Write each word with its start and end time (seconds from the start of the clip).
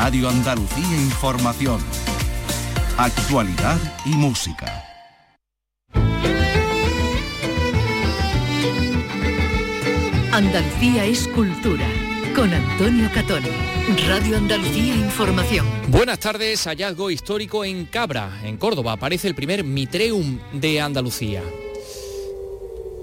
Radio 0.00 0.28
Andalucía 0.28 0.96
Información. 0.96 1.80
Actualidad 2.96 3.80
y 4.04 4.10
música. 4.10 4.84
Andalucía 10.30 11.04
es 11.04 11.26
cultura. 11.26 11.84
Con 12.36 12.54
Antonio 12.54 13.10
Catón. 13.12 13.42
Radio 14.06 14.36
Andalucía 14.36 14.94
Información. 14.94 15.66
Buenas 15.88 16.20
tardes, 16.20 16.64
hallazgo 16.68 17.10
histórico 17.10 17.64
en 17.64 17.84
Cabra, 17.86 18.30
en 18.44 18.56
Córdoba. 18.56 18.92
Aparece 18.92 19.26
el 19.26 19.34
primer 19.34 19.64
Mitreum 19.64 20.38
de 20.52 20.80
Andalucía. 20.80 21.42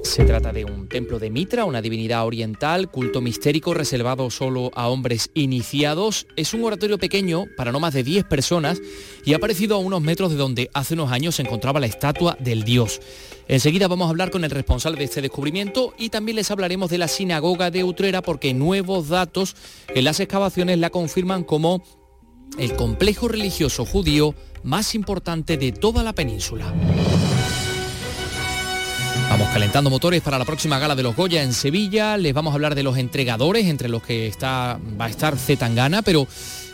Se 0.05 0.23
trata 0.23 0.53
de 0.53 0.65
un 0.65 0.87
templo 0.87 1.17
de 1.17 1.31
Mitra, 1.31 1.65
una 1.65 1.81
divinidad 1.81 2.25
oriental, 2.25 2.91
culto 2.91 3.21
mistérico 3.21 3.73
reservado 3.73 4.29
solo 4.29 4.69
a 4.75 4.87
hombres 4.87 5.31
iniciados. 5.33 6.27
Es 6.35 6.53
un 6.53 6.63
oratorio 6.63 6.99
pequeño 6.99 7.45
para 7.57 7.71
no 7.71 7.79
más 7.79 7.95
de 7.95 8.03
10 8.03 8.23
personas 8.25 8.79
y 9.25 9.33
ha 9.33 9.37
aparecido 9.37 9.75
a 9.75 9.79
unos 9.79 10.01
metros 10.01 10.29
de 10.29 10.37
donde 10.37 10.69
hace 10.75 10.93
unos 10.93 11.11
años 11.11 11.35
se 11.35 11.41
encontraba 11.41 11.79
la 11.79 11.87
estatua 11.87 12.37
del 12.39 12.63
dios. 12.63 13.01
Enseguida 13.47 13.87
vamos 13.87 14.05
a 14.05 14.11
hablar 14.11 14.29
con 14.29 14.43
el 14.43 14.51
responsable 14.51 14.99
de 14.99 15.05
este 15.05 15.23
descubrimiento 15.23 15.95
y 15.97 16.09
también 16.09 16.35
les 16.35 16.51
hablaremos 16.51 16.91
de 16.91 16.99
la 16.99 17.07
sinagoga 17.07 17.71
de 17.71 17.83
Utrera 17.83 18.21
porque 18.21 18.53
nuevos 18.53 19.09
datos 19.09 19.55
en 19.87 20.03
las 20.03 20.19
excavaciones 20.19 20.77
la 20.77 20.91
confirman 20.91 21.43
como 21.43 21.83
el 22.59 22.75
complejo 22.75 23.27
religioso 23.27 23.85
judío 23.85 24.35
más 24.63 24.93
importante 24.93 25.57
de 25.57 25.71
toda 25.71 26.03
la 26.03 26.13
península. 26.13 26.73
Vamos 29.29 29.49
calentando 29.49 29.89
motores 29.89 30.21
para 30.21 30.39
la 30.39 30.45
próxima 30.45 30.79
gala 30.79 30.95
de 30.95 31.03
los 31.03 31.15
Goya 31.15 31.43
en 31.43 31.53
Sevilla. 31.53 32.17
Les 32.17 32.33
vamos 32.33 32.51
a 32.51 32.55
hablar 32.55 32.75
de 32.75 32.83
los 32.83 32.97
entregadores, 32.97 33.65
entre 33.65 33.89
los 33.89 34.01
que 34.01 34.27
está, 34.27 34.79
va 34.99 35.05
a 35.05 35.09
estar 35.09 35.37
Zetangana, 35.37 36.01
pero 36.01 36.27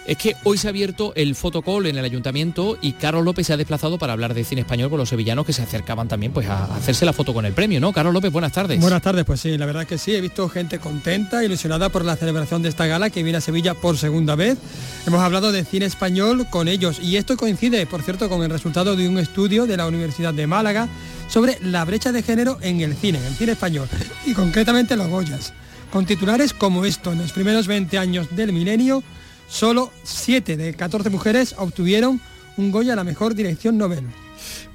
es 0.06 0.18
que 0.18 0.36
hoy 0.44 0.58
se 0.58 0.68
ha 0.68 0.72
abierto 0.72 1.14
el 1.16 1.36
fotocall 1.36 1.86
en 1.86 1.98
el 1.98 2.06
ayuntamiento 2.06 2.78
y 2.82 2.94
Carlos 2.94 3.24
López 3.24 3.48
se 3.48 3.54
ha 3.54 3.58
desplazado 3.58 4.00
para 4.00 4.14
hablar 4.14 4.34
de 4.34 4.44
cine 4.44 4.62
español 4.62 4.90
con 4.90 4.98
los 4.98 5.10
sevillanos 5.10 5.46
que 5.46 5.54
se 5.54 5.62
acercaban 5.62 6.08
también 6.08 6.34
pues 6.34 6.48
a 6.48 6.76
hacerse 6.76 7.06
la 7.06 7.14
foto 7.14 7.34
con 7.34 7.46
el 7.46 7.54
premio, 7.54 7.80
¿no? 7.80 7.94
Carlos 7.94 8.14
López, 8.14 8.32
buenas 8.32 8.52
tardes. 8.52 8.80
Buenas 8.80 9.02
tardes, 9.02 9.26
pues 9.26 9.42
sí, 9.42 9.58
la 9.58 9.66
verdad 9.66 9.86
que 9.86 9.98
sí, 9.98 10.16
he 10.16 10.22
visto 10.22 10.50
gente 10.50 10.80
contenta, 10.80 11.44
ilusionada 11.44 11.90
por 11.90 12.04
la 12.04 12.16
celebración 12.16 12.64
de 12.64 12.70
esta 12.70 12.88
gala 12.88 13.10
que 13.10 13.24
viene 13.24 13.38
a 13.38 13.42
Sevilla 13.42 13.76
por 13.76 13.98
segunda 13.98 14.36
vez. 14.36 14.58
Hemos 15.06 15.22
hablado 15.22 15.52
de 15.52 15.64
cine 15.64 15.86
español 15.86 16.48
con 16.50 16.68
ellos 16.68 17.00
y 17.00 17.18
esto 17.18 17.38
coincide, 17.38 17.86
por 17.86 18.02
cierto, 18.02 18.28
con 18.28 18.42
el 18.42 18.50
resultado 18.50 18.96
de 18.96 19.08
un 19.08 19.20
estudio 19.20 19.68
de 19.68 19.78
la 19.78 19.88
Universidad 19.88 20.34
de 20.34 20.48
Málaga 20.48 20.90
sobre 21.32 21.58
la 21.62 21.86
brecha 21.86 22.12
de 22.12 22.24
género 22.24 22.58
en 22.62 22.82
el 22.82 22.96
cine, 22.96 23.20
en 23.20 23.26
el 23.26 23.34
cine 23.34 23.54
español, 23.54 23.88
y 24.26 24.34
concretamente 24.34 24.98
los 24.98 25.08
Goyas, 25.08 25.54
con 25.90 26.06
titulares 26.06 26.54
como 26.54 26.84
esto, 26.86 27.14
en 27.14 27.20
los 27.20 27.32
primeros 27.32 27.68
20 27.68 27.98
años 27.98 28.28
del 28.36 28.52
milenio, 28.52 29.02
solo 29.48 29.92
7 30.04 30.58
de 30.58 30.74
14 30.74 31.10
mujeres 31.10 31.56
obtuvieron 31.58 32.20
un 32.58 32.72
Goya 32.72 32.94
a 32.94 32.98
la 32.98 33.06
mejor 33.06 33.34
dirección 33.34 33.78
Nobel. 33.78 34.04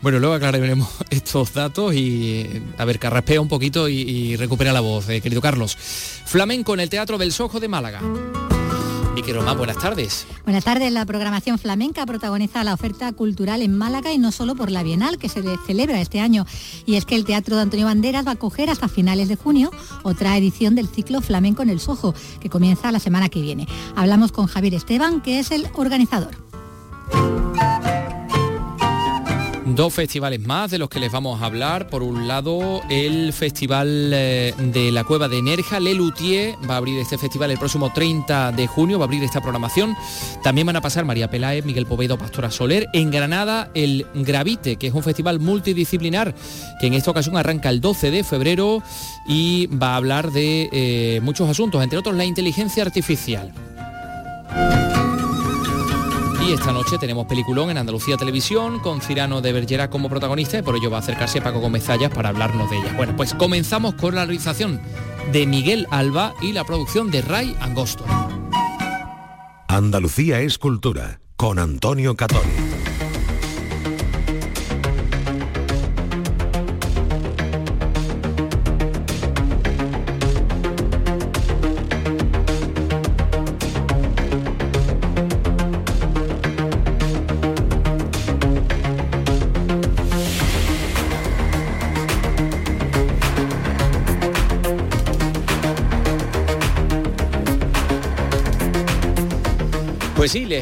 Bueno, 0.00 0.18
luego 0.18 0.34
aclararemos 0.34 0.88
estos 1.10 1.52
datos 1.52 1.94
y, 1.94 2.62
a 2.78 2.84
ver, 2.86 2.98
carraspea 2.98 3.40
un 3.40 3.48
poquito 3.48 3.88
y, 3.88 4.36
recupera 4.36 4.72
la 4.72 4.80
voz, 4.80 5.08
eh, 5.10 5.20
querido 5.20 5.42
Carlos. 5.42 5.76
Flamenco 5.76 6.72
en 6.72 6.80
el 6.80 6.88
Teatro 6.88 7.18
del 7.18 7.32
Sojo 7.32 7.60
de 7.60 7.68
Málaga. 7.68 8.00
Vicky 9.16 9.32
Román, 9.32 9.56
buenas 9.56 9.78
tardes. 9.78 10.26
Buenas 10.44 10.62
tardes. 10.62 10.92
La 10.92 11.06
programación 11.06 11.58
flamenca 11.58 12.04
protagoniza 12.04 12.62
la 12.64 12.74
oferta 12.74 13.10
cultural 13.12 13.62
en 13.62 13.72
Málaga 13.72 14.12
y 14.12 14.18
no 14.18 14.30
solo 14.30 14.54
por 14.54 14.70
la 14.70 14.82
Bienal 14.82 15.16
que 15.16 15.30
se 15.30 15.42
celebra 15.66 16.02
este 16.02 16.20
año. 16.20 16.44
Y 16.84 16.96
es 16.96 17.06
que 17.06 17.14
el 17.14 17.24
Teatro 17.24 17.56
de 17.56 17.62
Antonio 17.62 17.86
Banderas 17.86 18.26
va 18.26 18.32
a 18.32 18.34
acoger 18.34 18.68
hasta 18.68 18.88
finales 18.88 19.28
de 19.28 19.36
junio 19.36 19.70
otra 20.02 20.36
edición 20.36 20.74
del 20.74 20.88
ciclo 20.88 21.22
Flamenco 21.22 21.62
en 21.62 21.70
el 21.70 21.80
Sojo, 21.80 22.14
que 22.40 22.50
comienza 22.50 22.92
la 22.92 23.00
semana 23.00 23.30
que 23.30 23.40
viene. 23.40 23.66
Hablamos 23.96 24.32
con 24.32 24.48
Javier 24.48 24.74
Esteban, 24.74 25.22
que 25.22 25.38
es 25.38 25.50
el 25.50 25.66
organizador. 25.72 26.45
Dos 29.76 29.92
festivales 29.92 30.40
más 30.40 30.70
de 30.70 30.78
los 30.78 30.88
que 30.88 30.98
les 30.98 31.12
vamos 31.12 31.42
a 31.42 31.44
hablar. 31.44 31.88
Por 31.88 32.02
un 32.02 32.26
lado, 32.26 32.80
el 32.88 33.34
Festival 33.34 34.10
eh, 34.14 34.54
de 34.56 34.90
la 34.90 35.04
Cueva 35.04 35.28
de 35.28 35.42
Nerja, 35.42 35.80
Le 35.80 35.92
Luthier, 35.92 36.54
va 36.68 36.74
a 36.74 36.76
abrir 36.78 36.98
este 36.98 37.18
festival 37.18 37.50
el 37.50 37.58
próximo 37.58 37.92
30 37.92 38.52
de 38.52 38.66
junio, 38.66 38.98
va 38.98 39.04
a 39.04 39.08
abrir 39.08 39.22
esta 39.22 39.42
programación. 39.42 39.94
También 40.42 40.66
van 40.66 40.76
a 40.76 40.80
pasar 40.80 41.04
María 41.04 41.28
Peláez, 41.28 41.62
Miguel 41.66 41.84
Poveda, 41.84 42.16
Pastora 42.16 42.50
Soler. 42.50 42.88
En 42.94 43.10
Granada, 43.10 43.68
el 43.74 44.06
Gravite, 44.14 44.76
que 44.76 44.86
es 44.86 44.94
un 44.94 45.02
festival 45.02 45.40
multidisciplinar, 45.40 46.34
que 46.80 46.86
en 46.86 46.94
esta 46.94 47.10
ocasión 47.10 47.36
arranca 47.36 47.68
el 47.68 47.82
12 47.82 48.10
de 48.10 48.24
febrero 48.24 48.82
y 49.28 49.66
va 49.66 49.92
a 49.92 49.96
hablar 49.96 50.32
de 50.32 50.70
eh, 50.72 51.20
muchos 51.22 51.50
asuntos, 51.50 51.84
entre 51.84 51.98
otros 51.98 52.16
la 52.16 52.24
inteligencia 52.24 52.82
artificial. 52.82 53.52
Y 56.46 56.52
esta 56.52 56.72
noche 56.72 56.96
tenemos 56.96 57.26
peliculón 57.26 57.70
en 57.70 57.78
Andalucía 57.78 58.16
Televisión 58.16 58.78
con 58.78 59.00
Cirano 59.00 59.40
de 59.40 59.52
Bergera 59.52 59.90
como 59.90 60.08
protagonista 60.08 60.58
y 60.58 60.62
por 60.62 60.76
ello 60.76 60.90
va 60.90 60.98
a 60.98 61.00
acercarse 61.00 61.40
Paco 61.40 61.58
Gómez 61.58 61.82
Zayas 61.82 62.12
para 62.12 62.28
hablarnos 62.28 62.70
de 62.70 62.76
ella. 62.76 62.92
Bueno, 62.96 63.16
pues 63.16 63.34
comenzamos 63.34 63.94
con 63.94 64.14
la 64.14 64.24
realización 64.24 64.80
de 65.32 65.44
Miguel 65.44 65.88
Alba 65.90 66.34
y 66.40 66.52
la 66.52 66.62
producción 66.62 67.10
de 67.10 67.22
Ray 67.22 67.56
Angosto. 67.58 68.04
Andalucía 69.66 70.40
es 70.40 70.56
cultura 70.58 71.18
con 71.36 71.58
Antonio 71.58 72.14
Catoni. 72.14 72.52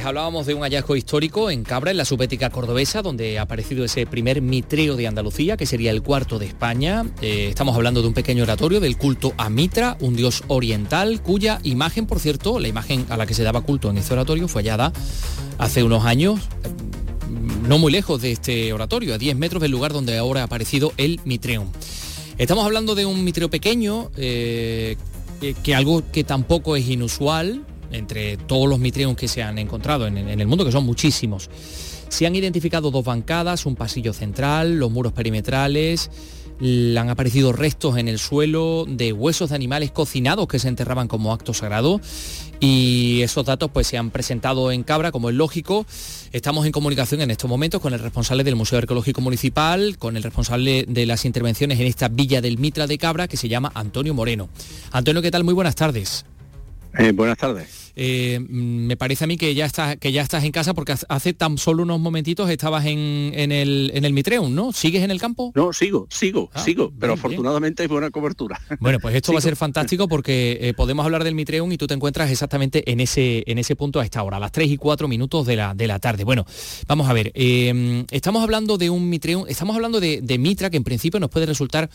Hablábamos 0.04 0.47
de 0.47 0.54
un 0.54 0.62
hallazgo 0.62 0.97
histórico 0.97 1.50
en 1.50 1.65
Cabra, 1.65 1.91
en 1.91 1.97
la 1.97 2.04
subética 2.04 2.50
cordobesa, 2.50 3.03
donde 3.03 3.38
ha 3.38 3.42
aparecido 3.42 3.84
ese 3.84 4.06
primer 4.06 4.42
mitreo 4.42 4.97
de 4.97 5.06
Andalucía, 5.06 5.56
que 5.56 5.66
sería 5.66 5.91
el 5.91 6.03
cuarto 6.03 6.38
de 6.38 6.47
España. 6.47 7.06
Eh, 7.22 7.48
estamos 7.48 7.75
hablando 7.75 8.03
de 8.03 8.09
un 8.09 8.15
pequeño 8.15 8.42
oratorio 8.42 8.81
del 8.81 8.97
culto 8.97 9.32
a 9.37 9.48
Mitra, 9.48 9.97
un 10.00 10.16
dios 10.16 10.44
oriental, 10.48 11.22
cuya 11.22 11.59
imagen, 11.62 12.06
por 12.06 12.20
cierto, 12.20 12.59
la 12.60 12.69
imagen 12.69 13.06
a 13.09 13.16
la 13.16 13.26
que 13.26 13.34
se 13.34 13.42
daba 13.42 13.62
culto 13.62 13.91
en 13.91 13.98
este 13.98 14.12
oratorio 14.12 14.48
fue 14.48 14.62
hallada 14.62 14.92
hace 15.59 15.82
unos 15.82 16.04
años, 16.04 16.41
mm, 17.28 17.69
no 17.69 17.78
muy 17.78 17.92
lejos 17.92 18.21
de 18.21 18.32
este 18.32 18.72
oratorio, 18.72 19.15
a 19.15 19.19
10 19.19 19.36
metros 19.36 19.62
del 19.62 19.71
lugar 19.71 19.92
donde 19.92 20.19
ahora 20.19 20.42
ha 20.42 20.44
aparecido 20.44 20.92
el 20.97 21.21
mitreum. 21.25 21.69
Estamos 22.36 22.65
hablando 22.65 22.94
de 22.94 23.06
un 23.06 23.25
mitreo 23.25 23.48
pequeño, 23.48 24.10
eh, 24.16 24.97
que 25.62 25.75
algo 25.75 26.03
que 26.10 26.25
tampoco 26.25 26.75
es 26.75 26.88
inusual, 26.88 27.65
entre 27.94 28.37
todos 28.37 28.69
los 28.69 28.78
mitreum 28.78 29.15
que 29.15 29.28
se 29.28 29.43
han 29.43 29.59
encontrado 29.59 30.06
en, 30.06 30.16
en 30.19 30.41
el 30.41 30.47
mundo, 30.47 30.65
que 30.65 30.72
son 30.72 30.84
muchísimos. 30.84 31.50
Se 32.09 32.27
han 32.27 32.37
identificado 32.37 32.91
dos 32.91 33.05
bancadas, 33.05 33.66
un 33.66 33.77
pasillo 33.77 34.12
central, 34.12 34.78
los 34.78 34.91
muros 34.91 35.12
perimetrales, 35.12 36.10
han 36.60 37.09
aparecido 37.09 37.53
restos 37.53 37.99
en 37.99 38.09
el 38.09 38.19
suelo 38.19 38.84
de 38.88 39.12
huesos 39.12 39.50
de 39.50 39.56
animales 39.56 39.91
cocinados 39.91 40.47
que 40.47 40.59
se 40.59 40.69
enterraban 40.69 41.09
como 41.09 41.33
acto 41.33 41.53
sagrado 41.53 42.00
y 42.60 43.22
esos 43.22 43.44
datos 43.44 43.71
pues 43.72 43.87
se 43.87 43.99
han 43.99 44.10
presentado 44.10 44.71
en 44.71 44.84
Cabra 44.84 45.10
como 45.10 45.28
es 45.28 45.34
lógico. 45.34 45.84
Estamos 46.33 46.65
en 46.66 46.72
comunicación 46.72 47.21
en 47.21 47.31
estos 47.31 47.50
momentos 47.50 47.81
con 47.81 47.93
el 47.93 48.00
responsable 48.00 48.44
del 48.44 48.56
Museo 48.56 48.78
Arqueológico 48.78 49.21
Municipal, 49.21 49.99
con 49.99 50.16
el 50.16 50.22
responsable 50.22 50.84
de 50.88 51.06
las 51.06 51.25
intervenciones 51.25 51.81
en 51.81 51.87
esta 51.87 52.09
villa 52.09 52.41
del 52.41 52.59
Mitra 52.59 52.87
de 52.87 52.99
Cabra 52.99 53.28
que 53.28 53.37
se 53.37 53.49
llama 53.49 53.72
Antonio 53.75 54.15
Moreno. 54.15 54.49
Antonio, 54.93 55.22
¿qué 55.22 55.31
tal? 55.31 55.44
Muy 55.44 55.54
buenas 55.54 55.75
tardes. 55.75 56.25
Eh, 56.99 57.12
buenas 57.12 57.38
tardes. 57.38 57.93
Eh, 57.97 58.41
mm, 58.41 58.87
me 58.87 58.97
parece 58.97 59.25
a 59.25 59.27
mí 59.27 59.37
que 59.37 59.55
ya 59.55 59.66
estás 59.66 59.97
que 59.97 60.10
ya 60.12 60.22
estás 60.22 60.45
en 60.45 60.53
casa 60.53 60.74
porque 60.74 60.95
hace 61.09 61.33
tan 61.33 61.59
solo 61.59 61.84
unos 61.84 62.01
momentitos 62.01 62.51
estabas 62.51 62.86
en, 62.86 63.33
el 63.34 63.92
en 63.95 64.04
el 64.04 64.13
Mitreum, 64.13 64.54
¿no? 64.54 64.72
¿Sigues 64.72 65.03
en 65.03 65.10
el 65.10 65.21
campo? 65.21 65.53
No, 65.54 65.72
sigo, 65.72 66.07
sigo, 66.10 66.51
ah, 66.54 66.63
sigo, 66.63 66.92
pero 66.98 67.15
afortunadamente 67.15 67.83
hay 67.83 67.89
buena 67.89 68.10
cobertura. 68.10 68.60
Bueno, 68.80 68.98
pues 69.01 69.15
esto 69.15 69.33
va 69.33 69.39
a 69.39 69.42
ser 69.42 69.57
fantástico 69.57 70.09
porque 70.09 70.59
eh, 70.60 70.74
podemos 70.74 71.04
hablar 71.04 71.24
del 71.24 71.34
Mitreum 71.34 71.71
y 71.72 71.78
tú 71.78 71.86
te 71.86 71.95
encuentras 71.95 72.30
exactamente 72.30 72.91
en 72.91 73.01
ese 73.01 73.45
en 73.47 73.59
ese 73.59 73.77
punto 73.77 74.01
a 74.01 74.04
esta 74.04 74.22
hora, 74.22 74.36
a 74.36 74.41
las 74.41 74.53
3 74.53 74.71
y 74.71 74.77
4 74.77 75.09
minutos 75.09 75.47
de 75.47 75.57
la, 75.57 75.74
de 75.74 75.86
la 75.86 75.98
tarde. 75.98 76.24
Bueno, 76.24 76.45
vamos 76.86 77.09
a 77.09 77.13
ver, 77.13 77.33
estamos 77.34 78.42
hablando 78.42 78.77
de 78.78 78.91
un 78.91 79.09
Mitreum, 79.09 79.47
estamos 79.48 79.74
hablando 79.77 80.01
de, 80.01 80.21
de 80.22 80.39
Mitra 80.39 80.71
que 80.71 80.77
en 80.77 80.84
principio 80.84 81.21
nos 81.21 81.30
puede 81.30 81.47
resultar 81.47 81.89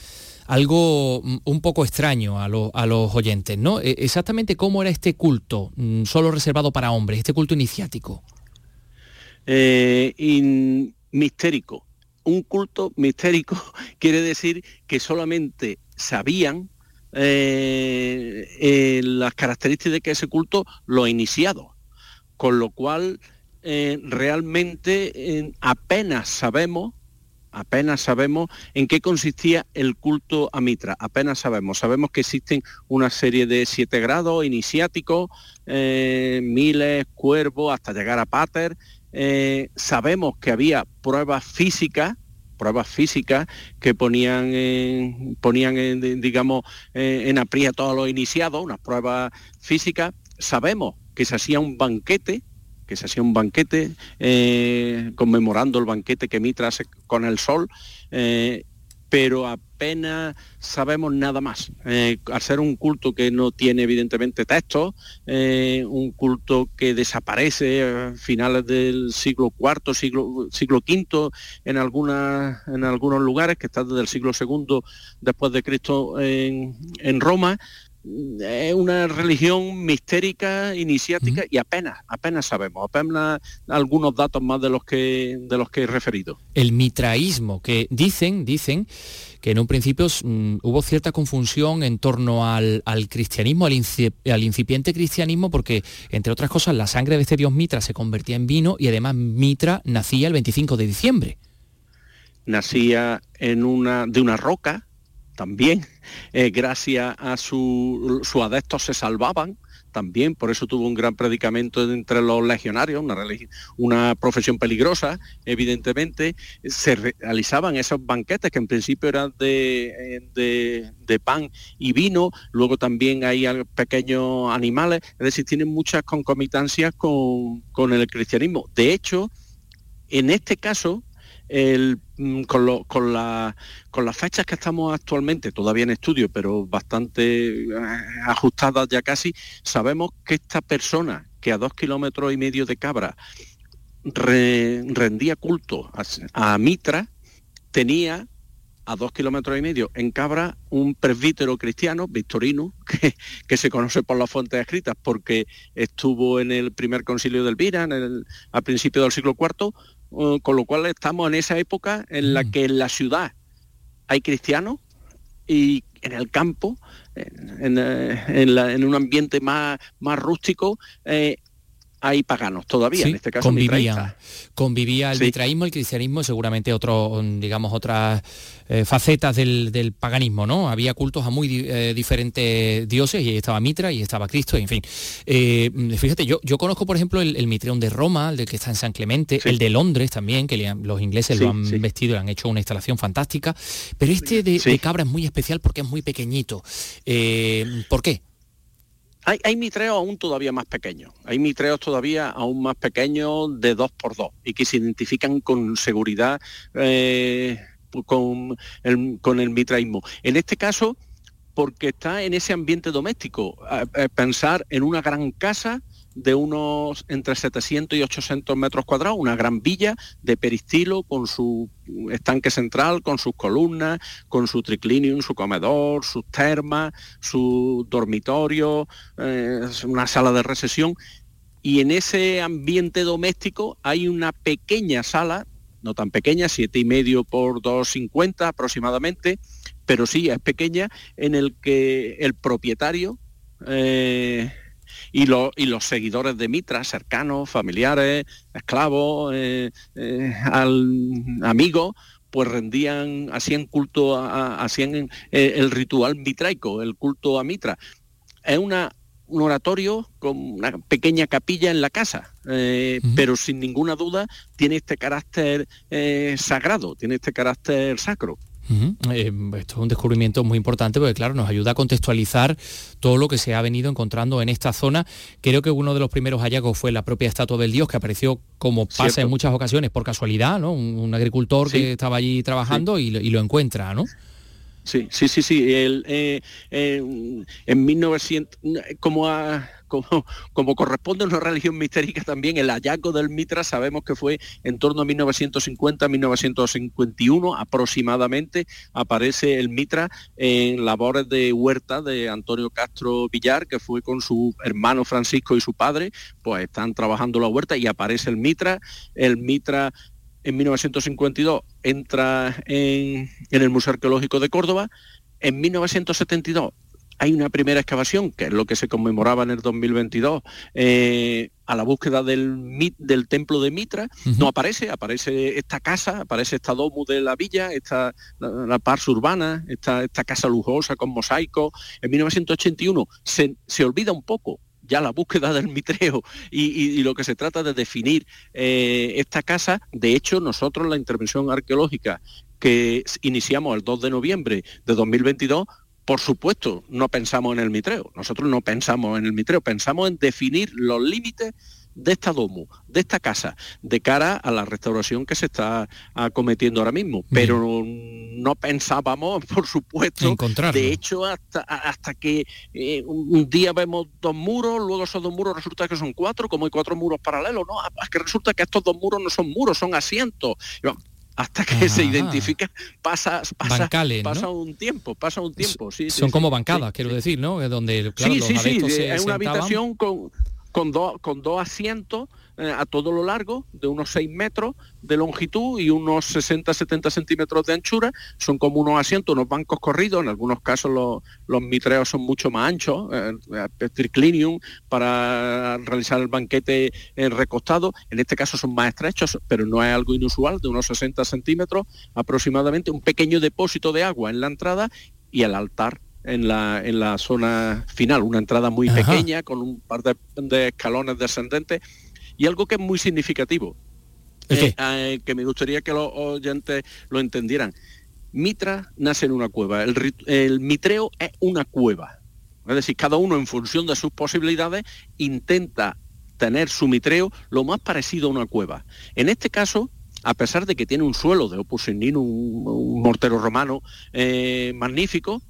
algo 0.50 1.20
un 1.20 1.62
poco 1.62 1.86
extraño 1.86 2.42
a, 2.42 2.48
los 2.48 3.16
oyentes, 3.16 3.56
¿no? 3.56 3.80
E, 3.82 3.92
exactamente 4.00 4.56
cómo 4.56 4.82
era 4.82 4.90
este 4.90 5.14
culto, 5.14 5.72
mm, 5.76 6.06
solo 6.06 6.32
reservado 6.32 6.72
para 6.72 6.90
hombres, 6.90 7.20
este 7.20 7.34
culto 7.34 7.54
iniciático. 7.54 8.24
Eh, 9.46 10.16
mistérico. 11.12 11.86
Un 12.24 12.42
culto 12.42 12.92
mistérico 12.96 13.56
quiere 14.00 14.22
decir 14.22 14.64
que 14.88 15.00
solamente 15.00 15.78
sabían 15.96 16.70
eh, 17.14 18.48
eh, 18.60 19.02
las 19.04 19.36
características 19.36 19.94
de 19.94 20.02
que 20.02 20.12
ese 20.12 20.28
culto 20.28 20.66
lo 20.88 21.06
iniciado. 21.06 21.76
con 22.38 22.58
lo 22.58 22.72
cual 22.72 23.20
eh, 23.62 24.00
realmente 24.02 25.54
apenas 25.60 26.30
sabemos 26.30 26.94
apenas 27.60 28.02
sabemos 28.02 28.48
en 28.74 28.88
qué 28.88 29.02
consistía 29.02 29.66
el 29.74 29.96
culto 29.96 30.50
a 30.54 30.62
Mitra, 30.62 30.96
apenas 31.00 31.40
sabemos. 31.40 31.80
Sabemos 31.80 32.12
que 32.12 32.22
existen 32.22 32.64
una 32.88 33.10
serie 33.10 33.46
de 33.46 33.66
siete 33.66 34.00
grados 34.00 34.46
iniciáticos, 34.46 35.30
eh, 35.66 36.40
miles, 36.44 37.06
cuervos, 37.14 37.74
hasta 37.74 37.94
llegar 37.94 38.20
a 38.20 38.26
Pater. 38.26 38.78
sabemos 39.76 40.38
que 40.40 40.52
había 40.52 40.86
pruebas 41.02 41.44
físicas, 41.44 42.14
pruebas 42.58 42.88
físicas 42.88 43.48
que 43.80 43.96
ponían, 43.96 44.54
en, 44.54 45.36
ponían 45.42 45.76
digamos, 46.22 46.64
en 46.94 47.38
aprieto 47.38 47.90
a 47.90 47.94
los 47.94 48.08
iniciados, 48.08 48.64
unas 48.64 48.80
pruebas 48.80 49.32
físicas. 49.60 50.14
Sabemos 50.38 50.96
que 51.16 51.26
se 51.26 51.36
hacía 51.36 51.60
un 51.60 51.78
banquete, 51.78 52.44
que 52.90 52.96
se 52.96 53.06
hacía 53.06 53.22
un 53.22 53.34
banquete 53.34 53.92
eh, 54.18 55.12
conmemorando 55.14 55.78
el 55.78 55.86
banquete 55.86 56.28
que 56.28 56.40
Mitra 56.40 56.70
hace 56.70 56.86
con 57.06 57.24
el 57.24 57.38
sol, 57.38 57.70
eh, 58.10 58.64
pero 59.10 59.48
apenas 59.48 60.36
sabemos 60.58 61.14
nada 61.14 61.40
más. 61.40 61.72
Eh, 61.86 62.18
al 62.32 62.42
ser 62.42 62.60
un 62.60 62.76
culto 62.76 63.14
que 63.14 63.30
no 63.30 63.52
tiene 63.52 63.84
evidentemente 63.84 64.44
texto, 64.44 64.96
un 65.28 66.12
culto 66.16 66.68
que 66.76 66.96
desaparece 66.96 67.84
a 67.84 68.14
finales 68.16 68.66
del 68.66 69.14
siglo 69.14 69.54
IV, 69.60 69.94
siglo, 69.94 70.48
siglo 70.52 70.78
V 70.78 71.30
en, 71.66 71.78
algunas, 71.78 72.68
en 72.68 72.84
algunos 72.84 73.22
lugares, 73.22 73.58
que 73.58 73.68
está 73.68 73.84
desde 73.84 74.02
el 74.02 74.08
siglo 74.08 74.32
II 74.40 74.80
después 75.22 75.52
de 75.52 75.62
Cristo 75.64 76.20
en, 76.20 76.76
en 77.00 77.20
Roma, 77.20 77.60
es 78.40 78.74
una 78.74 79.08
religión 79.08 79.84
mistérica, 79.86 80.74
iniciática 80.76 81.44
y 81.50 81.58
apenas, 81.58 82.00
apenas 82.08 82.46
sabemos, 82.46 82.86
apenas 82.86 83.42
algunos 83.68 84.16
datos 84.16 84.42
más 84.42 84.62
de 84.62 84.70
los 84.70 84.84
que 84.84 85.38
de 85.40 85.58
los 85.58 85.70
que 85.70 85.84
he 85.84 85.88
referido. 85.88 86.40
El 86.54 86.72
mitraísmo, 86.72 87.62
que 87.62 87.88
dicen, 87.90 88.46
dicen 88.46 88.88
que 89.42 89.52
en 89.52 89.60
un 89.60 89.68
principio 89.68 90.08
mm, 90.08 90.58
hubo 90.64 90.82
cierta 90.82 91.12
confusión 91.12 91.84
en 91.84 92.00
torno 92.00 92.46
al, 92.46 92.84
cristianismo, 93.10 93.66
al, 93.66 93.74
al, 93.74 94.44
incipiente 94.44 94.94
cristianismo, 94.94 95.50
porque, 95.50 95.84
entre 96.10 96.32
otras 96.32 96.50
cosas, 96.50 96.76
la 96.76 96.88
sangre 96.88 97.16
de 97.16 97.22
este 97.24 97.36
dios 97.36 97.52
Mitra 97.52 97.82
se 97.82 97.94
convertía 97.94 98.36
en 98.36 98.48
vino 98.48 98.76
y 98.80 98.88
además 98.88 99.16
Mitra 99.16 99.82
nacía 99.86 100.28
el 100.28 100.34
25 100.34 100.78
de 100.78 100.88
diciembre. 100.88 101.38
Nacía 102.46 103.22
en 103.38 103.64
una, 103.64 104.06
de 104.08 104.22
una 104.22 104.36
roca, 104.36 104.88
también, 105.40 105.86
eh, 106.34 106.50
gracias 106.50 107.16
a 107.18 107.38
sus 107.38 108.28
su 108.28 108.44
adeptos 108.44 108.84
se 108.84 108.94
salvaban, 108.94 109.58
también, 109.94 110.36
por 110.36 110.52
eso 110.52 110.68
tuvo 110.68 110.86
un 110.86 110.94
gran 110.94 111.16
predicamento 111.16 111.90
entre 111.90 112.22
los 112.22 112.46
legionarios, 112.46 113.02
una, 113.02 113.16
una 113.78 114.16
profesión 114.16 114.58
peligrosa, 114.60 115.18
evidentemente, 115.46 116.36
se 116.66 116.96
realizaban 116.96 117.78
esos 117.78 118.06
banquetes 118.06 118.52
que 118.52 118.60
en 118.60 118.68
principio 118.68 119.08
eran 119.08 119.34
de, 119.40 120.20
eh, 120.36 120.92
de, 121.08 121.20
pan 121.20 121.50
y 121.78 121.94
vino, 121.94 122.32
luego 122.52 122.76
también 122.76 123.24
hay 123.24 123.46
pequeños 123.76 124.54
animales, 124.54 125.00
es 125.20 125.26
decir, 125.26 125.46
tienen 125.46 125.70
muchas 125.70 126.04
concomitancias 126.04 126.94
con, 126.98 127.62
con 127.72 127.94
el 127.94 128.06
cristianismo. 128.08 128.70
De 128.76 128.92
hecho, 128.92 129.32
en 130.10 130.32
este 130.32 130.58
caso, 130.58 131.02
Mm, 131.52 132.44
con, 132.44 133.14
las 133.14 134.18
fechas 134.18 134.46
que 134.46 134.54
estamos 134.56 134.94
actualmente, 134.94 135.52
todavía 135.52 135.84
en 135.84 135.90
estudio, 135.90 136.30
pero 136.30 136.66
bastante 136.66 137.64
eh, 137.64 137.68
ajustadas 138.28 138.88
ya 138.88 139.02
casi, 139.02 139.34
sabemos 139.64 140.12
que 140.26 140.36
esta 140.36 140.62
persona 140.62 141.28
que 141.42 141.52
a 141.52 141.58
dos 141.58 141.74
kilómetros 141.74 142.34
y 142.34 142.38
medio 142.38 142.66
de 142.66 142.78
Cabra 142.78 143.16
rendía 144.04 145.36
culto 145.36 145.92
a, 146.34 146.58
Mitra, 146.58 147.10
tenía 147.72 148.28
a 148.86 148.96
dos 148.96 149.12
kilómetros 149.12 149.58
y 149.58 149.62
medio 149.62 149.92
en 149.94 150.12
Cabra 150.12 150.58
un 150.70 150.96
presbítero 150.96 151.58
cristiano, 151.58 152.08
Victorino, 152.08 152.74
que, 153.48 153.58
se 153.58 153.70
conoce 153.70 154.04
por 154.04 154.18
las 154.18 154.30
fuentes 154.30 154.60
escritas 154.60 154.96
porque 155.02 155.48
estuvo 155.74 156.40
en 156.40 156.52
el 156.52 156.74
primer 156.74 157.04
concilio 157.04 157.44
del 157.44 157.56
Vira 157.56 157.84
en 157.84 157.92
el, 157.92 158.26
a 158.52 158.62
principios 158.62 159.04
del 159.04 159.12
siglo 159.12 159.36
IV, 159.40 159.74
con 160.10 160.56
lo 160.56 160.66
cual 160.66 160.86
estamos 160.86 161.28
en 161.28 161.36
esa 161.36 161.58
época 161.58 162.06
en 162.10 162.34
la 162.34 162.44
mm. 162.44 162.52
que 162.52 162.66
en 162.66 162.80
la 162.80 162.90
ciudad 162.90 163.34
hay 164.08 164.22
cristianos 164.22 164.78
y 165.48 165.84
en 166.02 166.14
el 166.14 166.30
campo, 166.30 166.78
en, 167.16 167.78
eh, 167.78 168.78
un 168.86 168.96
ambiente 168.96 169.42
más, 169.42 169.80
más 170.00 170.20
rústico, 170.20 170.80
eh, 171.06 171.38
hay 172.02 172.24
paganos 172.24 172.66
todavía, 172.66 173.08
en 173.08 173.16
este 173.16 173.32
caso 173.32 173.48
convivía, 173.48 174.16
convivía 174.56 175.12
el 175.12 175.20
mitraísmo, 175.20 175.66
el 175.66 175.72
cristianismo, 175.72 176.24
seguramente 176.24 176.74
otro, 176.74 177.22
digamos, 177.40 177.74
otras 177.74 178.22
eh, 178.72 178.86
facetas 178.86 179.36
del, 179.36 179.94
paganismo, 180.00 180.46
¿no? 180.46 180.70
Había 180.70 180.94
cultos 180.94 181.26
a 181.26 181.30
muy 181.30 181.66
eh, 181.68 181.94
diferentes 181.96 182.88
dioses 182.88 183.22
y 183.24 183.36
estaba 183.36 183.60
Mitra 183.60 183.92
y 183.92 184.02
estaba 184.02 184.28
Cristo, 184.28 184.58
en 184.58 184.68
fin. 184.68 184.82
Eh, 185.26 185.72
fíjate, 185.98 186.26
yo, 186.26 186.40
yo 186.44 186.58
conozco, 186.58 186.86
por 186.86 186.96
ejemplo, 186.96 187.20
el, 187.22 187.48
Mitreón 187.48 187.80
de 187.80 187.90
Roma, 187.90 188.30
el 188.30 188.38
de 188.38 188.46
que 188.46 188.58
está 188.58 188.70
en 188.70 188.76
San 188.76 188.92
Clemente, 188.92 189.42
el 189.44 189.58
de 189.58 189.70
Londres 189.70 190.12
también, 190.12 190.46
que 190.46 190.76
los 190.84 191.02
ingleses 191.02 191.40
lo 191.40 191.50
han 191.50 191.82
vestido 191.82 192.16
y 192.16 192.18
han 192.20 192.30
hecho 192.30 192.48
una 192.48 192.60
instalación 192.60 192.98
fantástica, 192.98 193.56
pero 193.98 194.12
este 194.12 194.44
de, 194.44 194.60
de, 194.60 194.80
Cabra 194.80 195.04
es 195.04 195.10
muy 195.10 195.26
especial 195.26 195.60
porque 195.60 195.82
es 195.82 195.88
muy 195.88 196.02
pequeñito. 196.02 196.64
¿Por 197.90 198.02
qué? 198.04 198.22
Hay, 199.26 199.56
mitreos 199.58 199.96
aún 199.96 200.18
todavía 200.18 200.52
más 200.52 200.66
pequeños, 200.66 201.14
hay 201.24 201.38
mitreos 201.38 201.80
todavía 201.80 202.30
aún 202.30 202.64
más 202.64 202.76
pequeños 202.76 203.60
de 203.60 203.76
2 203.76 203.92
por 203.92 204.16
2 204.16 204.30
y 204.44 204.54
que 204.54 204.66
se 204.66 204.78
identifican 204.78 205.40
con 205.42 205.78
seguridad 205.78 206.42
eh, 206.74 207.60
con, 208.06 208.58
el, 208.84 209.20
con 209.22 209.40
el 209.40 209.52
mitraísmo. 209.52 210.02
En 210.24 210.36
este 210.36 210.58
caso, 210.58 210.98
porque 211.54 211.90
está 211.90 212.24
en 212.24 212.34
ese 212.34 212.54
ambiente 212.54 212.92
doméstico, 212.92 213.58
pensar 214.16 214.66
en 214.70 214.84
una 214.84 215.02
gran 215.02 215.32
casa 215.32 215.84
de 216.22 216.36
unos 216.36 217.06
entre 217.08 217.36
700 217.36 217.98
y 217.98 218.04
800 218.04 218.56
metros 218.58 218.86
cuadrados, 218.86 219.18
una 219.18 219.36
gran 219.36 219.62
villa 219.62 219.96
de 220.22 220.36
peristilo 220.36 221.04
con 221.04 221.28
su 221.28 221.70
estanque 222.12 222.52
central, 222.52 223.02
con 223.02 223.18
sus 223.18 223.34
columnas, 223.36 224.00
con 224.28 224.48
su 224.48 224.62
triclinium, 224.62 225.22
su 225.22 225.34
comedor, 225.34 226.04
sus 226.04 226.26
termas, 226.26 226.92
su 227.22 227.88
dormitorio, 227.90 228.88
eh, 229.18 229.62
una 229.86 230.08
sala 230.08 230.32
de 230.32 230.44
recesión. 230.44 230.94
Y 231.62 231.80
en 231.80 231.92
ese 231.92 232.42
ambiente 232.42 233.04
doméstico 233.04 233.78
hay 233.82 234.08
una 234.08 234.32
pequeña 234.32 235.04
sala, 235.04 235.48
no 235.82 235.94
tan 235.94 236.12
pequeña, 236.12 236.50
siete 236.50 236.80
y 236.80 236.86
medio 236.86 237.24
por 237.24 237.62
2,50 237.62 238.48
aproximadamente, 238.48 239.40
pero 239.86 240.06
sí 240.06 240.30
es 240.30 240.40
pequeña, 240.40 240.90
en 241.16 241.34
el 241.34 241.56
que 241.56 242.18
el 242.20 242.34
propietario 242.34 243.18
eh, 243.68 244.52
y, 245.12 245.24
y 245.24 245.66
los 245.66 245.84
seguidores 245.84 246.38
de 246.38 246.48
Mitra, 246.48 246.84
cercanos, 246.84 247.50
familiares, 247.50 248.26
esclavos, 248.54 249.34
eh, 249.36 249.72
eh, 249.96 250.34
amigos, 251.44 251.96
pues 252.30 252.48
rendían, 252.48 253.30
hacían 253.32 253.66
culto, 253.66 254.22
hacían 254.22 255.10
eh, 255.32 255.54
el 255.56 255.72
ritual 255.72 256.16
mitraico, 256.16 256.82
el 256.82 256.96
culto 256.96 257.40
a 257.40 257.44
Mitra. 257.44 257.78
Es 258.44 258.58
una, 258.58 258.96
un 259.26 259.42
oratorio 259.42 260.10
con 260.20 260.38
una 260.38 260.78
pequeña 260.78 261.28
capilla 261.28 261.72
en 261.72 261.82
la 261.82 261.90
casa, 261.90 262.34
pero 263.16 263.36
sin 263.36 263.60
ninguna 263.60 263.96
duda 263.96 264.28
tiene 264.56 264.76
este 264.78 264.98
carácter 264.98 265.68
sagrado, 266.38 266.96
tiene 266.96 267.16
este 267.16 267.34
carácter 267.34 268.00
sacro. 268.00 268.38
Eh, 269.12 269.32
esto 269.58 269.76
es 269.76 269.80
un 269.80 269.88
descubrimiento 269.88 270.44
muy 270.44 270.58
importante 270.58 271.00
porque, 271.00 271.14
claro, 271.14 271.34
nos 271.34 271.50
ayuda 271.50 271.72
a 271.72 271.74
contextualizar 271.74 272.58
todo 273.00 273.18
lo 273.18 273.28
que 273.28 273.38
se 273.38 273.56
ha 273.56 273.62
venido 273.62 273.90
encontrando 273.90 274.42
en 274.42 274.50
esta 274.50 274.74
zona. 274.74 275.06
Creo 275.42 275.62
que 275.62 275.72
uno 275.72 275.94
de 275.94 276.00
los 276.00 276.10
primeros 276.10 276.42
hallazgos 276.42 276.78
fue 276.78 276.92
la 276.92 277.04
propia 277.04 277.28
estatua 277.28 277.58
del 277.58 277.72
dios 277.72 277.88
que 277.88 277.98
apareció 277.98 278.40
como 278.58 278.86
pasa 278.86 279.22
en 279.22 279.30
muchas 279.30 279.54
ocasiones 279.54 279.90
por 279.90 280.04
casualidad, 280.04 280.60
¿no? 280.60 280.72
Un, 280.72 281.14
agricultor 281.14 281.72
que 281.72 281.94
estaba 281.94 282.18
allí 282.18 282.44
trabajando 282.44 283.00
y, 283.00 283.10
lo 283.12 283.40
encuentra, 283.40 283.94
¿no? 283.94 284.06
Sí, 284.90 285.08
sí, 285.12 285.28
sí, 285.28 285.44
sí. 285.44 285.72
El, 285.72 286.04
eh, 286.08 286.42
eh, 286.72 287.04
en 287.68 287.86
1900, 287.86 288.60
como 289.00 289.28
como, 290.54 290.76
corresponde 290.76 291.26
a 291.26 291.28
una 291.28 291.40
religión 291.40 291.78
mistérica 291.78 292.24
también, 292.24 292.58
el 292.58 292.70
hallazgo 292.70 293.12
del 293.12 293.30
Mitra 293.30 293.64
sabemos 293.64 294.04
que 294.04 294.16
fue 294.16 294.40
en 294.64 294.80
torno 294.80 295.02
a 295.02 295.06
1950-1951 295.06 297.56
aproximadamente, 297.58 298.66
aparece 298.94 299.60
el 299.60 299.68
Mitra 299.70 300.10
en 300.38 300.86
labores 300.86 301.28
de 301.28 301.52
huerta 301.54 302.02
de 302.02 302.30
Antonio 302.30 302.70
Castro 302.70 303.28
Villar, 303.30 303.66
que 303.68 303.80
fue 303.80 304.04
con 304.04 304.22
su 304.22 304.56
hermano 304.64 305.04
Francisco 305.06 305.58
y 305.58 305.62
su 305.62 305.74
padre, 305.74 306.12
pues 306.44 306.64
están 306.64 306.94
trabajando 306.94 307.40
la 307.40 307.48
huerta 307.48 307.76
y 307.76 307.88
aparece 307.88 308.30
el 308.30 308.38
Mitra, 308.38 308.80
el 309.16 309.38
Mitra 309.38 309.92
en 310.44 310.58
1952 310.58 311.62
entra 311.84 312.56
en, 312.66 313.30
en 313.52 313.62
el 313.62 313.70
Museo 313.70 313.94
Arqueológico 313.94 314.40
de 314.40 314.50
Córdoba, 314.50 314.90
en 315.40 315.62
1972 315.62 316.74
hay 317.20 317.34
una 317.34 317.50
primera 317.50 317.82
excavación, 317.82 318.32
que 318.32 318.46
es 318.46 318.54
lo 318.54 318.66
que 318.66 318.78
se 318.78 318.88
conmemoraba 318.88 319.44
en 319.44 319.52
el 319.52 319.60
2022, 319.60 320.42
eh, 320.74 321.50
a 321.66 321.76
la 321.76 321.84
búsqueda 321.84 322.24
del, 322.24 322.94
del 322.98 323.28
templo 323.28 323.62
de 323.62 323.72
Mitra, 323.72 324.08
no 324.38 324.48
aparece, 324.48 324.90
aparece 324.90 325.60
esta 325.60 325.82
casa, 325.82 326.22
aparece 326.22 326.56
esta 326.56 326.74
domo 326.74 327.04
de 327.06 327.20
la 327.20 327.36
villa, 327.36 327.74
esta, 327.74 328.16
la, 328.40 328.80
pars 328.80 329.08
urbana, 329.10 329.66
esta, 329.68 330.04
esta 330.04 330.24
casa 330.24 330.48
lujosa 330.48 330.96
con 330.96 331.10
mosaico. 331.10 331.72
En 332.02 332.10
1981 332.10 333.06
se, 333.24 333.56
se 333.68 333.84
olvida 333.84 334.14
un 334.14 334.24
poco 334.24 334.60
ya 334.90 335.00
la 335.00 335.12
búsqueda 335.12 335.54
del 335.54 335.68
mitreo 335.70 336.24
y, 336.52 337.02
lo 337.04 337.14
que 337.14 337.24
se 337.24 337.36
trata 337.36 337.64
de 337.64 337.74
definir 337.74 338.26
eh, 338.54 339.14
esta 339.16 339.42
casa, 339.42 339.82
de 339.94 340.14
hecho 340.14 340.42
nosotros 340.42 340.88
la 340.88 340.98
intervención 340.98 341.50
arqueológica 341.50 342.22
que 342.60 343.06
iniciamos 343.22 343.76
el 343.76 343.84
2 343.84 344.02
de 344.02 344.10
noviembre 344.10 344.64
de 344.86 344.96
2022 344.96 345.66
por 346.10 346.20
supuesto, 346.20 346.84
no 346.90 347.08
pensamos 347.08 347.54
en 347.54 347.60
el 347.60 347.70
mitreo. 347.70 348.12
Nosotros 348.16 348.50
no 348.50 348.62
pensamos 348.62 349.20
en 349.20 349.28
el 349.28 349.34
mitreo, 349.34 349.62
pensamos 349.62 350.10
en 350.10 350.18
definir 350.18 350.72
los 350.74 351.00
límites 351.00 351.54
de 352.04 352.14
esta 352.14 352.32
domo, 352.32 352.68
de 352.88 353.02
esta 353.02 353.20
casa, 353.20 353.56
de 353.82 354.00
cara 354.00 354.36
a 354.36 354.52
la 354.52 354.66
restauración 354.66 355.26
que 355.26 355.36
se 355.36 355.46
está 355.46 355.88
acometiendo 356.14 356.82
ahora 356.82 356.92
mismo. 356.92 357.24
Pero 357.32 357.84
no 357.86 358.56
pensábamos, 358.56 359.46
por 359.54 359.68
supuesto, 359.68 360.36
de 360.74 360.92
hecho, 360.92 361.26
hasta, 361.26 361.62
hasta 361.62 362.14
que 362.14 362.46
eh, 362.74 363.04
un 363.06 363.50
día 363.50 363.74
vemos 363.74 364.08
dos 364.22 364.36
muros, 364.36 364.80
luego 364.80 365.04
esos 365.04 365.22
dos 365.22 365.34
muros 365.34 365.56
resulta 365.56 365.88
que 365.88 365.96
son 365.96 366.14
cuatro, 366.14 366.48
como 366.48 366.66
hay 366.66 366.72
cuatro 366.72 366.96
muros 366.96 367.20
paralelos, 367.20 367.64
no, 367.68 367.76
es 368.02 368.10
que 368.10 368.20
resulta 368.20 368.54
que 368.54 368.64
estos 368.64 368.84
dos 368.84 368.96
muros 368.96 369.22
no 369.22 369.30
son 369.30 369.50
muros, 369.50 369.78
son 369.78 369.94
asientos. 369.94 370.56
Hasta 371.36 371.64
que 371.64 371.88
se 371.88 372.04
identifica, 372.04 372.70
pasa, 373.02 373.42
pasa, 373.56 373.90
pasa 374.24 374.50
un 374.50 374.76
tiempo, 374.76 375.16
pasa 375.16 375.40
un 375.40 375.54
tiempo. 375.54 375.90
Sí, 375.90 376.10
Son 376.10 376.32
como 376.32 376.50
bancadas, 376.50 376.92
quiero 376.92 377.14
decir, 377.14 377.40
¿no? 377.40 377.68
Donde, 377.70 378.12
claro, 378.14 378.34
sí, 378.34 378.58
sí, 378.58 378.82
sí, 378.82 379.04
es 379.04 379.24
una 379.24 379.36
habitación 379.36 379.96
con, 379.96 380.32
con, 380.72 380.92
con 381.20 381.42
dos 381.42 381.62
asientos 381.62 382.30
eh, 382.58 382.74
a 382.78 382.86
todo 382.86 383.14
lo 383.14 383.24
largo, 383.24 383.66
de 383.72 383.88
unos 383.88 384.10
6 384.10 384.30
metros 384.30 384.76
de 385.02 385.16
longitud 385.16 385.80
y 385.80 385.90
unos 385.90 386.36
60-70 386.36 387.10
centímetros 387.10 387.66
de 387.66 387.74
anchura. 387.74 388.12
Son 388.38 388.58
como 388.58 388.82
unos 388.82 389.00
asientos, 389.00 389.32
unos 389.34 389.48
bancos 389.48 389.80
corridos. 389.80 390.22
En 390.22 390.28
algunos 390.28 390.60
casos 390.62 390.92
los, 390.92 391.24
los 391.48 391.62
mitreos 391.62 392.10
son 392.10 392.20
mucho 392.20 392.52
más 392.52 392.68
anchos, 392.68 393.10
eh, 393.14 393.32
eh, 393.80 393.90
triclinium, 393.90 394.60
para 394.90 395.78
realizar 395.78 396.20
el 396.20 396.28
banquete 396.28 396.92
recostado. 397.16 397.94
En 398.10 398.20
este 398.20 398.36
caso 398.36 398.58
son 398.58 398.76
más 398.76 398.90
estrechos, 398.90 399.38
pero 399.48 399.66
no 399.66 399.82
es 399.82 399.94
algo 399.94 400.14
inusual, 400.14 400.60
de 400.60 400.68
unos 400.68 400.88
60 400.88 401.24
centímetros 401.24 401.88
aproximadamente. 402.14 402.92
Un 402.92 403.02
pequeño 403.02 403.40
depósito 403.40 403.94
de 403.94 404.04
agua 404.04 404.32
en 404.32 404.42
la 404.42 404.48
entrada 404.48 404.90
y 405.32 405.44
el 405.44 405.56
altar 405.56 406.02
en 406.24 406.48
la, 406.48 406.82
en 406.84 407.00
la 407.00 407.18
zona 407.18 407.86
final, 407.94 408.24
una 408.24 408.40
entrada 408.40 408.70
muy 408.70 408.90
pequeña 408.90 409.44
con 409.44 409.60
un 409.60 409.80
par 409.80 410.02
de 410.04 410.68
escalones 410.68 411.18
descendentes 411.18 411.82
y 412.38 412.46
algo 412.46 412.66
que 412.66 412.76
es 412.76 412.82
muy 412.82 413.00
significativo, 413.00 413.76
eh, 414.50 414.74
eh, 414.78 415.20
que 415.24 415.36
me 415.36 415.46
gustaría 415.46 415.82
que 415.82 415.92
los 415.92 416.10
oyentes 416.14 416.84
lo 417.10 417.20
entendieran. 417.20 417.74
Mitra 418.32 418.92
nace 418.96 419.26
en 419.26 419.32
una 419.32 419.50
cueva, 419.50 419.84
el, 419.84 420.14
el 420.28 420.60
mitreo 420.60 421.12
es 421.20 421.32
una 421.40 421.66
cueva. 421.66 422.20
Es 422.68 422.76
decir, 422.76 422.96
cada 422.96 423.18
uno 423.18 423.36
en 423.36 423.48
función 423.48 423.88
de 423.88 423.96
sus 423.96 424.12
posibilidades 424.12 424.84
intenta 425.18 425.98
tener 426.38 426.70
su 426.70 426.88
mitreo 426.88 427.32
lo 427.50 427.64
más 427.64 427.80
parecido 427.80 428.28
a 428.28 428.32
una 428.32 428.46
cueva. 428.46 428.86
En 429.16 429.28
este 429.30 429.50
caso, 429.50 429.90
a 430.24 430.34
pesar 430.34 430.66
de 430.66 430.76
que 430.76 430.86
tiene 430.86 431.04
un 431.04 431.14
suelo 431.14 431.50
de 431.50 431.58
opus 431.58 431.88
un, 431.88 432.04
un 432.16 433.02
mortero 433.02 433.40
romano 433.40 433.82
eh, 434.14 434.74
magnífico, 434.76 435.42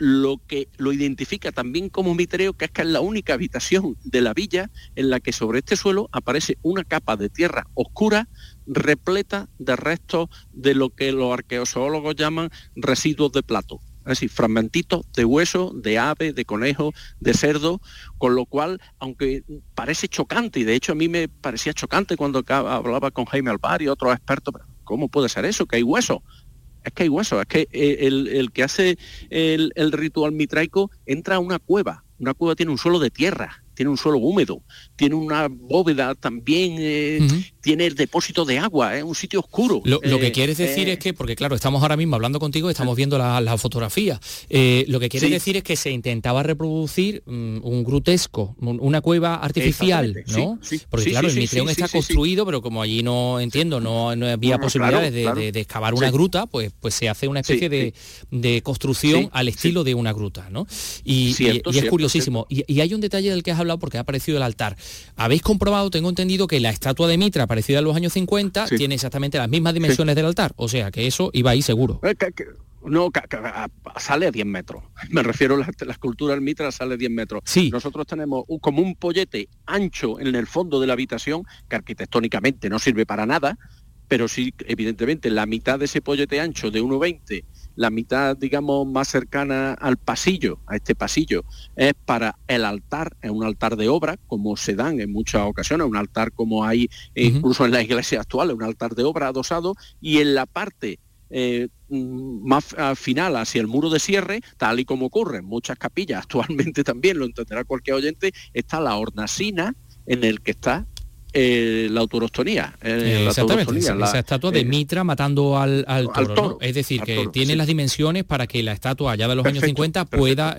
lo 0.00 0.40
que 0.46 0.68
lo 0.78 0.94
identifica 0.94 1.52
también 1.52 1.90
como 1.90 2.14
mitreo, 2.14 2.54
que 2.54 2.64
es 2.64 2.70
que 2.70 2.80
es 2.80 2.88
la 2.88 3.00
única 3.00 3.34
habitación 3.34 3.98
de 4.02 4.22
la 4.22 4.32
villa 4.32 4.70
en 4.96 5.10
la 5.10 5.20
que 5.20 5.30
sobre 5.30 5.58
este 5.58 5.76
suelo 5.76 6.08
aparece 6.10 6.56
una 6.62 6.84
capa 6.84 7.18
de 7.18 7.28
tierra 7.28 7.66
oscura 7.74 8.26
repleta 8.66 9.50
de 9.58 9.76
restos 9.76 10.30
de 10.54 10.74
lo 10.74 10.88
que 10.88 11.12
los 11.12 11.30
arqueozoólogos 11.34 12.16
llaman 12.16 12.48
residuos 12.76 13.30
de 13.32 13.42
plato. 13.42 13.82
Es 14.00 14.18
decir, 14.18 14.30
fragmentitos 14.30 15.02
de 15.12 15.26
hueso, 15.26 15.70
de 15.74 15.98
ave, 15.98 16.32
de 16.32 16.46
conejo, 16.46 16.94
de 17.20 17.34
cerdo, 17.34 17.82
con 18.16 18.34
lo 18.34 18.46
cual, 18.46 18.80
aunque 19.00 19.44
parece 19.74 20.08
chocante, 20.08 20.60
y 20.60 20.64
de 20.64 20.76
hecho 20.76 20.92
a 20.92 20.94
mí 20.94 21.10
me 21.10 21.28
parecía 21.28 21.74
chocante 21.74 22.16
cuando 22.16 22.42
hablaba 22.48 23.10
con 23.10 23.26
Jaime 23.26 23.50
Alvar 23.50 23.82
y 23.82 23.88
otros 23.88 24.14
expertos, 24.14 24.54
¿cómo 24.84 25.10
puede 25.10 25.28
ser 25.28 25.44
eso? 25.44 25.66
Que 25.66 25.76
hay 25.76 25.82
hueso 25.82 26.22
es 26.84 26.92
que 26.92 27.04
hay 27.04 27.08
huesos, 27.08 27.40
es 27.40 27.46
que 27.46 27.68
eh, 27.72 28.06
el, 28.06 28.50
que 28.52 28.62
hace 28.62 28.98
el, 29.30 29.72
el, 29.74 29.92
ritual 29.92 30.32
mitraico 30.32 30.90
entra 31.06 31.36
a 31.36 31.38
una 31.38 31.58
cueva, 31.58 32.04
una 32.18 32.34
cueva 32.34 32.54
tiene 32.54 32.72
un 32.72 32.78
suelo 32.78 32.98
de 32.98 33.10
tierra, 33.10 33.62
tiene 33.74 33.90
un 33.90 33.96
suelo 33.96 34.18
húmedo, 34.18 34.62
tiene 34.96 35.14
una 35.14 35.48
bóveda 35.48 36.14
también, 36.14 36.76
eh, 36.78 37.20
tiene 37.60 37.86
el 37.86 37.94
depósito 37.94 38.44
de 38.44 38.58
agua, 38.58 38.96
es 38.96 39.02
un 39.02 39.14
sitio 39.14 39.40
oscuro. 39.40 39.80
Lo, 39.84 40.00
que 40.00 40.26
eh, 40.26 40.32
quieres 40.32 40.58
decir 40.58 40.88
es 40.88 40.98
que, 40.98 41.14
porque 41.14 41.36
claro, 41.36 41.54
estamos 41.54 41.82
ahora 41.82 41.96
mismo 41.96 42.16
hablando 42.16 42.38
contigo, 42.40 42.70
estamos 42.70 42.96
viendo 42.96 43.18
la, 43.18 43.40
la 43.40 43.56
fotografía, 43.58 44.20
lo 44.50 45.00
que 45.00 45.08
quieres 45.08 45.30
decir 45.30 45.56
es 45.56 45.62
que 45.62 45.76
se 45.76 45.90
intentaba 45.90 46.42
reproducir 46.42 47.22
mm, 47.26 47.58
un 47.62 47.84
grutesco, 47.84 48.54
una 48.60 49.00
cueva 49.00 49.36
artificial, 49.36 50.24
¿no? 50.28 50.58
porque 50.88 51.10
claro, 51.10 51.28
el 51.28 51.36
mitreón 51.36 51.68
está 51.68 51.88
construido, 51.88 52.44
pero 52.46 52.62
como 52.62 52.82
allí 52.82 53.02
no 53.02 53.40
entiendo, 53.40 53.80
no, 53.80 54.10
había 54.10 54.58
posibilidades 54.58 55.12
de, 55.12 55.60
excavar 55.60 55.94
una 55.94 56.10
gruta, 56.10 56.46
pues, 56.46 56.72
pues 56.80 56.94
se 56.94 57.08
hace 57.08 57.28
una 57.28 57.40
especie 57.40 57.68
de, 57.68 58.62
construcción 58.62 59.28
al 59.32 59.48
estilo 59.48 59.84
de 59.84 59.94
una 59.94 60.12
gruta, 60.12 60.48
¿no? 60.50 60.66
Y, 61.04 61.34
es 61.40 61.84
curiosísimo. 61.86 62.46
Y, 62.48 62.80
hay 62.80 62.94
un 62.94 63.00
detalle 63.00 63.30
del 63.30 63.42
que 63.42 63.52
has 63.52 63.59
hablado 63.60 63.78
porque 63.78 63.98
ha 63.98 64.02
aparecido 64.02 64.36
el 64.36 64.42
altar. 64.42 64.76
Habéis 65.16 65.42
comprobado, 65.42 65.90
tengo 65.90 66.08
entendido, 66.08 66.46
que 66.46 66.60
la 66.60 66.70
estatua 66.70 67.08
de 67.08 67.18
Mitra, 67.18 67.46
parecida 67.46 67.78
en 67.78 67.84
los 67.84 67.96
años 67.96 68.12
50, 68.12 68.66
tiene 68.66 68.94
exactamente 68.94 69.38
las 69.38 69.48
mismas 69.48 69.74
dimensiones 69.74 70.16
del 70.16 70.26
altar. 70.26 70.52
O 70.56 70.68
sea, 70.68 70.90
que 70.90 71.06
eso 71.06 71.30
iba 71.32 71.50
ahí 71.50 71.62
seguro. 71.62 72.00
Eh, 72.02 72.16
no, 72.84 73.10
sale 73.96 74.26
a 74.26 74.30
10 74.30 74.46
metros. 74.46 74.82
Me 75.10 75.22
refiero 75.22 75.56
a 75.56 75.58
la, 75.58 75.92
escultura 75.92 76.34
del 76.34 76.42
Mitra, 76.42 76.72
sale 76.72 76.94
a 76.94 76.96
10 76.96 77.10
metros. 77.10 77.42
Sí. 77.44 77.70
Nosotros 77.70 78.06
tenemos 78.06 78.44
como 78.60 78.82
un 78.82 78.96
pollete 78.96 79.48
ancho 79.66 80.18
en 80.18 80.34
el 80.34 80.46
fondo 80.46 80.80
de 80.80 80.86
la 80.86 80.94
habitación, 80.94 81.44
que 81.68 81.76
arquitectónicamente 81.76 82.68
no 82.68 82.78
sirve 82.78 83.06
para 83.06 83.26
nada, 83.26 83.58
pero 84.08 84.26
sí, 84.28 84.52
evidentemente, 84.66 85.30
la 85.30 85.46
mitad 85.46 85.78
de 85.78 85.84
ese 85.84 86.00
pollete 86.00 86.40
ancho 86.40 86.70
de 86.70 86.82
1,20 86.82 87.44
la 87.80 87.88
mitad, 87.88 88.36
digamos, 88.36 88.86
más 88.86 89.08
cercana 89.08 89.72
al 89.72 89.96
pasillo, 89.96 90.58
a 90.66 90.76
este 90.76 90.94
pasillo, 90.94 91.46
es 91.76 91.94
para 92.04 92.36
el 92.46 92.66
altar, 92.66 93.16
es 93.22 93.30
un 93.30 93.42
altar 93.42 93.74
de 93.76 93.88
obra, 93.88 94.18
como 94.26 94.54
se 94.58 94.74
dan 94.74 95.00
en 95.00 95.10
muchas 95.10 95.46
ocasiones, 95.46 95.86
un 95.86 95.96
altar 95.96 96.30
como 96.32 96.62
hay 96.62 96.90
incluso 97.14 97.64
en 97.64 97.70
la 97.70 97.82
iglesia 97.82 98.20
actual, 98.20 98.52
un 98.52 98.62
altar 98.62 98.94
de 98.94 99.02
obra 99.04 99.28
adosado, 99.28 99.76
y 99.98 100.18
en 100.18 100.34
la 100.34 100.44
parte 100.44 100.98
eh, 101.30 101.68
más 101.88 102.76
final 102.96 103.36
hacia 103.36 103.62
el 103.62 103.66
muro 103.66 103.88
de 103.88 103.98
cierre, 103.98 104.42
tal 104.58 104.78
y 104.78 104.84
como 104.84 105.06
ocurre 105.06 105.38
en 105.38 105.46
muchas 105.46 105.78
capillas, 105.78 106.18
actualmente 106.24 106.84
también 106.84 107.18
lo 107.18 107.24
entenderá 107.24 107.64
cualquier 107.64 107.96
oyente, 107.96 108.32
está 108.52 108.78
la 108.78 108.94
hornacina 108.96 109.74
en 110.04 110.24
el 110.24 110.42
que 110.42 110.50
está 110.50 110.86
eh, 111.32 111.88
la 111.90 112.00
autorostonía. 112.00 112.76
Eh, 112.82 113.26
Exactamente, 113.28 113.78
esa, 113.78 114.18
estatua 114.18 114.50
de 114.50 114.60
eh, 114.60 114.64
Mitra 114.64 115.04
matando 115.04 115.58
al, 115.58 115.84
toro. 116.12 116.58
Es 116.60 116.74
decir, 116.74 117.02
que 117.02 117.28
tiene 117.32 117.54
las 117.54 117.66
dimensiones 117.66 118.24
para 118.24 118.46
que 118.46 118.62
la 118.62 118.72
estatua 118.72 119.12
allá 119.12 119.28
de 119.28 119.34
los 119.36 119.46
años 119.46 119.64
50 119.64 120.06
pueda 120.06 120.56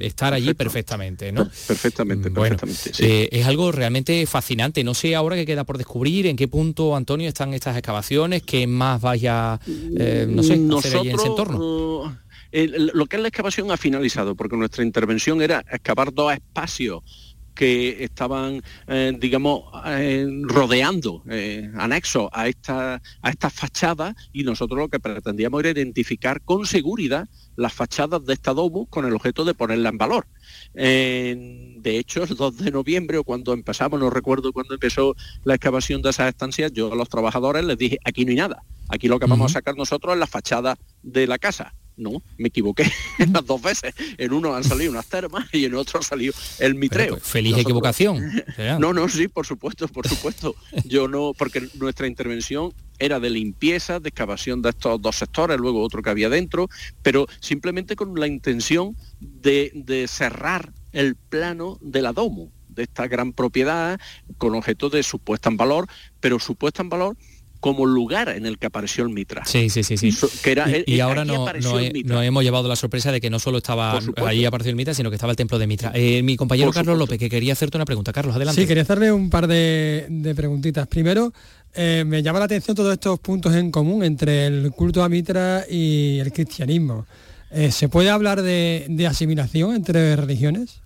estar 0.00 0.34
allí 0.34 0.52
perfectamente. 0.54 1.32
¿no? 1.32 1.44
Perfectamente, 1.66 2.28
bueno, 2.28 2.56
es 2.98 3.46
algo 3.46 3.72
realmente 3.72 4.26
fascinante. 4.26 4.84
No 4.84 4.94
sé 4.94 5.14
ahora 5.14 5.36
qué 5.36 5.46
queda 5.46 5.64
por 5.64 5.78
descubrir, 5.78 6.26
en 6.26 6.36
qué 6.36 6.48
punto, 6.48 6.94
Antonio, 6.94 7.28
están 7.28 7.54
estas 7.54 7.76
excavaciones, 7.76 8.42
qué 8.42 8.66
más 8.66 9.00
vaya, 9.00 9.58
no 9.66 10.42
sé, 10.42 10.60
hacer 10.78 10.96
en 11.06 11.14
ese 11.14 11.26
entorno. 11.28 12.16
lo 12.52 13.06
que 13.06 13.16
es 13.16 13.22
la 13.22 13.28
excavación 13.28 13.70
ha 13.70 13.76
finalizado, 13.76 14.34
porque 14.34 14.56
nuestra 14.56 14.84
intervención 14.84 15.40
era 15.40 15.64
excavar 15.70 16.12
dos 16.12 16.32
espacios 16.32 17.29
que 17.54 18.04
estaban, 18.04 18.62
eh, 18.86 19.12
digamos, 19.18 19.64
eh, 19.86 20.26
rodeando, 20.42 21.22
eh, 21.28 21.70
anexo 21.76 22.30
a 22.32 22.48
esta, 22.48 23.02
a 23.22 23.30
estas 23.30 23.52
fachadas 23.52 24.14
y 24.32 24.44
nosotros 24.44 24.78
lo 24.78 24.88
que 24.88 25.00
pretendíamos 25.00 25.60
era 25.60 25.70
identificar 25.70 26.40
con 26.42 26.66
seguridad 26.66 27.28
las 27.56 27.72
fachadas 27.72 28.24
de 28.24 28.32
esta 28.32 28.54
domus 28.54 28.88
con 28.88 29.04
el 29.04 29.14
objeto 29.14 29.44
de 29.44 29.54
ponerla 29.54 29.90
en 29.90 29.98
valor. 29.98 30.26
de 30.72 31.98
hecho, 31.98 32.24
el 32.24 32.34
2 32.34 32.58
de 32.58 32.70
noviembre 32.70 33.18
o 33.18 33.24
cuando 33.24 33.52
empezamos, 33.52 34.00
no 34.00 34.10
recuerdo 34.10 34.52
cuándo 34.52 34.74
empezó 34.74 35.14
la 35.44 35.54
excavación 35.54 36.02
de 36.02 36.10
esas 36.10 36.28
estancias, 36.28 36.72
yo 36.72 36.92
a 36.92 36.96
los 36.96 37.08
trabajadores 37.08 37.64
les 37.64 37.78
dije, 37.78 37.98
aquí 38.04 38.24
no 38.24 38.30
hay 38.30 38.36
nada, 38.36 38.62
aquí 38.88 39.08
lo 39.08 39.18
que 39.18 39.26
vamos 39.26 39.50
a 39.50 39.54
sacar 39.54 39.76
nosotros 39.76 40.14
es 40.14 40.20
la 40.20 40.26
fachada 40.26 40.76
de 41.02 41.26
la 41.26 41.38
casa 41.38 41.74
no, 42.00 42.22
me 42.38 42.48
equivoqué 42.48 42.90
las 43.32 43.44
dos 43.46 43.62
veces. 43.62 43.94
En 44.18 44.32
uno 44.32 44.54
han 44.54 44.64
salido 44.64 44.90
unas 44.90 45.06
termas 45.06 45.48
y 45.52 45.64
en 45.64 45.74
otro 45.74 46.00
ha 46.00 46.02
salido 46.02 46.34
el 46.58 46.74
mitreo. 46.74 47.10
Pues, 47.10 47.22
feliz 47.22 47.56
equivocación. 47.58 48.42
no, 48.78 48.92
no, 48.92 49.08
sí, 49.08 49.28
por 49.28 49.46
supuesto, 49.46 49.86
por 49.88 50.08
supuesto. 50.08 50.54
Yo 50.84 51.08
no, 51.08 51.32
porque 51.36 51.68
nuestra 51.74 52.06
intervención 52.06 52.72
era 52.98 53.20
de 53.20 53.30
limpieza, 53.30 54.00
de 54.00 54.08
excavación 54.10 54.62
de 54.62 54.70
estos 54.70 55.00
dos 55.00 55.16
sectores, 55.16 55.58
luego 55.58 55.82
otro 55.82 56.02
que 56.02 56.10
había 56.10 56.28
dentro, 56.28 56.68
pero 57.02 57.26
simplemente 57.40 57.96
con 57.96 58.18
la 58.18 58.26
intención 58.26 58.96
de, 59.20 59.72
de 59.74 60.06
cerrar 60.06 60.72
el 60.92 61.16
plano 61.16 61.78
de 61.80 62.02
la 62.02 62.12
domo, 62.12 62.50
de 62.68 62.84
esta 62.84 63.06
gran 63.08 63.32
propiedad, 63.32 63.98
con 64.38 64.54
objeto 64.54 64.90
de 64.90 65.02
su 65.02 65.18
puesta 65.18 65.48
en 65.48 65.56
valor, 65.56 65.86
pero 66.20 66.38
su 66.38 66.56
puesta 66.56 66.82
en 66.82 66.88
valor 66.88 67.16
como 67.60 67.86
lugar 67.86 68.30
en 68.30 68.46
el 68.46 68.58
que 68.58 68.66
apareció 68.66 69.04
el 69.04 69.10
Mitra. 69.10 69.44
Sí, 69.44 69.70
sí, 69.70 69.82
sí. 69.82 69.96
sí. 69.96 70.10
Que 70.42 70.52
era, 70.52 70.66
y, 70.70 70.84
y 70.86 71.00
ahora 71.00 71.24
no, 71.24 71.46
no, 71.46 71.80
no, 72.04 72.22
hemos 72.22 72.42
llevado 72.42 72.68
la 72.68 72.76
sorpresa 72.76 73.12
de 73.12 73.20
que 73.20 73.30
no 73.30 73.38
solo 73.38 73.58
estaba 73.58 73.98
ahí 74.16 74.44
apareció 74.44 74.70
el 74.70 74.76
Mitra, 74.76 74.94
sino 74.94 75.10
que 75.10 75.16
estaba 75.16 75.30
el 75.32 75.36
templo 75.36 75.58
de 75.58 75.66
Mitra. 75.66 75.92
Eh, 75.94 76.22
mi 76.22 76.36
compañero 76.36 76.70
Carlos 76.72 76.98
López, 76.98 77.18
que 77.18 77.30
quería 77.30 77.52
hacerte 77.52 77.76
una 77.76 77.84
pregunta. 77.84 78.12
Carlos, 78.12 78.34
adelante. 78.34 78.60
Sí, 78.60 78.66
quería 78.66 78.82
hacerle 78.82 79.12
un 79.12 79.30
par 79.30 79.46
de, 79.46 80.06
de 80.08 80.34
preguntitas. 80.34 80.86
Primero, 80.88 81.32
eh, 81.74 82.04
me 82.06 82.22
llama 82.22 82.38
la 82.38 82.46
atención 82.46 82.74
todos 82.74 82.92
estos 82.92 83.20
puntos 83.20 83.54
en 83.54 83.70
común 83.70 84.02
entre 84.02 84.46
el 84.46 84.72
culto 84.72 85.04
a 85.04 85.08
Mitra 85.08 85.64
y 85.68 86.18
el 86.18 86.32
cristianismo. 86.32 87.06
Eh, 87.50 87.70
¿Se 87.70 87.88
puede 87.88 88.10
hablar 88.10 88.42
de, 88.42 88.86
de 88.88 89.06
asimilación 89.06 89.74
entre 89.74 90.16
religiones? 90.16 90.80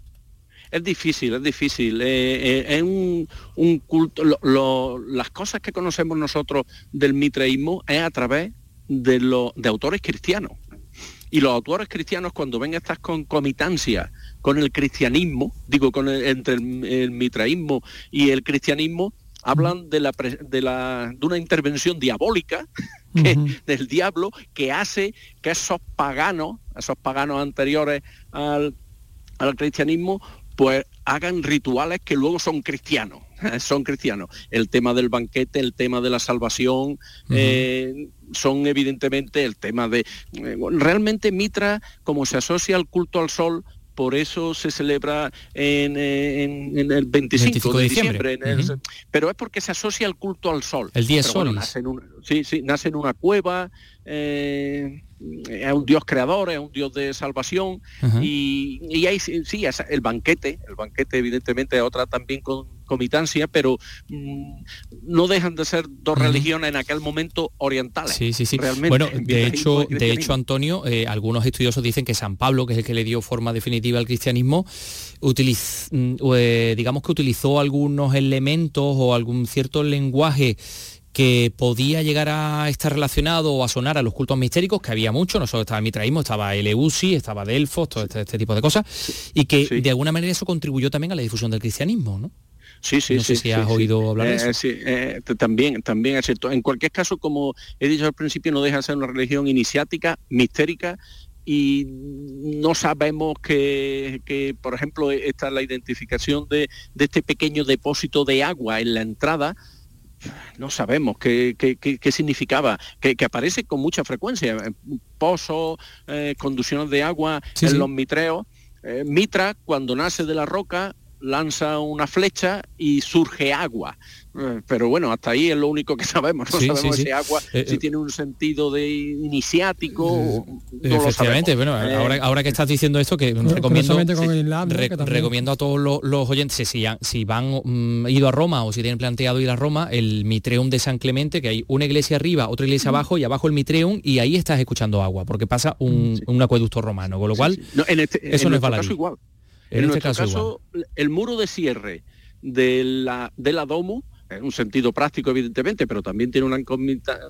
Es 0.74 0.82
difícil, 0.82 1.34
es 1.34 1.42
difícil. 1.42 2.00
Eh, 2.00 2.06
eh, 2.06 2.76
es 2.76 2.82
un, 2.82 3.28
un 3.54 3.78
culto. 3.78 4.24
Lo, 4.24 4.38
lo, 4.42 4.98
las 4.98 5.30
cosas 5.30 5.60
que 5.60 5.70
conocemos 5.70 6.18
nosotros 6.18 6.64
del 6.92 7.14
mitreísmo 7.14 7.84
es 7.86 8.00
a 8.00 8.10
través 8.10 8.52
de, 8.88 9.20
lo, 9.20 9.52
de 9.56 9.68
autores 9.68 10.00
cristianos. 10.02 10.52
Y 11.30 11.40
los 11.40 11.52
autores 11.52 11.88
cristianos, 11.88 12.32
cuando 12.32 12.58
ven 12.58 12.74
estas 12.74 12.98
concomitancias 12.98 14.10
con 14.40 14.58
el 14.58 14.72
cristianismo, 14.72 15.54
digo, 15.68 15.92
con 15.92 16.08
el, 16.08 16.24
entre 16.24 16.54
el, 16.54 16.84
el 16.84 17.10
mitraísmo 17.12 17.82
y 18.10 18.30
el 18.30 18.42
cristianismo, 18.42 19.14
hablan 19.44 19.90
de, 19.90 20.00
la, 20.00 20.12
de, 20.12 20.62
la, 20.62 21.12
de 21.16 21.26
una 21.26 21.38
intervención 21.38 22.00
diabólica 22.00 22.66
que, 23.14 23.20
uh 23.36 23.44
-huh. 23.44 23.64
del 23.64 23.86
diablo 23.86 24.30
que 24.54 24.72
hace 24.72 25.14
que 25.40 25.50
esos 25.50 25.78
paganos, 25.94 26.56
esos 26.76 26.96
paganos 26.96 27.40
anteriores 27.40 28.02
al, 28.32 28.74
al 29.38 29.54
cristianismo, 29.54 30.20
pues 30.56 30.84
hagan 31.04 31.42
rituales 31.42 32.00
que 32.04 32.16
luego 32.16 32.38
son 32.38 32.62
cristianos, 32.62 33.22
son 33.58 33.84
cristianos. 33.84 34.28
El 34.50 34.68
tema 34.68 34.94
del 34.94 35.08
banquete, 35.08 35.60
el 35.60 35.74
tema 35.74 36.00
de 36.00 36.10
la 36.10 36.18
salvación, 36.18 36.92
uh 36.92 36.98
-huh. 37.28 37.36
eh, 37.36 38.08
son 38.32 38.66
evidentemente 38.66 39.44
el 39.44 39.56
tema 39.56 39.88
de... 39.88 40.00
Eh, 40.32 40.56
realmente 40.72 41.32
Mitra, 41.32 41.82
como 42.02 42.24
se 42.26 42.38
asocia 42.38 42.76
al 42.76 42.86
culto 42.86 43.20
al 43.20 43.30
sol, 43.30 43.64
por 43.94 44.14
eso 44.14 44.54
se 44.54 44.70
celebra 44.70 45.32
en, 45.54 45.96
en, 45.96 46.78
en 46.78 46.92
el 46.92 47.06
25, 47.06 47.72
25, 47.72 47.78
de 47.78 47.84
diciembre. 47.84 48.28
De 48.30 48.56
diciembre 48.56 48.74
uh 48.74 48.78
-huh. 48.78 49.06
pero 49.10 49.30
es 49.30 49.36
porque 49.36 49.60
se 49.60 49.72
asocia 49.72 50.06
al 50.06 50.16
culto 50.16 50.50
al 50.50 50.62
sol. 50.62 50.90
El 50.94 51.06
día 51.06 51.22
sol. 51.22 51.44
Bueno, 51.46 51.52
nace, 51.60 51.78
en 51.78 51.86
un, 51.86 52.02
sí, 52.22 52.44
sí, 52.44 52.62
nace 52.62 52.88
en 52.88 52.96
una 52.96 53.14
cueva, 53.14 53.70
eh, 54.04 55.04
es 55.48 55.72
un 55.72 55.86
Dios 55.86 56.04
creador, 56.04 56.50
es 56.50 56.58
un 56.58 56.72
Dios 56.72 56.92
de 56.92 57.14
salvación 57.14 57.80
uh 58.02 58.06
-huh. 58.06 58.20
y, 58.22 58.80
y 58.90 59.06
ahí 59.06 59.18
sí, 59.18 59.64
es 59.64 59.82
el 59.88 60.00
banquete, 60.00 60.58
el 60.68 60.74
banquete 60.74 61.18
evidentemente 61.18 61.76
es 61.76 61.82
otra 61.82 62.06
también 62.06 62.40
con 62.40 62.66
comitancia, 62.84 63.46
pero 63.46 63.78
mmm, 64.08 64.62
no 65.02 65.26
dejan 65.26 65.54
de 65.54 65.64
ser 65.64 65.86
dos 65.88 66.16
uh 66.16 66.20
-huh. 66.20 66.26
religiones 66.26 66.68
en 66.68 66.76
aquel 66.76 67.00
momento 67.00 67.50
orientales. 67.56 68.14
Sí, 68.14 68.32
sí, 68.32 68.44
sí. 68.44 68.58
Realmente, 68.58 68.88
bueno, 68.88 69.08
de 69.14 69.46
hecho, 69.46 69.86
de 69.88 70.12
hecho, 70.12 70.34
Antonio, 70.34 70.84
eh, 70.86 71.06
algunos 71.06 71.46
estudiosos 71.46 71.82
dicen 71.82 72.04
que 72.04 72.14
San 72.14 72.36
Pablo, 72.36 72.66
que 72.66 72.74
es 72.74 72.78
el 72.80 72.84
que 72.84 72.94
le 72.94 73.04
dio 73.04 73.22
forma 73.22 73.52
definitiva 73.52 73.98
al 73.98 74.06
cristianismo, 74.06 74.66
utiliz, 75.20 75.88
eh, 75.92 76.74
digamos 76.76 77.02
que 77.02 77.12
utilizó 77.12 77.58
algunos 77.58 78.14
elementos 78.14 78.84
o 78.84 79.14
algún 79.14 79.46
cierto 79.46 79.82
lenguaje 79.82 80.56
que 81.14 81.52
podía 81.56 82.02
llegar 82.02 82.28
a 82.28 82.68
estar 82.68 82.92
relacionado 82.92 83.52
o 83.54 83.64
a 83.64 83.68
sonar 83.68 83.96
a 83.96 84.02
los 84.02 84.12
cultos 84.12 84.36
mistéricos, 84.36 84.82
que 84.82 84.90
había 84.90 85.12
mucho, 85.12 85.38
no 85.38 85.46
solo 85.46 85.60
estaba 85.60 85.78
el 85.78 85.84
mitraísmo, 85.84 86.20
estaba 86.20 86.54
Eleusi, 86.56 87.14
estaba 87.14 87.44
Delfos, 87.44 87.88
todo 87.88 88.04
este, 88.04 88.22
este, 88.22 88.36
tipo 88.36 88.52
de 88.54 88.60
cosas, 88.60 89.30
y 89.32 89.44
que 89.44 89.64
sí. 89.64 89.80
de 89.80 89.90
alguna 89.90 90.10
manera 90.10 90.32
eso 90.32 90.44
contribuyó 90.44 90.90
también 90.90 91.12
a 91.12 91.14
la 91.14 91.22
difusión 91.22 91.52
del 91.52 91.60
cristianismo, 91.60 92.18
¿no? 92.18 92.32
Sí, 92.80 93.00
sí, 93.00 93.14
no 93.14 93.22
sí, 93.22 93.36
sé 93.36 93.36
si 93.36 93.42
sí, 93.42 93.52
has 93.52 93.66
sí. 93.66 93.72
oído 93.72 94.10
hablar 94.10 94.26
de 94.26 94.32
eh, 94.32 94.36
eso. 94.36 94.52
Sí, 94.52 94.72
eh, 94.84 95.20
también, 95.38 95.82
también 95.82 96.16
es 96.16 96.26
cierto. 96.26 96.50
En 96.50 96.60
cualquier 96.60 96.90
caso, 96.90 97.16
como 97.16 97.54
he 97.78 97.88
dicho 97.88 98.04
al 98.04 98.12
principio, 98.12 98.50
no 98.50 98.60
deja 98.60 98.78
de 98.78 98.82
ser 98.82 98.96
una 98.96 99.06
religión 99.06 99.46
iniciática, 99.46 100.18
mistérica, 100.28 100.98
y 101.44 101.86
no 101.86 102.74
sabemos 102.74 103.34
que, 103.40 104.20
que, 104.24 104.56
por 104.60 104.74
ejemplo, 104.74 105.12
esta 105.12 105.50
la 105.50 105.62
identificación 105.62 106.48
de, 106.48 106.68
de 106.94 107.04
este 107.04 107.22
pequeño 107.22 107.64
depósito 107.64 108.24
de 108.24 108.42
agua 108.42 108.80
en 108.80 108.94
la 108.94 109.02
entrada, 109.02 109.54
no 110.58 110.70
sabemos 110.70 111.18
qué, 111.18 111.54
qué, 111.58 111.76
qué, 111.76 111.98
qué 111.98 112.12
significaba, 112.12 112.78
que, 113.00 113.16
aparece 113.24 113.64
con 113.64 113.80
mucha 113.80 114.04
frecuencia, 114.04 114.56
pozos, 115.18 115.78
eh, 116.06 116.34
conducciones 116.38 116.90
de 116.90 117.02
agua 117.02 117.40
sí, 117.54 117.66
en 117.66 117.72
sí. 117.72 117.78
los 117.78 117.88
mitreos. 117.88 118.46
Eh, 118.82 119.04
Mitra, 119.06 119.54
cuando 119.64 119.96
nace 119.96 120.24
de 120.24 120.34
la 120.34 120.44
roca, 120.44 120.94
lanza 121.20 121.78
una 121.78 122.06
flecha 122.06 122.62
y 122.76 123.00
surge 123.00 123.52
agua. 123.52 123.98
Eh, 124.36 124.62
pero 124.66 124.88
bueno, 124.88 125.12
hasta 125.12 125.30
ahí 125.30 125.50
es 125.50 125.56
lo 125.56 125.68
único 125.68 125.96
que 125.96 126.04
sabemos. 126.04 126.52
No 126.52 126.58
sí, 126.58 126.66
sabemos 126.66 126.96
sí, 126.96 127.02
ese 127.02 127.12
agua, 127.12 127.40
eh, 127.52 127.64
si 127.68 127.78
tiene 127.78 127.96
un 127.96 128.10
sentido 128.10 128.70
de 128.70 128.88
iniciático. 128.88 130.44
No 130.72 130.96
efectivamente, 130.96 131.54
bueno, 131.54 131.80
eh, 131.82 131.94
ahora, 131.94 132.16
ahora 132.16 132.42
que 132.42 132.48
estás 132.48 132.68
diciendo 132.68 132.98
esto, 132.98 133.16
que 133.16 133.32
no, 133.32 133.48
recomiendo, 133.54 133.96
re, 133.96 134.88
recomiendo 134.88 135.52
a 135.52 135.56
todos 135.56 135.78
los, 135.78 136.00
los 136.02 136.28
oyentes, 136.28 136.68
si, 136.68 136.84
si 137.00 137.24
van 137.24 137.60
um, 137.64 138.08
ido 138.08 138.28
a 138.28 138.32
Roma 138.32 138.64
o 138.64 138.72
si 138.72 138.82
tienen 138.82 138.98
planteado 138.98 139.40
ir 139.40 139.50
a 139.50 139.56
Roma, 139.56 139.88
el 139.90 140.24
Mitreum 140.24 140.68
de 140.68 140.78
San 140.78 140.98
Clemente, 140.98 141.40
que 141.40 141.48
hay 141.48 141.64
una 141.68 141.84
iglesia 141.84 142.16
arriba, 142.16 142.48
otra 142.48 142.66
iglesia 142.66 142.90
mm. 142.90 142.94
abajo 142.94 143.18
y 143.18 143.24
abajo 143.24 143.46
el 143.46 143.52
Mitreum, 143.52 144.00
y 144.02 144.18
ahí 144.18 144.36
estás 144.36 144.58
escuchando 144.58 145.02
agua, 145.02 145.24
porque 145.24 145.46
pasa 145.46 145.76
un, 145.78 146.20
un 146.26 146.42
acueducto 146.42 146.80
romano, 146.80 147.18
con 147.18 147.28
lo 147.28 147.36
cual 147.36 147.60
no, 147.74 147.84
en 147.86 148.00
este, 148.00 148.34
eso 148.34 148.46
en 148.46 148.50
no 148.50 148.56
es 148.56 148.62
baladí. 148.62 148.82
Caso 148.82 148.92
igual. 148.92 149.14
En, 149.70 149.78
en 149.78 149.84
este 149.84 150.00
nuestro 150.00 150.24
caso, 150.24 150.24
caso 150.24 150.60
el 150.96 151.08
muro 151.08 151.36
de 151.36 151.46
cierre 151.46 152.02
de 152.42 152.82
la, 152.84 153.32
de 153.36 153.52
la 153.52 153.64
Domo 153.64 154.04
un 154.42 154.52
sentido 154.52 154.92
práctico 154.92 155.30
evidentemente, 155.30 155.86
pero 155.86 156.02
también 156.02 156.30
tiene 156.30 156.46
una 156.46 156.58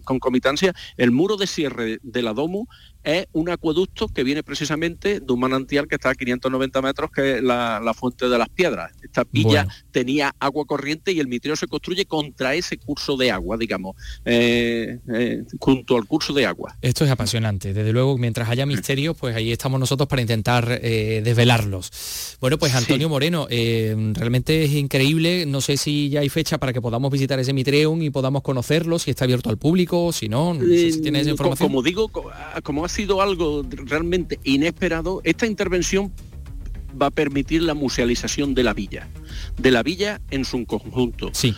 concomitancia, 0.05 0.75
el 0.97 1.11
muro 1.11 1.37
de 1.37 1.47
cierre 1.47 1.99
de 2.03 2.23
la 2.23 2.33
Domo 2.33 2.69
es 3.05 3.27
un 3.33 3.51
acueducto 3.51 4.09
que 4.09 4.25
viene 4.25 4.43
precisamente 4.43 5.21
de 5.21 5.33
un 5.33 5.41
manantial 5.41 5.87
que 5.87 5.97
está 5.97 6.11
a 6.11 6.15
590 6.15 6.83
metros, 6.83 7.11
que 7.11 7.37
es 7.37 7.43
la, 7.43 7.81
la 7.81 7.95
fuente 7.95 8.29
de 8.29 8.39
las 8.39 8.49
piedras. 8.49 8.93
Esta 9.03 9.25
villa 9.31 9.65
bueno. 9.65 9.73
tenía 9.93 10.35
agua 10.39 10.65
corriente 10.65 11.13
y 11.13 11.21
el 11.21 11.29
mitreo 11.29 11.55
se 11.55 11.67
construye 11.67 12.07
contra 12.07 12.55
ese 12.55 12.79
curso 12.79 13.17
de 13.17 13.31
agua, 13.31 13.57
digamos, 13.57 13.97
eh, 14.25 14.99
eh, 15.13 15.45
junto 15.59 15.97
al 15.97 16.07
curso 16.07 16.33
de 16.33 16.47
agua. 16.47 16.77
Esto 16.81 17.05
es 17.05 17.11
apasionante. 17.11 17.75
Desde 17.75 17.93
luego, 17.93 18.17
mientras 18.17 18.49
haya 18.49 18.67
misterios, 18.67 19.17
pues 19.17 19.37
ahí 19.37 19.53
estamos 19.53 19.79
nosotros 19.79 20.09
para 20.09 20.23
intentar 20.23 20.81
eh, 20.83 21.21
desvelarlos. 21.23 22.37
Bueno, 22.41 22.59
pues 22.59 22.75
Antonio 22.75 23.09
sí. 23.09 23.11
Moreno, 23.11 23.47
realmente 23.49 24.65
es 24.65 24.73
increíble. 24.73 25.47
No 25.47 25.61
sé 25.61 25.77
si 25.77 26.09
ya 26.09 26.21
hay 26.21 26.29
fecha 26.29 26.59
para 26.59 26.73
que 26.73 26.81
podamos 26.81 27.11
visitar 27.13 27.39
ese 27.39 27.53
Mitreum 27.53 28.03
y 28.03 28.11
podamos 28.11 28.43
conocerlo, 28.43 28.99
si 28.99 29.11
está 29.11 29.25
abierto 29.25 29.51
al 29.51 29.59
público, 29.59 30.13
si 30.13 30.29
no, 30.29 30.55
no 30.55 30.65
sé 30.65 30.93
si 30.93 31.03
tienes 31.03 31.23
esa 31.23 31.31
información. 31.31 31.69
Como 31.69 31.83
digo, 31.83 32.09
como 32.09 32.85
has 32.85 32.94
sido 32.95 33.21
algo 33.21 33.63
realmente 33.69 34.39
inesperado, 34.45 35.21
esta 35.25 35.47
intervención 35.47 36.13
va 37.01 37.07
a 37.07 37.11
permitir 37.11 37.63
la 37.63 37.75
musealización 37.75 38.55
de 38.55 38.63
la 38.63 38.73
villa, 38.73 39.09
de 39.59 39.71
la 39.71 39.83
villa 39.83 40.21
en 40.31 40.45
su 40.45 40.65
conjunto. 40.65 41.31
Sí. 41.33 41.55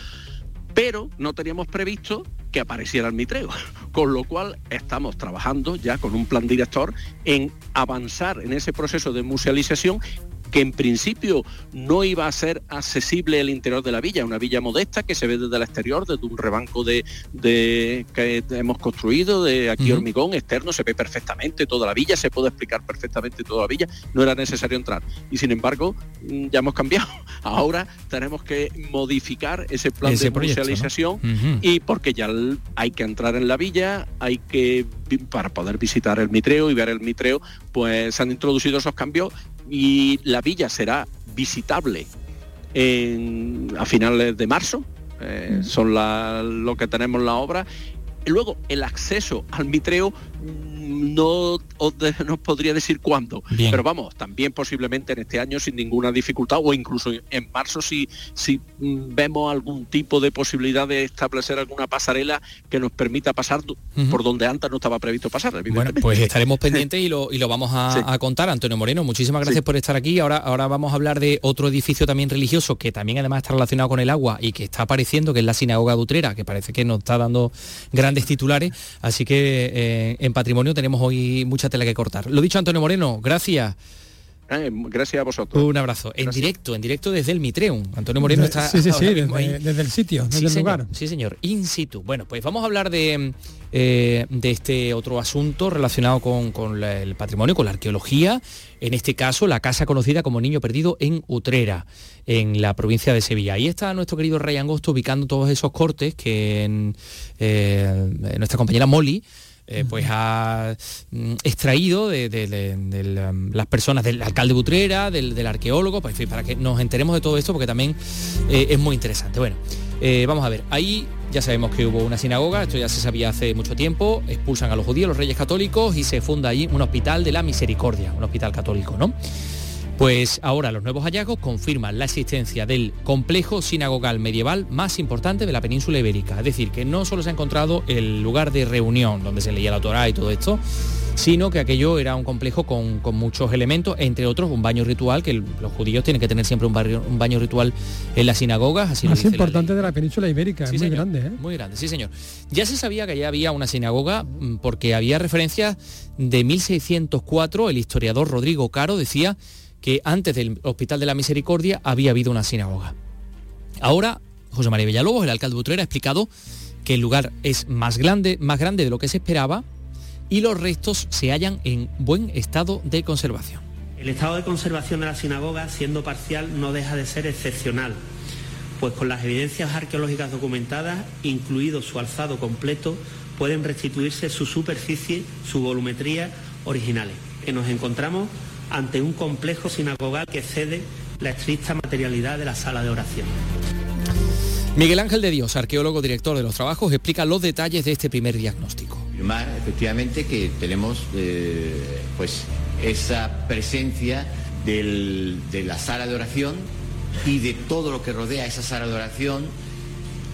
Pero 0.73 1.09
no 1.17 1.33
teníamos 1.33 1.67
previsto 1.67 2.23
que 2.51 2.59
apareciera 2.59 3.07
el 3.07 3.13
mitreo, 3.13 3.49
con 3.91 4.13
lo 4.13 4.23
cual 4.23 4.59
estamos 4.69 5.17
trabajando 5.17 5.75
ya 5.75 5.97
con 5.97 6.15
un 6.15 6.25
plan 6.25 6.47
director 6.47 6.93
en 7.25 7.51
avanzar 7.73 8.41
en 8.41 8.53
ese 8.53 8.73
proceso 8.73 9.13
de 9.13 9.23
musealización 9.23 9.99
que 10.51 10.61
en 10.61 10.71
principio 10.71 11.43
no 11.73 12.03
iba 12.03 12.27
a 12.27 12.31
ser 12.31 12.63
accesible 12.69 13.39
el 13.39 13.49
interior 13.49 13.83
de 13.83 13.91
la 13.91 14.01
villa, 14.01 14.25
una 14.25 14.37
villa 14.37 14.61
modesta 14.61 15.03
que 15.03 15.15
se 15.15 15.27
ve 15.27 15.37
desde 15.37 15.55
el 15.55 15.63
exterior, 15.63 16.05
desde 16.05 16.25
un 16.25 16.37
rebanco 16.37 16.83
de, 16.83 17.03
de 17.33 18.05
que 18.13 18.43
hemos 18.51 18.77
construido, 18.77 19.43
de 19.43 19.69
aquí 19.69 19.91
uh 19.91 19.95
-huh. 19.95 19.97
hormigón 19.97 20.33
externo, 20.33 20.71
se 20.71 20.83
ve 20.83 20.95
perfectamente 20.95 21.65
toda 21.65 21.87
la 21.87 21.93
villa, 21.93 22.15
se 22.15 22.29
puede 22.29 22.49
explicar 22.49 22.85
perfectamente 22.85 23.43
toda 23.43 23.61
la 23.63 23.67
villa, 23.67 23.87
no 24.13 24.23
era 24.23 24.35
necesario 24.35 24.77
entrar. 24.77 25.03
Y 25.31 25.37
sin 25.37 25.51
embargo, 25.51 25.95
mm, 26.21 26.47
ya 26.49 26.59
hemos 26.59 26.73
cambiado. 26.73 27.07
Ahora 27.43 27.87
tenemos 28.09 28.43
que 28.43 28.71
modificar 28.91 29.65
ese 29.69 29.91
plan 29.91 30.13
ese 30.13 30.25
de 30.25 30.31
proyecto, 30.31 30.61
musealización 30.61 31.19
¿no? 31.21 31.29
uh 31.29 31.35
-huh. 31.35 31.59
y 31.61 31.79
porque 31.79 32.13
ya 32.13 32.29
hay 32.75 32.91
que 32.91 33.03
entrar 33.03 33.35
en 33.35 33.47
la 33.47 33.57
villa, 33.57 34.07
hay 34.19 34.37
que, 34.37 34.85
para 35.29 35.49
poder 35.49 35.77
visitar 35.77 36.19
el 36.19 36.29
mitreo 36.29 36.69
y 36.69 36.73
ver 36.73 36.89
el 36.89 36.99
mitreo, 36.99 37.41
pues 37.71 38.15
se 38.15 38.23
han 38.23 38.31
introducido 38.31 38.77
esos 38.77 38.93
cambios 38.93 39.33
y 39.69 40.19
la 40.23 40.41
villa 40.41 40.69
será 40.69 41.07
visitable 41.35 42.07
en, 42.73 43.73
a 43.77 43.85
finales 43.85 44.37
de 44.37 44.47
marzo, 44.47 44.83
eh, 45.21 45.61
son 45.63 45.93
la, 45.93 46.43
lo 46.43 46.75
que 46.75 46.87
tenemos 46.87 47.21
en 47.21 47.25
la 47.25 47.35
obra. 47.35 47.65
Y 48.25 48.29
luego 48.29 48.57
el 48.67 48.83
acceso 48.83 49.45
al 49.51 49.65
mitreo 49.65 50.13
no 50.87 51.59
nos 52.25 52.39
podría 52.39 52.73
decir 52.73 52.99
cuándo, 52.99 53.43
pero 53.57 53.83
vamos, 53.83 54.15
también 54.15 54.51
posiblemente 54.51 55.13
en 55.13 55.19
este 55.19 55.39
año 55.39 55.59
sin 55.59 55.75
ninguna 55.75 56.11
dificultad 56.11 56.59
o 56.63 56.73
incluso 56.73 57.11
en 57.29 57.51
marzo 57.51 57.81
si, 57.81 58.07
si 58.33 58.59
vemos 58.79 59.51
algún 59.51 59.85
tipo 59.85 60.19
de 60.19 60.31
posibilidad 60.31 60.87
de 60.87 61.03
establecer 61.03 61.59
alguna 61.59 61.87
pasarela 61.87 62.41
que 62.69 62.79
nos 62.79 62.91
permita 62.91 63.33
pasar 63.33 63.57
por 64.09 64.23
donde 64.23 64.45
antes 64.45 64.69
no 64.69 64.77
estaba 64.77 64.99
previsto 64.99 65.29
pasar. 65.29 65.63
Bueno, 65.71 65.91
pues 66.01 66.19
estaremos 66.19 66.59
pendientes 66.59 66.99
y 66.99 67.09
lo, 67.09 67.31
y 67.31 67.37
lo 67.37 67.47
vamos 67.47 67.71
a, 67.73 68.17
contar. 68.19 68.49
Antonio 68.49 68.77
Moreno, 68.77 69.03
muchísimas 69.03 69.43
gracias 69.43 69.63
por 69.63 69.75
estar 69.75 69.95
aquí. 69.95 70.19
Ahora, 70.19 70.37
ahora 70.37 70.67
vamos 70.67 70.91
a 70.91 70.95
hablar 70.95 71.19
de 71.19 71.39
otro 71.41 71.67
edificio 71.67 72.05
también 72.05 72.29
religioso 72.29 72.77
que 72.77 72.91
también 72.91 73.19
además 73.19 73.37
está 73.37 73.53
relacionado 73.53 73.89
con 73.89 73.99
el 73.99 74.09
agua 74.09 74.37
y 74.41 74.51
que 74.51 74.63
está 74.63 74.83
apareciendo, 74.83 75.33
que 75.33 75.39
es 75.39 75.45
la 75.45 75.53
sinagoga 75.53 75.95
de 75.95 76.01
Utrera, 76.01 76.35
que 76.35 76.45
parece 76.45 76.73
que 76.73 76.85
nos 76.85 76.99
está 76.99 77.17
dando 77.17 77.51
grandes 77.91 78.25
titulares. 78.25 78.71
Así 79.01 79.25
que 79.25 79.71
eh, 79.73 80.17
en 80.19 80.33
patrimonio 80.33 80.73
tenemos 80.77 81.01
hoy 81.01 81.43
mucha 81.43 81.69
tela 81.69 81.85
que 81.85 81.95
cortar. 81.95 82.29
Lo 82.29 82.39
dicho, 82.39 82.59
Antonio 82.59 82.79
Moreno, 82.79 83.19
gracias. 83.19 83.75
Eh, 84.47 84.69
gracias 84.71 85.19
a 85.19 85.23
vosotros. 85.23 85.63
Un 85.63 85.75
abrazo. 85.75 86.13
En 86.15 86.29
directo, 86.29 86.75
en 86.75 86.81
directo 86.81 87.11
desde 87.11 87.31
el 87.31 87.39
Mitreum. 87.39 87.81
Antonio 87.95 88.21
Moreno 88.21 88.45
está... 88.45 88.69
Sí, 88.69 88.83
sí, 88.83 88.91
sí, 88.91 89.05
desde, 89.07 89.81
el 89.81 89.89
sitio, 89.89 90.25
desde 90.25 90.45
el 90.45 90.53
lugar. 90.53 90.85
Sí, 90.91 91.07
señor, 91.07 91.39
in 91.41 91.65
situ. 91.65 92.03
Bueno, 92.03 92.27
pues 92.27 92.43
vamos 92.43 92.61
a 92.61 92.67
hablar 92.67 92.91
de, 92.91 93.33
eh, 93.71 94.27
de 94.29 94.51
este 94.51 94.93
otro 94.93 95.19
asunto 95.19 95.71
relacionado 95.71 96.19
con, 96.19 96.83
el 96.83 97.15
patrimonio, 97.15 97.55
con 97.55 97.65
la 97.65 97.71
arqueología. 97.71 98.39
En 98.79 98.93
este 98.93 99.15
caso, 99.15 99.47
la 99.47 99.61
casa 99.61 99.87
conocida 99.87 100.21
como 100.21 100.39
Niño 100.39 100.61
Perdido 100.61 100.95
en 100.99 101.23
Utrera, 101.25 101.87
en 102.27 102.61
la 102.61 102.75
provincia 102.75 103.15
de 103.15 103.21
Sevilla. 103.21 103.55
Ahí 103.55 103.67
está 103.67 103.95
nuestro 103.95 104.15
querido 104.15 104.37
Rey 104.37 104.57
Angosto 104.57 104.91
ubicando 104.91 105.25
todos 105.25 105.49
esos 105.49 105.71
cortes 105.71 106.13
que 106.13 106.63
en, 106.63 106.95
eh, 107.39 108.13
nuestra 108.37 108.57
compañera 108.57 108.85
Molly 108.85 109.23
eh, 109.67 109.83
pues 109.87 110.05
ha 110.09 110.75
mm, 111.11 111.33
extraído 111.43 112.07
de, 112.07 113.29
um, 113.29 113.51
las 113.51 113.65
personas 113.65 114.03
del 114.03 114.21
alcalde 114.21 114.53
Butrera, 114.53 115.11
del, 115.11 115.45
arqueólogo, 115.45 116.01
pues, 116.01 116.15
para 116.27 116.43
que 116.43 116.55
nos 116.55 116.79
enteremos 116.79 117.13
de 117.15 117.21
todo 117.21 117.37
esto, 117.37 117.51
porque 117.51 117.67
también 117.67 117.93
eh, 118.49 118.67
es 118.69 118.79
muy 118.79 118.95
interesante. 118.95 119.39
Bueno, 119.39 119.57
eh, 119.99 120.25
vamos 120.25 120.45
a 120.45 120.49
ver, 120.49 120.63
ahí 120.69 121.05
ya 121.31 121.41
sabemos 121.41 121.75
que 121.75 121.85
hubo 121.85 121.99
una 121.99 122.17
sinagoga, 122.17 122.63
esto 122.63 122.77
ya 122.77 122.87
se 122.87 123.01
sabía 123.01 123.29
hace 123.29 123.53
mucho 123.53 123.75
tiempo, 123.75 124.23
expulsan 124.29 124.71
a 124.71 124.75
los 124.77 124.85
judíos, 124.85 125.09
los 125.09 125.17
reyes 125.17 125.35
católicos, 125.35 125.97
y 125.97 126.05
se 126.05 126.21
funda 126.21 126.49
allí 126.49 126.69
un 126.71 126.81
hospital 126.81 127.25
de 127.25 127.33
la 127.33 127.43
misericordia, 127.43 128.13
un 128.13 128.23
hospital 128.23 128.53
católico, 128.53 128.95
¿no? 128.97 129.13
Pues 129.97 130.39
ahora 130.43 130.71
los 130.71 130.83
nuevos 130.83 131.03
hallazgos 131.03 131.39
confirman 131.39 131.97
la 131.97 132.05
existencia 132.05 132.67
del 132.67 132.93
complejo 133.03 133.63
sinagogal 133.63 134.19
medieval 134.19 134.67
más 134.69 134.99
importante 134.99 135.47
de 135.47 135.51
la 135.51 135.59
península 135.59 135.97
ibérica. 135.97 136.37
Es 136.37 136.45
decir, 136.45 136.69
que 136.69 136.85
no 136.85 137.03
solo 137.03 137.23
se 137.23 137.29
ha 137.29 137.31
encontrado 137.31 137.83
el 137.87 138.21
lugar 138.21 138.51
de 138.51 138.65
reunión 138.65 139.23
donde 139.23 139.41
se 139.41 139.51
leía 139.51 139.71
la 139.71 139.81
Torá 139.81 140.07
y 140.07 140.13
todo 140.13 140.29
esto, 140.29 140.59
sino 141.15 141.49
que 141.49 141.59
aquello 141.59 141.97
era 141.97 142.15
un 142.15 142.23
complejo 142.23 142.63
con, 142.63 143.01
muchos 143.15 143.51
elementos, 143.51 143.95
entre 143.97 144.27
otros 144.27 144.51
un 144.51 144.61
baño 144.61 144.83
ritual, 144.83 145.23
que 145.23 145.33
los 145.33 145.71
judíos 145.71 146.03
tienen 146.03 146.21
que 146.21 146.27
tener 146.27 146.45
siempre 146.45 146.67
un, 146.67 147.17
baño 147.17 147.39
ritual 147.39 147.73
en 148.15 148.25
las 148.27 148.37
sinagogas. 148.37 148.91
Así 148.91 149.07
más 149.07 149.25
importante 149.25 149.73
de 149.73 149.81
la 149.81 149.91
península 149.91 150.29
ibérica, 150.29 150.65
es 150.65 150.79
muy 150.79 150.89
grande. 150.91 151.19
¿eh? 151.25 151.31
Muy 151.41 151.55
grande, 151.55 151.75
sí 151.75 151.87
señor. 151.87 152.11
Ya 152.51 152.67
se 152.67 152.77
sabía 152.77 153.07
que 153.07 153.17
ya 153.17 153.29
había 153.29 153.51
una 153.51 153.65
sinagoga 153.65 154.23
mm, 154.23 154.57
porque 154.57 154.93
había 154.93 155.17
referencias 155.17 155.75
de 156.19 156.43
1604, 156.43 157.71
el 157.71 157.79
historiador 157.79 158.29
Rodrigo 158.29 158.69
Caro 158.69 158.95
decía 158.95 159.37
que 159.81 160.01
antes 160.03 160.35
del 160.35 160.59
Hospital 160.63 160.99
de 160.99 161.05
la 161.05 161.15
Misericordia 161.15 161.81
había 161.83 162.11
habido 162.11 162.31
una 162.31 162.43
sinagoga. 162.43 162.93
Ahora, 163.79 164.21
José 164.51 164.69
María 164.69 164.85
Villalobos, 164.85 165.23
el 165.23 165.29
alcalde 165.29 165.55
de 165.55 165.59
Utrera, 165.59 165.81
ha 165.81 165.85
explicado 165.85 166.29
que 166.83 166.95
el 166.95 167.01
lugar 167.01 167.31
es 167.43 167.67
más 167.67 167.97
grande, 167.97 168.37
más 168.39 168.59
grande 168.59 168.83
de 168.83 168.89
lo 168.89 168.97
que 168.97 169.07
se 169.07 169.17
esperaba 169.17 169.63
y 170.29 170.41
los 170.41 170.59
restos 170.59 171.07
se 171.09 171.31
hallan 171.31 171.59
en 171.63 171.89
buen 171.99 172.29
estado 172.33 172.81
de 172.83 173.03
conservación. 173.03 173.61
El 173.97 174.09
estado 174.09 174.35
de 174.35 174.43
conservación 174.43 174.99
de 174.99 175.07
la 175.07 175.15
sinagoga, 175.15 175.69
siendo 175.69 176.03
parcial, 176.03 176.59
no 176.59 176.71
deja 176.71 176.95
de 176.95 177.05
ser 177.05 177.25
excepcional, 177.25 177.93
pues 178.79 178.93
con 178.93 179.09
las 179.09 179.23
evidencias 179.23 179.73
arqueológicas 179.73 180.31
documentadas, 180.31 181.03
incluido 181.23 181.81
su 181.81 181.97
alzado 181.99 182.37
completo, 182.37 182.95
pueden 183.37 183.63
restituirse 183.63 184.29
su 184.29 184.45
superficie, 184.45 185.23
su 185.49 185.61
volumetría 185.61 186.31
originales. 186.65 187.15
Que 187.43 187.53
nos 187.53 187.67
encontramos 187.69 188.27
ante 188.69 189.01
un 189.01 189.13
complejo 189.13 189.69
sinagogal 189.69 190.25
que 190.25 190.41
cede 190.41 190.81
la 191.19 191.31
estricta 191.31 191.73
materialidad 191.73 192.37
de 192.37 192.45
la 192.45 192.55
sala 192.55 192.83
de 192.83 192.89
oración. 192.89 193.27
Miguel 194.75 194.99
Ángel 194.99 195.21
de 195.21 195.31
Dios, 195.31 195.55
arqueólogo 195.55 196.01
director 196.01 196.37
de 196.37 196.43
los 196.43 196.55
trabajos, 196.55 196.93
explica 196.93 197.25
los 197.25 197.41
detalles 197.41 197.85
de 197.85 197.93
este 197.93 198.09
primer 198.09 198.37
diagnóstico. 198.37 198.97
Efectivamente 199.57 200.27
que 200.27 200.51
tenemos 200.59 201.03
eh, 201.15 201.99
pues 202.15 202.43
esa 202.83 203.47
presencia 203.47 204.27
de 204.65 205.63
la 205.65 205.79
sala 205.79 206.05
de 206.05 206.13
oración 206.13 206.55
y 207.25 207.39
de 207.39 207.53
todo 207.53 207.91
lo 207.91 208.03
que 208.03 208.13
rodea 208.13 208.45
esa 208.45 208.61
sala 208.61 208.85
de 208.85 208.93
oración 208.93 209.45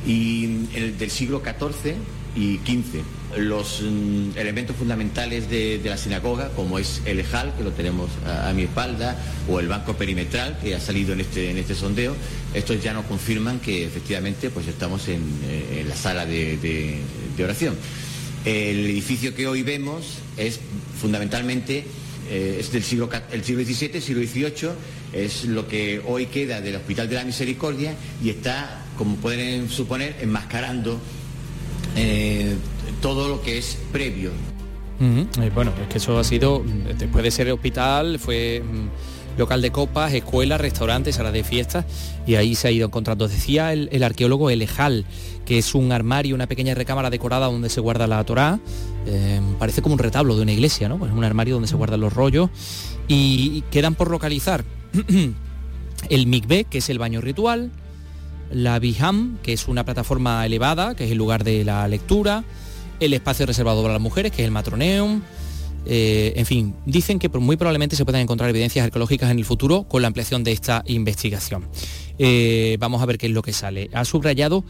y 0.05 0.67
el, 0.75 0.97
del 0.97 1.11
siglo 1.11 1.41
XIV 1.43 1.95
y 2.35 2.57
XV 2.57 3.03
los 3.37 3.81
mm, 3.81 4.37
elementos 4.37 4.75
fundamentales 4.75 5.49
de, 5.49 5.81
la 5.83 5.97
sinagoga, 5.97 6.49
como 6.49 6.79
es 6.79 7.01
el 7.05 7.19
ejal, 7.19 7.53
que 7.57 7.63
lo 7.63 7.71
tenemos 7.71 8.09
a, 8.25 8.51
mi 8.53 8.63
espalda, 8.63 9.17
o 9.49 9.59
el 9.59 9.67
banco 9.67 9.95
perimetral, 9.95 10.57
que 10.59 10.75
ha 10.75 10.79
salido 10.79 11.13
en 11.13 11.21
este, 11.21 11.51
en 11.51 11.57
este 11.57 11.75
sondeo, 11.75 12.15
estos 12.53 12.81
ya 12.81 12.93
nos 12.93 13.05
confirman 13.05 13.59
que 13.59 13.85
efectivamente 13.85 14.49
pues, 14.49 14.67
estamos 14.67 15.07
en, 15.07 15.21
eh, 15.47 15.85
la 15.87 15.95
sala 15.95 16.25
de, 16.25 17.01
oración. 17.43 17.75
El 18.45 18.85
edificio 18.85 19.33
que 19.33 19.47
hoy 19.47 19.63
vemos 19.63 20.19
es 20.37 20.59
fundamentalmente 20.99 21.85
eh, 22.29 22.57
es 22.59 22.71
del 22.71 22.83
siglo, 22.83 23.09
el 23.31 23.43
siglo 23.43 23.63
XVII, 23.63 24.01
siglo 24.01 24.21
XVIII, 24.21 24.69
es 25.13 25.45
lo 25.45 25.67
que 25.67 26.01
hoy 26.05 26.27
queda 26.27 26.61
del 26.61 26.75
Hospital 26.75 27.09
de 27.09 27.15
la 27.15 27.23
Misericordia 27.23 27.95
y 28.23 28.29
está, 28.29 28.85
como 28.97 29.15
pueden 29.17 29.69
suponer, 29.69 30.17
enmascarando 30.21 30.99
eh, 31.95 32.55
todo 33.01 33.29
lo 33.29 33.41
que 33.41 33.57
es 33.57 33.77
previo. 33.91 34.31
Eh, 35.01 35.51
bueno, 35.53 35.71
es 35.81 35.87
que 35.89 35.97
eso 35.97 36.17
ha 36.17 36.23
sido, 36.23 36.63
después 36.97 37.23
de 37.23 37.31
ser 37.31 37.51
hospital, 37.51 38.19
fue 38.19 38.63
mm, 38.63 39.37
local 39.37 39.61
de 39.61 39.71
copas, 39.71 40.13
escuela, 40.13 40.57
restaurantes, 40.57 41.15
salas 41.15 41.33
de 41.33 41.43
fiestas, 41.43 41.85
y 42.25 42.35
ahí 42.35 42.55
se 42.55 42.67
ha 42.67 42.71
ido 42.71 42.87
encontrando. 42.87 43.27
Decía 43.27 43.73
el, 43.73 44.03
arqueólogo 44.03 44.49
Elejal, 44.49 45.05
que 45.45 45.57
es 45.57 45.75
un 45.75 45.91
armario, 45.91 46.35
una 46.35 46.47
pequeña 46.47 46.73
recámara 46.73 47.09
decorada 47.09 47.47
donde 47.47 47.69
se 47.69 47.81
guarda 47.81 48.07
la 48.07 48.23
Torá, 48.23 48.59
eh, 49.05 49.41
parece 49.59 49.81
como 49.81 49.93
un 49.93 49.99
retablo 49.99 50.35
de 50.35 50.43
una 50.43 50.53
iglesia, 50.53 50.87
¿no? 50.87 50.97
Pues 50.97 51.11
un 51.11 51.23
armario 51.23 51.55
donde 51.55 51.67
se 51.67 51.75
guardan 51.75 51.99
los 51.99 52.13
rollos, 52.13 52.49
y, 53.07 53.63
quedan 53.71 53.95
por 53.95 54.09
localizar 54.09 54.63
el 56.09 56.27
mikveh, 56.27 56.65
que 56.65 56.77
es 56.77 56.89
el 56.89 56.99
baño 56.99 57.19
ritual, 57.19 57.71
la 58.53 58.79
Biham, 58.79 59.37
que 59.43 59.53
es 59.53 59.67
una 59.67 59.83
plataforma 59.83 60.45
elevada, 60.45 60.95
que 60.95 61.05
es 61.05 61.11
el 61.11 61.17
lugar 61.17 61.43
de 61.43 61.63
la 61.65 61.87
lectura, 61.87 62.43
el 62.99 63.13
espacio 63.13 63.45
reservado 63.45 63.81
para 63.81 63.93
las 63.93 64.01
mujeres, 64.01 64.31
que 64.31 64.43
es 64.43 64.45
el 64.45 64.51
matroneum. 64.51 65.21
Eh, 65.85 66.33
en 66.37 66.45
fin, 66.45 66.75
dicen 66.85 67.19
que 67.19 67.27
muy 67.29 67.57
probablemente 67.57 67.95
se 67.95 68.05
puedan 68.05 68.21
encontrar 68.21 68.49
evidencias 68.49 68.85
arqueológicas 68.85 69.29
en 69.31 69.39
el 69.39 69.45
futuro 69.45 69.83
con 69.83 70.01
la 70.01 70.07
ampliación 70.07 70.43
de 70.43 70.53
esta 70.53 70.83
investigación. 70.87 71.65
Eh, 72.17 72.77
vamos 72.79 73.01
a 73.01 73.05
ver 73.05 73.17
qué 73.17 73.25
es 73.25 73.33
lo 73.33 73.41
que 73.41 73.51
sale. 73.51 73.89
Ha 73.93 74.05
subrayado 74.05 74.63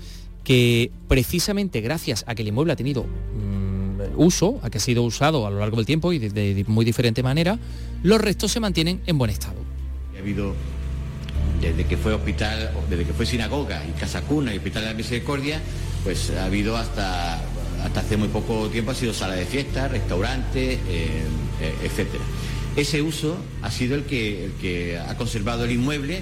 que 0.43 0.91
precisamente 1.07 1.81
gracias 1.81 2.23
a 2.27 2.35
que 2.35 2.41
el 2.41 2.49
inmueble 2.49 2.73
ha 2.73 2.75
tenido 2.75 3.03
mm, 3.03 4.19
uso, 4.19 4.59
a 4.63 4.69
que 4.69 4.79
ha 4.79 4.81
sido 4.81 5.03
usado 5.03 5.45
a 5.45 5.51
lo 5.51 5.59
largo 5.59 5.77
del 5.77 5.85
tiempo 5.85 6.13
y 6.13 6.19
de, 6.19 6.65
muy 6.67 6.85
diferente 6.85 7.23
manera, 7.23 7.59
los 8.01 8.19
restos 8.19 8.51
se 8.51 8.59
mantienen 8.59 9.01
en 9.05 9.17
buen 9.17 9.29
estado. 9.31 9.57
Desde 11.61 11.85
que 11.85 11.97
fue 11.97 12.13
hospital, 12.13 12.71
desde 12.89 13.05
que 13.05 13.13
fue 13.13 13.25
sinagoga 13.25 13.83
y 13.85 13.91
casa 13.99 14.21
cuna 14.21 14.53
y 14.53 14.57
hospital 14.57 14.83
de 14.83 14.89
la 14.89 14.95
misericordia, 14.95 15.61
pues 16.03 16.31
ha 16.31 16.45
habido 16.45 16.75
hasta 16.75 17.41
hasta 17.83 17.99
hace 17.99 18.17
muy 18.17 18.29
poco 18.29 18.69
tiempo 18.69 18.91
ha 18.91 18.95
sido 18.95 19.13
sala 19.13 19.35
de 19.35 19.45
fiesta, 19.45 19.87
restaurante, 19.87 20.73
eh, 20.73 20.79
eh, 21.61 21.75
etcétera. 21.83 22.23
Ese 22.75 23.01
uso 23.01 23.37
ha 23.61 23.69
sido 23.69 23.95
el 23.95 24.03
que, 24.05 24.45
el 24.45 24.51
que 24.53 24.97
ha 24.97 25.15
conservado 25.17 25.65
el 25.65 25.71
inmueble. 25.71 26.21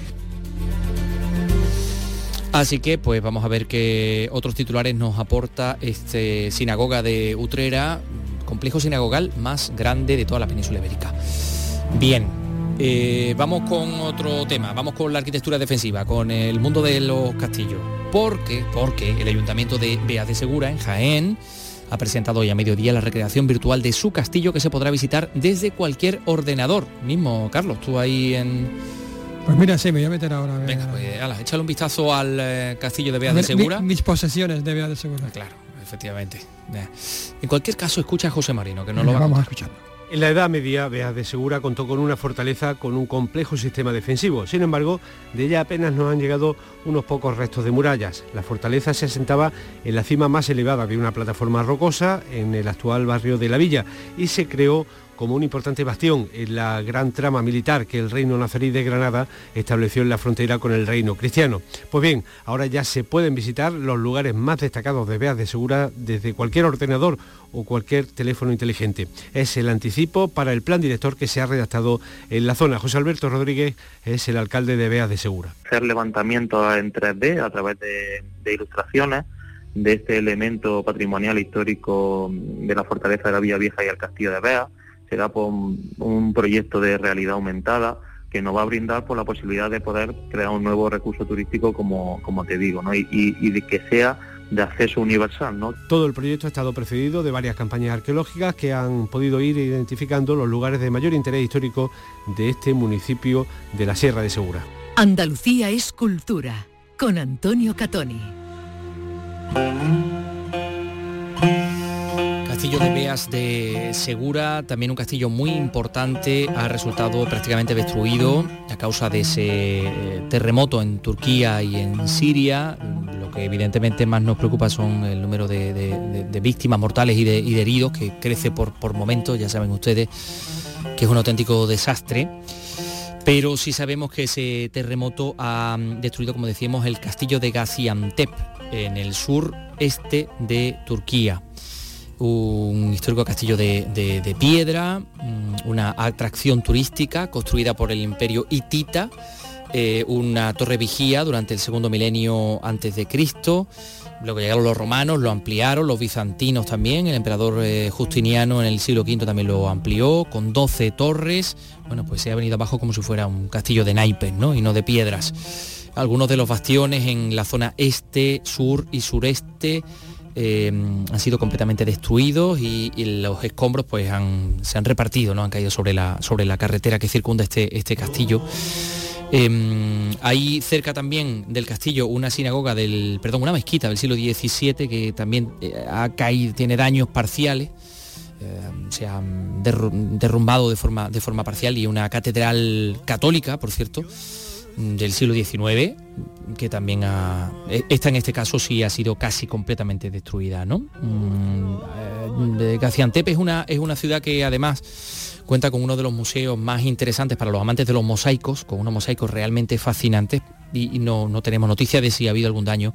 Así 2.52 2.80
que 2.80 2.98
pues 2.98 3.22
vamos 3.22 3.44
a 3.44 3.48
ver 3.48 3.66
qué 3.66 4.28
otros 4.32 4.54
titulares 4.54 4.94
nos 4.94 5.18
aporta 5.18 5.78
este 5.80 6.50
sinagoga 6.50 7.02
de 7.02 7.34
Utrera, 7.36 8.00
complejo 8.44 8.80
sinagogal 8.80 9.32
más 9.38 9.72
grande 9.74 10.16
de 10.16 10.26
toda 10.26 10.40
la 10.40 10.46
península 10.46 10.80
ibérica. 10.80 11.14
Bien, 11.98 12.26
eh, 12.78 13.34
vamos 13.36 13.68
con 13.68 14.00
otro 14.00 14.46
tema, 14.46 14.72
vamos 14.72 14.94
con 14.94 15.12
la 15.12 15.18
arquitectura 15.18 15.58
defensiva, 15.58 16.04
con 16.04 16.30
el 16.30 16.58
mundo 16.60 16.82
de 16.82 17.00
los 17.00 17.34
castillos. 17.34 17.80
Porque, 18.10 18.64
porque 18.72 19.10
el 19.20 19.28
ayuntamiento 19.28 19.78
de 19.78 19.98
Bea 20.06 20.24
de 20.24 20.34
Segura, 20.34 20.70
en 20.70 20.78
Jaén, 20.78 21.38
ha 21.90 21.98
presentado 21.98 22.40
hoy 22.40 22.50
a 22.50 22.54
mediodía 22.54 22.92
la 22.92 23.00
recreación 23.00 23.46
virtual 23.46 23.82
de 23.82 23.92
su 23.92 24.10
castillo 24.10 24.52
que 24.52 24.60
se 24.60 24.70
podrá 24.70 24.90
visitar 24.90 25.30
desde 25.34 25.70
cualquier 25.70 26.20
ordenador. 26.24 26.86
Mismo, 27.04 27.50
Carlos, 27.52 27.80
tú 27.80 27.98
ahí 27.98 28.34
en, 28.34 28.70
Pues 29.44 29.56
mira, 29.56 29.76
sí, 29.76 29.92
me 29.92 30.00
voy 30.00 30.06
a 30.06 30.10
meter 30.10 30.32
ahora. 30.32 30.58
Venga, 30.58 30.90
pues 30.90 31.20
ala, 31.20 31.40
échale 31.40 31.60
un 31.60 31.66
vistazo 31.66 32.14
al 32.14 32.38
eh, 32.40 32.78
castillo 32.80 33.12
de 33.12 33.18
Beas 33.18 33.34
de 33.34 33.42
Segura. 33.42 33.80
mis 33.80 34.02
posesiones 34.02 34.64
de 34.64 34.74
Beas 34.74 34.88
de 34.88 34.96
Segura. 34.96 35.28
Claro, 35.28 35.54
efectivamente. 35.82 36.40
En 37.42 37.48
cualquier 37.48 37.76
caso, 37.76 38.00
escucha 38.00 38.28
a 38.28 38.30
José 38.30 38.52
Marino, 38.54 38.86
que 38.86 38.92
no 38.92 39.04
lo 39.04 39.12
va 39.12 39.20
vamos 39.20 39.38
a 39.38 39.42
escuchar. 39.42 39.91
En 40.12 40.20
la 40.20 40.28
Edad 40.28 40.50
Media, 40.50 40.88
Beas 40.88 41.14
de 41.14 41.24
Segura 41.24 41.60
contó 41.60 41.88
con 41.88 41.98
una 41.98 42.18
fortaleza 42.18 42.74
con 42.74 42.98
un 42.98 43.06
complejo 43.06 43.56
sistema 43.56 43.94
defensivo. 43.94 44.46
Sin 44.46 44.60
embargo, 44.60 45.00
de 45.32 45.44
ella 45.44 45.62
apenas 45.62 45.94
nos 45.94 46.12
han 46.12 46.20
llegado 46.20 46.54
unos 46.84 47.06
pocos 47.06 47.38
restos 47.38 47.64
de 47.64 47.70
murallas. 47.70 48.22
La 48.34 48.42
fortaleza 48.42 48.92
se 48.92 49.06
asentaba 49.06 49.54
en 49.82 49.94
la 49.94 50.04
cima 50.04 50.28
más 50.28 50.50
elevada 50.50 50.86
de 50.86 50.98
una 50.98 51.12
plataforma 51.12 51.62
rocosa 51.62 52.22
en 52.30 52.54
el 52.54 52.68
actual 52.68 53.06
barrio 53.06 53.38
de 53.38 53.48
la 53.48 53.56
Villa 53.56 53.86
y 54.18 54.26
se 54.26 54.46
creó 54.46 54.86
como 55.22 55.36
un 55.36 55.44
importante 55.44 55.84
bastión 55.84 56.28
en 56.34 56.56
la 56.56 56.82
gran 56.82 57.12
trama 57.12 57.42
militar 57.42 57.86
que 57.86 58.00
el 58.00 58.10
reino 58.10 58.36
nazarí 58.36 58.72
de 58.72 58.82
Granada 58.82 59.28
estableció 59.54 60.02
en 60.02 60.08
la 60.08 60.18
frontera 60.18 60.58
con 60.58 60.72
el 60.72 60.84
reino 60.84 61.14
cristiano. 61.14 61.62
Pues 61.92 62.02
bien, 62.02 62.24
ahora 62.44 62.66
ya 62.66 62.82
se 62.82 63.04
pueden 63.04 63.36
visitar 63.36 63.70
los 63.72 64.00
lugares 64.00 64.34
más 64.34 64.58
destacados 64.58 65.06
de 65.08 65.18
Beas 65.18 65.36
de 65.36 65.46
Segura 65.46 65.92
desde 65.94 66.34
cualquier 66.34 66.64
ordenador 66.64 67.18
o 67.52 67.62
cualquier 67.62 68.06
teléfono 68.06 68.50
inteligente. 68.50 69.06
Es 69.32 69.56
el 69.56 69.68
anticipo 69.68 70.26
para 70.26 70.52
el 70.52 70.62
plan 70.62 70.80
director 70.80 71.16
que 71.16 71.28
se 71.28 71.40
ha 71.40 71.46
redactado 71.46 72.00
en 72.28 72.44
la 72.44 72.56
zona. 72.56 72.80
José 72.80 72.98
Alberto 72.98 73.28
Rodríguez 73.28 73.76
es 74.04 74.26
el 74.26 74.36
alcalde 74.36 74.76
de 74.76 74.88
Beas 74.88 75.08
de 75.08 75.18
Segura. 75.18 75.54
Hacer 75.66 75.84
levantamientos 75.84 76.76
en 76.76 76.92
3D 76.92 77.40
a 77.40 77.48
través 77.50 77.78
de, 77.78 78.24
ilustraciones 78.52 79.22
de 79.76 79.92
este 79.92 80.18
elemento 80.18 80.82
patrimonial 80.82 81.38
histórico 81.38 82.28
de 82.32 82.74
la 82.74 82.82
fortaleza 82.82 83.28
de 83.28 83.32
la 83.32 83.38
Villa 83.38 83.58
Vieja 83.58 83.84
y 83.84 83.86
el 83.86 83.96
Castillo 83.96 84.32
de 84.32 84.40
Beas 84.40 84.66
será 85.12 85.28
por 85.28 85.52
un 85.52 86.32
proyecto 86.32 86.80
de 86.80 86.96
realidad 86.96 87.34
aumentada 87.34 87.98
que 88.30 88.40
nos 88.40 88.56
va 88.56 88.62
a 88.62 88.64
brindar 88.64 89.04
por 89.04 89.14
la 89.14 89.24
posibilidad 89.24 89.70
de 89.70 89.78
poder 89.78 90.14
crear 90.30 90.48
un 90.48 90.64
nuevo 90.64 90.88
recurso 90.88 91.26
turístico 91.26 91.74
como, 91.74 92.18
como 92.22 92.46
te 92.46 92.56
digo, 92.56 92.80
¿no? 92.80 92.94
y, 92.94 93.50
de 93.50 93.60
que 93.60 93.82
sea 93.90 94.18
de 94.50 94.62
acceso 94.62 95.02
universal. 95.02 95.58
¿no? 95.58 95.74
Todo 95.90 96.06
el 96.06 96.14
proyecto 96.14 96.46
ha 96.46 96.48
estado 96.48 96.72
precedido 96.72 97.22
de 97.22 97.30
varias 97.30 97.56
campañas 97.56 97.92
arqueológicas 97.92 98.54
que 98.54 98.72
han 98.72 99.06
podido 99.08 99.38
ir 99.42 99.58
identificando 99.58 100.34
los 100.34 100.48
lugares 100.48 100.80
de 100.80 100.90
mayor 100.90 101.12
interés 101.12 101.42
histórico 101.42 101.90
de 102.38 102.48
este 102.48 102.72
municipio 102.72 103.46
de 103.74 103.84
la 103.84 103.94
Sierra 103.94 104.22
de 104.22 104.30
Segura. 104.30 104.64
Andalucía 104.96 105.68
es 105.68 105.92
cultura, 105.92 106.66
con 106.98 107.18
Antonio 107.18 107.76
Catoni. 107.76 108.22
Castillo 112.52 112.78
de 112.80 112.90
Beas 112.90 113.30
de 113.30 113.92
Segura, 113.94 114.62
también 114.62 114.90
un 114.90 114.96
castillo 114.96 115.30
muy 115.30 115.48
importante, 115.48 116.46
ha 116.54 116.68
resultado 116.68 117.24
prácticamente 117.24 117.74
destruido 117.74 118.44
a 118.68 118.76
causa 118.76 119.08
de 119.08 119.20
ese 119.20 119.46
eh, 119.86 120.22
terremoto 120.28 120.82
en 120.82 120.98
Turquía 120.98 121.62
y 121.62 121.76
en 121.76 122.06
Siria. 122.06 122.76
Lo 123.18 123.30
que 123.30 123.46
evidentemente 123.46 124.04
más 124.04 124.20
nos 124.20 124.36
preocupa 124.36 124.68
son 124.68 125.02
el 125.04 125.22
número 125.22 125.48
de, 125.48 126.28
víctimas 126.42 126.78
mortales 126.78 127.16
y 127.16 127.24
de, 127.24 127.38
heridos, 127.58 127.90
que 127.90 128.18
crece 128.20 128.50
por, 128.50 128.92
momentos, 128.92 129.38
ya 129.38 129.48
saben 129.48 129.70
ustedes, 129.70 130.10
que 130.98 131.06
es 131.06 131.10
un 131.10 131.16
auténtico 131.16 131.66
desastre 131.66 132.28
pero 133.24 133.56
sí 133.56 133.72
sabemos 133.72 134.10
que 134.10 134.24
ese 134.24 134.68
terremoto 134.72 135.36
ha 135.38 135.78
destruido, 136.00 136.34
como 136.34 136.48
decíamos, 136.48 136.84
el 136.86 136.98
castillo 136.98 137.38
de 137.38 137.52
Gaziantep 137.52 138.28
en 138.72 138.96
el 138.96 139.14
sur 139.14 139.54
este 139.78 140.28
de 140.40 140.76
Turquía 140.84 141.40
un 142.22 142.92
histórico 142.92 143.24
castillo 143.24 143.56
de, 143.56 144.36
piedra, 144.38 145.00
mm, 145.00 145.68
una 145.68 145.94
atracción 145.96 146.62
turística 146.62 147.30
construida 147.30 147.74
por 147.74 147.90
el 147.90 148.00
imperio 148.00 148.46
hitita, 148.48 149.10
eh, 149.72 150.04
una 150.06 150.52
torre 150.52 150.76
vigía 150.76 151.24
durante 151.24 151.54
el 151.54 151.60
segundo 151.60 151.90
milenio 151.90 152.60
antes 152.64 152.94
de 152.94 153.06
Cristo. 153.06 153.66
Luego 154.22 154.38
llegaron 154.38 154.62
los 154.62 154.76
romanos, 154.76 155.18
lo 155.18 155.30
ampliaron, 155.30 155.86
los 155.86 155.98
bizantinos 155.98 156.66
también, 156.66 157.08
el 157.08 157.16
emperador 157.16 157.60
eh, 157.64 157.90
Justiniano 157.90 158.60
en 158.60 158.68
el 158.68 158.78
siglo 158.78 159.02
V 159.02 159.26
también 159.26 159.48
lo 159.48 159.68
amplió, 159.68 160.26
con 160.30 160.52
12 160.52 160.92
torres. 160.92 161.56
Bueno, 161.88 162.04
pues 162.04 162.22
se 162.22 162.30
ha 162.30 162.36
venido 162.36 162.54
abajo 162.54 162.78
como 162.78 162.92
si 162.92 163.02
fuera 163.02 163.26
un 163.26 163.48
castillo 163.48 163.84
de 163.84 163.94
naipes, 163.94 164.32
¿no? 164.32 164.54
Y 164.54 164.60
no 164.60 164.72
de 164.72 164.84
piedras. 164.84 165.34
Algunos 165.94 166.28
de 166.28 166.36
los 166.36 166.48
bastiones 166.48 167.06
en 167.06 167.34
la 167.34 167.44
zona 167.44 167.74
este, 167.76 168.40
sur 168.44 168.86
y 168.92 169.00
sureste 169.00 169.82
eh, 170.34 170.68
han 170.68 171.20
sido 171.20 171.38
completamente 171.38 171.84
destruidos 171.84 172.58
y, 172.60 172.90
los 173.22 173.44
escombros 173.44 173.84
pues 173.86 174.10
se 174.62 174.78
han 174.78 174.84
repartido, 174.84 175.34
¿no? 175.34 175.44
han 175.44 175.50
caído 175.50 175.70
sobre 175.70 175.92
la, 175.92 176.18
sobre 176.20 176.44
la 176.44 176.56
carretera 176.56 176.98
que 176.98 177.08
circunda 177.08 177.44
este, 177.44 177.76
este 177.76 177.96
castillo. 177.96 178.42
Eh, 179.30 180.10
hay 180.20 180.60
cerca 180.60 180.92
también 180.92 181.46
del 181.48 181.66
castillo 181.66 182.06
una 182.06 182.30
sinagoga 182.30 182.74
del, 182.74 183.18
perdón, 183.22 183.42
una 183.42 183.52
mezquita 183.52 183.88
del 183.88 183.96
siglo 183.96 184.14
XVII 184.14 184.88
que 184.88 185.12
también 185.14 185.52
eh, 185.60 185.86
ha 185.90 186.10
caído, 186.10 186.54
tiene 186.54 186.76
daños 186.76 187.08
parciales, 187.08 187.70
se 188.88 189.06
ha 189.06 189.22
derrumbado 189.62 190.68
de 190.68 190.74
forma, 190.74 191.08
de 191.08 191.20
forma 191.20 191.44
parcial 191.44 191.78
y 191.78 191.86
una 191.86 192.10
catedral 192.10 192.98
católica, 193.04 193.56
por 193.60 193.70
cierto, 193.70 194.02
del 194.76 195.12
siglo 195.12 195.34
XIX, 195.34 195.94
que 196.56 196.68
también 196.68 197.04
ha... 197.04 197.52
E, 197.68 197.84
esta 197.88 198.08
en 198.08 198.16
este 198.16 198.32
caso 198.32 198.58
sí 198.58 198.82
ha 198.82 198.90
sido 198.90 199.16
casi 199.16 199.46
completamente 199.46 200.10
destruida, 200.10 200.64
¿no? 200.64 200.80
Mm, 201.00 201.76
eh, 202.60 202.78
Gaziantep 202.80 203.28
es 203.28 203.36
una, 203.36 203.64
es 203.68 203.78
una 203.78 203.96
ciudad 203.96 204.20
que 204.20 204.44
además 204.44 204.82
cuenta 205.46 205.70
con 205.70 205.82
uno 205.82 205.96
de 205.96 206.02
los 206.02 206.12
museos 206.12 206.56
más 206.56 206.82
interesantes 206.82 207.36
para 207.36 207.50
los 207.50 207.60
amantes 207.60 207.86
de 207.86 207.92
los 207.92 208.04
mosaicos, 208.04 208.64
con 208.64 208.80
unos 208.80 208.94
mosaicos 208.94 209.30
realmente 209.30 209.78
fascinantes 209.78 210.42
y, 210.72 210.98
no, 210.98 211.28
no 211.28 211.42
tenemos 211.42 211.68
noticia 211.68 212.00
de 212.00 212.10
si 212.10 212.26
ha 212.26 212.30
habido 212.30 212.46
algún 212.46 212.64
daño 212.64 212.94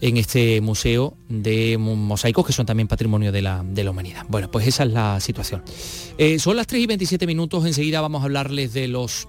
en 0.00 0.16
este 0.16 0.60
museo 0.60 1.16
de 1.28 1.78
mosaicos 1.78 2.44
que 2.44 2.52
son 2.52 2.66
también 2.66 2.88
patrimonio 2.88 3.30
de 3.30 3.40
la, 3.40 3.62
de 3.64 3.84
la 3.84 3.92
humanidad. 3.92 4.26
Bueno, 4.28 4.50
pues 4.50 4.66
esa 4.66 4.82
es 4.82 4.90
la 4.90 5.20
situación. 5.20 5.62
Eh, 6.18 6.40
son 6.40 6.56
las 6.56 6.66
3 6.66 6.82
y 6.82 6.86
27 6.86 7.26
minutos, 7.26 7.64
enseguida 7.66 8.00
vamos 8.00 8.22
a 8.22 8.24
hablarles 8.24 8.72
de 8.72 8.88
los 8.88 9.28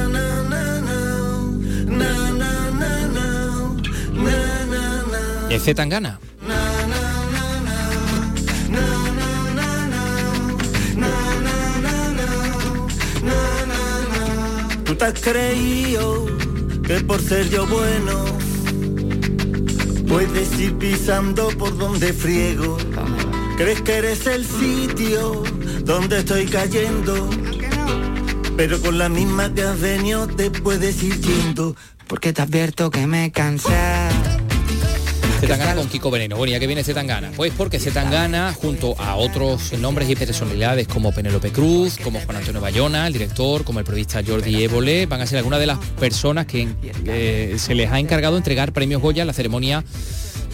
¿Es 5.51 5.65
Tangana? 5.75 6.17
Tú 14.85 14.95
te 14.95 15.03
has 15.03 15.19
creído 15.19 16.25
que 16.87 17.01
por 17.01 17.21
ser 17.21 17.49
yo 17.49 17.67
bueno 17.67 18.23
puedes 20.07 20.57
ir 20.57 20.77
pisando 20.77 21.49
por 21.49 21.77
donde 21.77 22.13
friego. 22.13 22.77
Crees 23.57 23.81
que 23.81 23.97
eres 23.97 24.27
el 24.27 24.45
sitio 24.45 25.43
donde 25.83 26.19
estoy 26.19 26.45
cayendo, 26.45 27.29
pero 28.55 28.81
con 28.81 28.97
la 28.97 29.09
misma 29.09 29.53
que 29.53 29.63
has 29.63 29.81
venido 29.81 30.27
te 30.27 30.49
puedes 30.49 31.03
ir 31.03 31.19
yendo. 31.19 31.75
Porque 32.07 32.31
te 32.31 32.41
advierto 32.41 32.89
que 32.89 33.05
me 33.05 33.33
cansé 33.33 34.00
Zetangana 35.41 35.73
con 35.73 35.89
Kiko 35.89 36.11
Veneno. 36.11 36.37
Bueno, 36.37 36.51
¿y 36.51 36.55
a 36.55 36.59
qué 36.59 36.67
viene 36.67 36.83
Zetangana? 36.83 37.31
Pues 37.35 37.51
porque 37.57 37.79
Zetangana, 37.79 38.53
junto 38.53 38.93
a 39.01 39.15
otros 39.15 39.73
nombres 39.73 40.07
y 40.07 40.15
personalidades 40.15 40.87
como 40.87 41.11
Penélope 41.11 41.51
Cruz, 41.51 41.97
como 41.97 42.21
Juan 42.21 42.37
Antonio 42.37 42.61
Bayona, 42.61 43.07
el 43.07 43.13
director, 43.13 43.63
como 43.63 43.79
el 43.79 43.85
periodista 43.85 44.21
Jordi 44.25 44.63
Évole, 44.63 45.07
van 45.07 45.19
a 45.21 45.25
ser 45.25 45.39
algunas 45.39 45.59
de 45.59 45.65
las 45.65 45.79
personas 45.99 46.45
que 46.45 46.67
eh, 47.05 47.55
se 47.57 47.73
les 47.73 47.91
ha 47.91 47.99
encargado 47.99 48.37
entregar 48.37 48.71
premios 48.71 49.01
Goya 49.01 49.23
en 49.23 49.27
la 49.27 49.33
ceremonia 49.33 49.83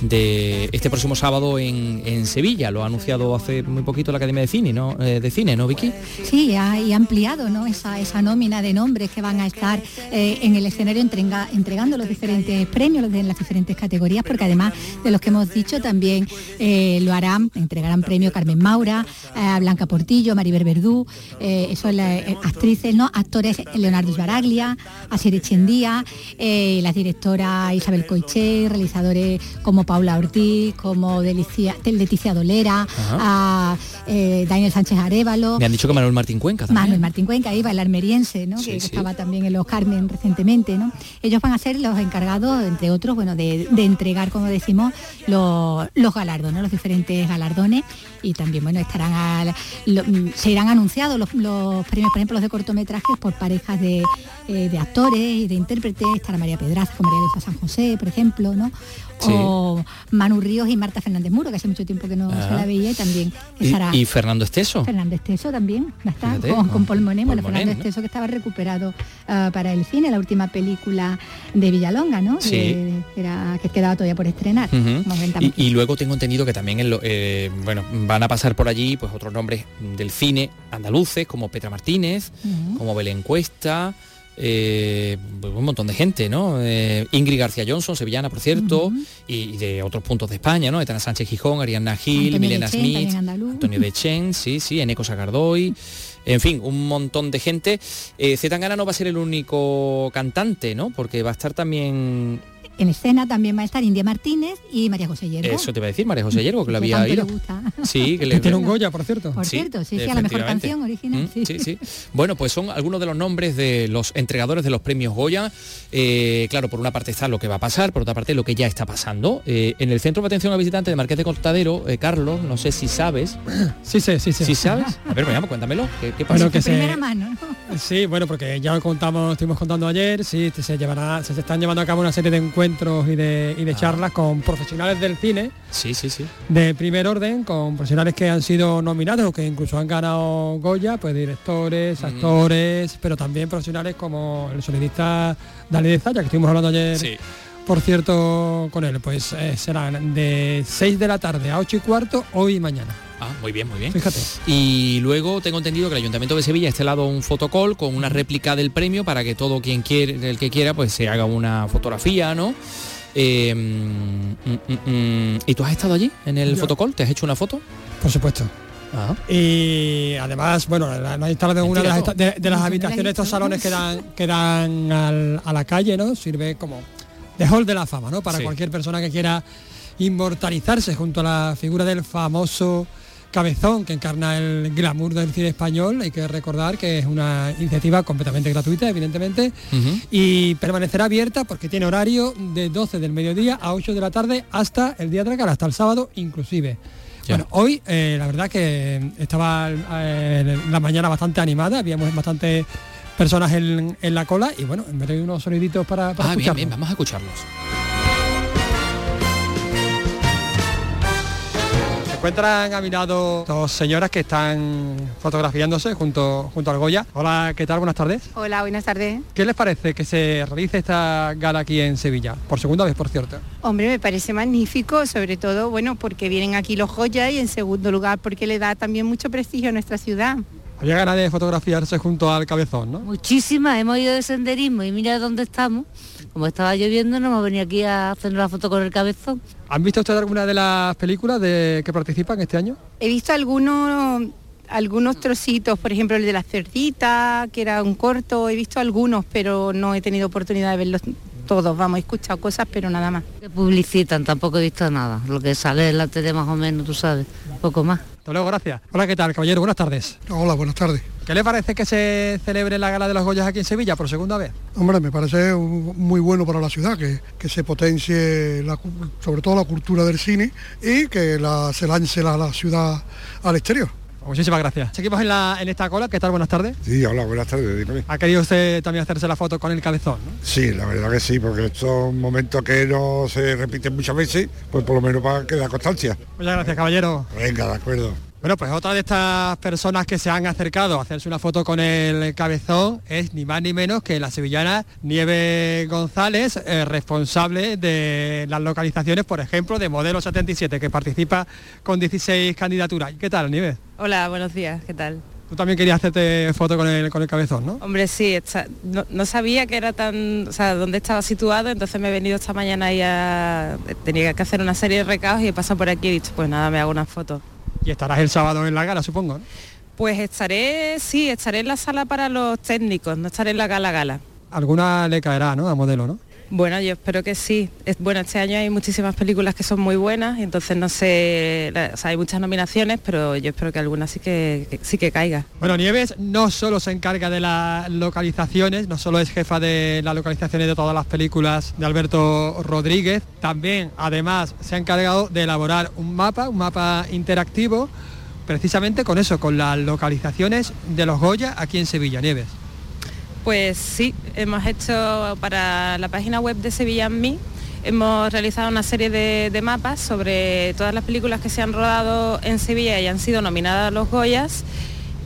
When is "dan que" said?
173.70-174.28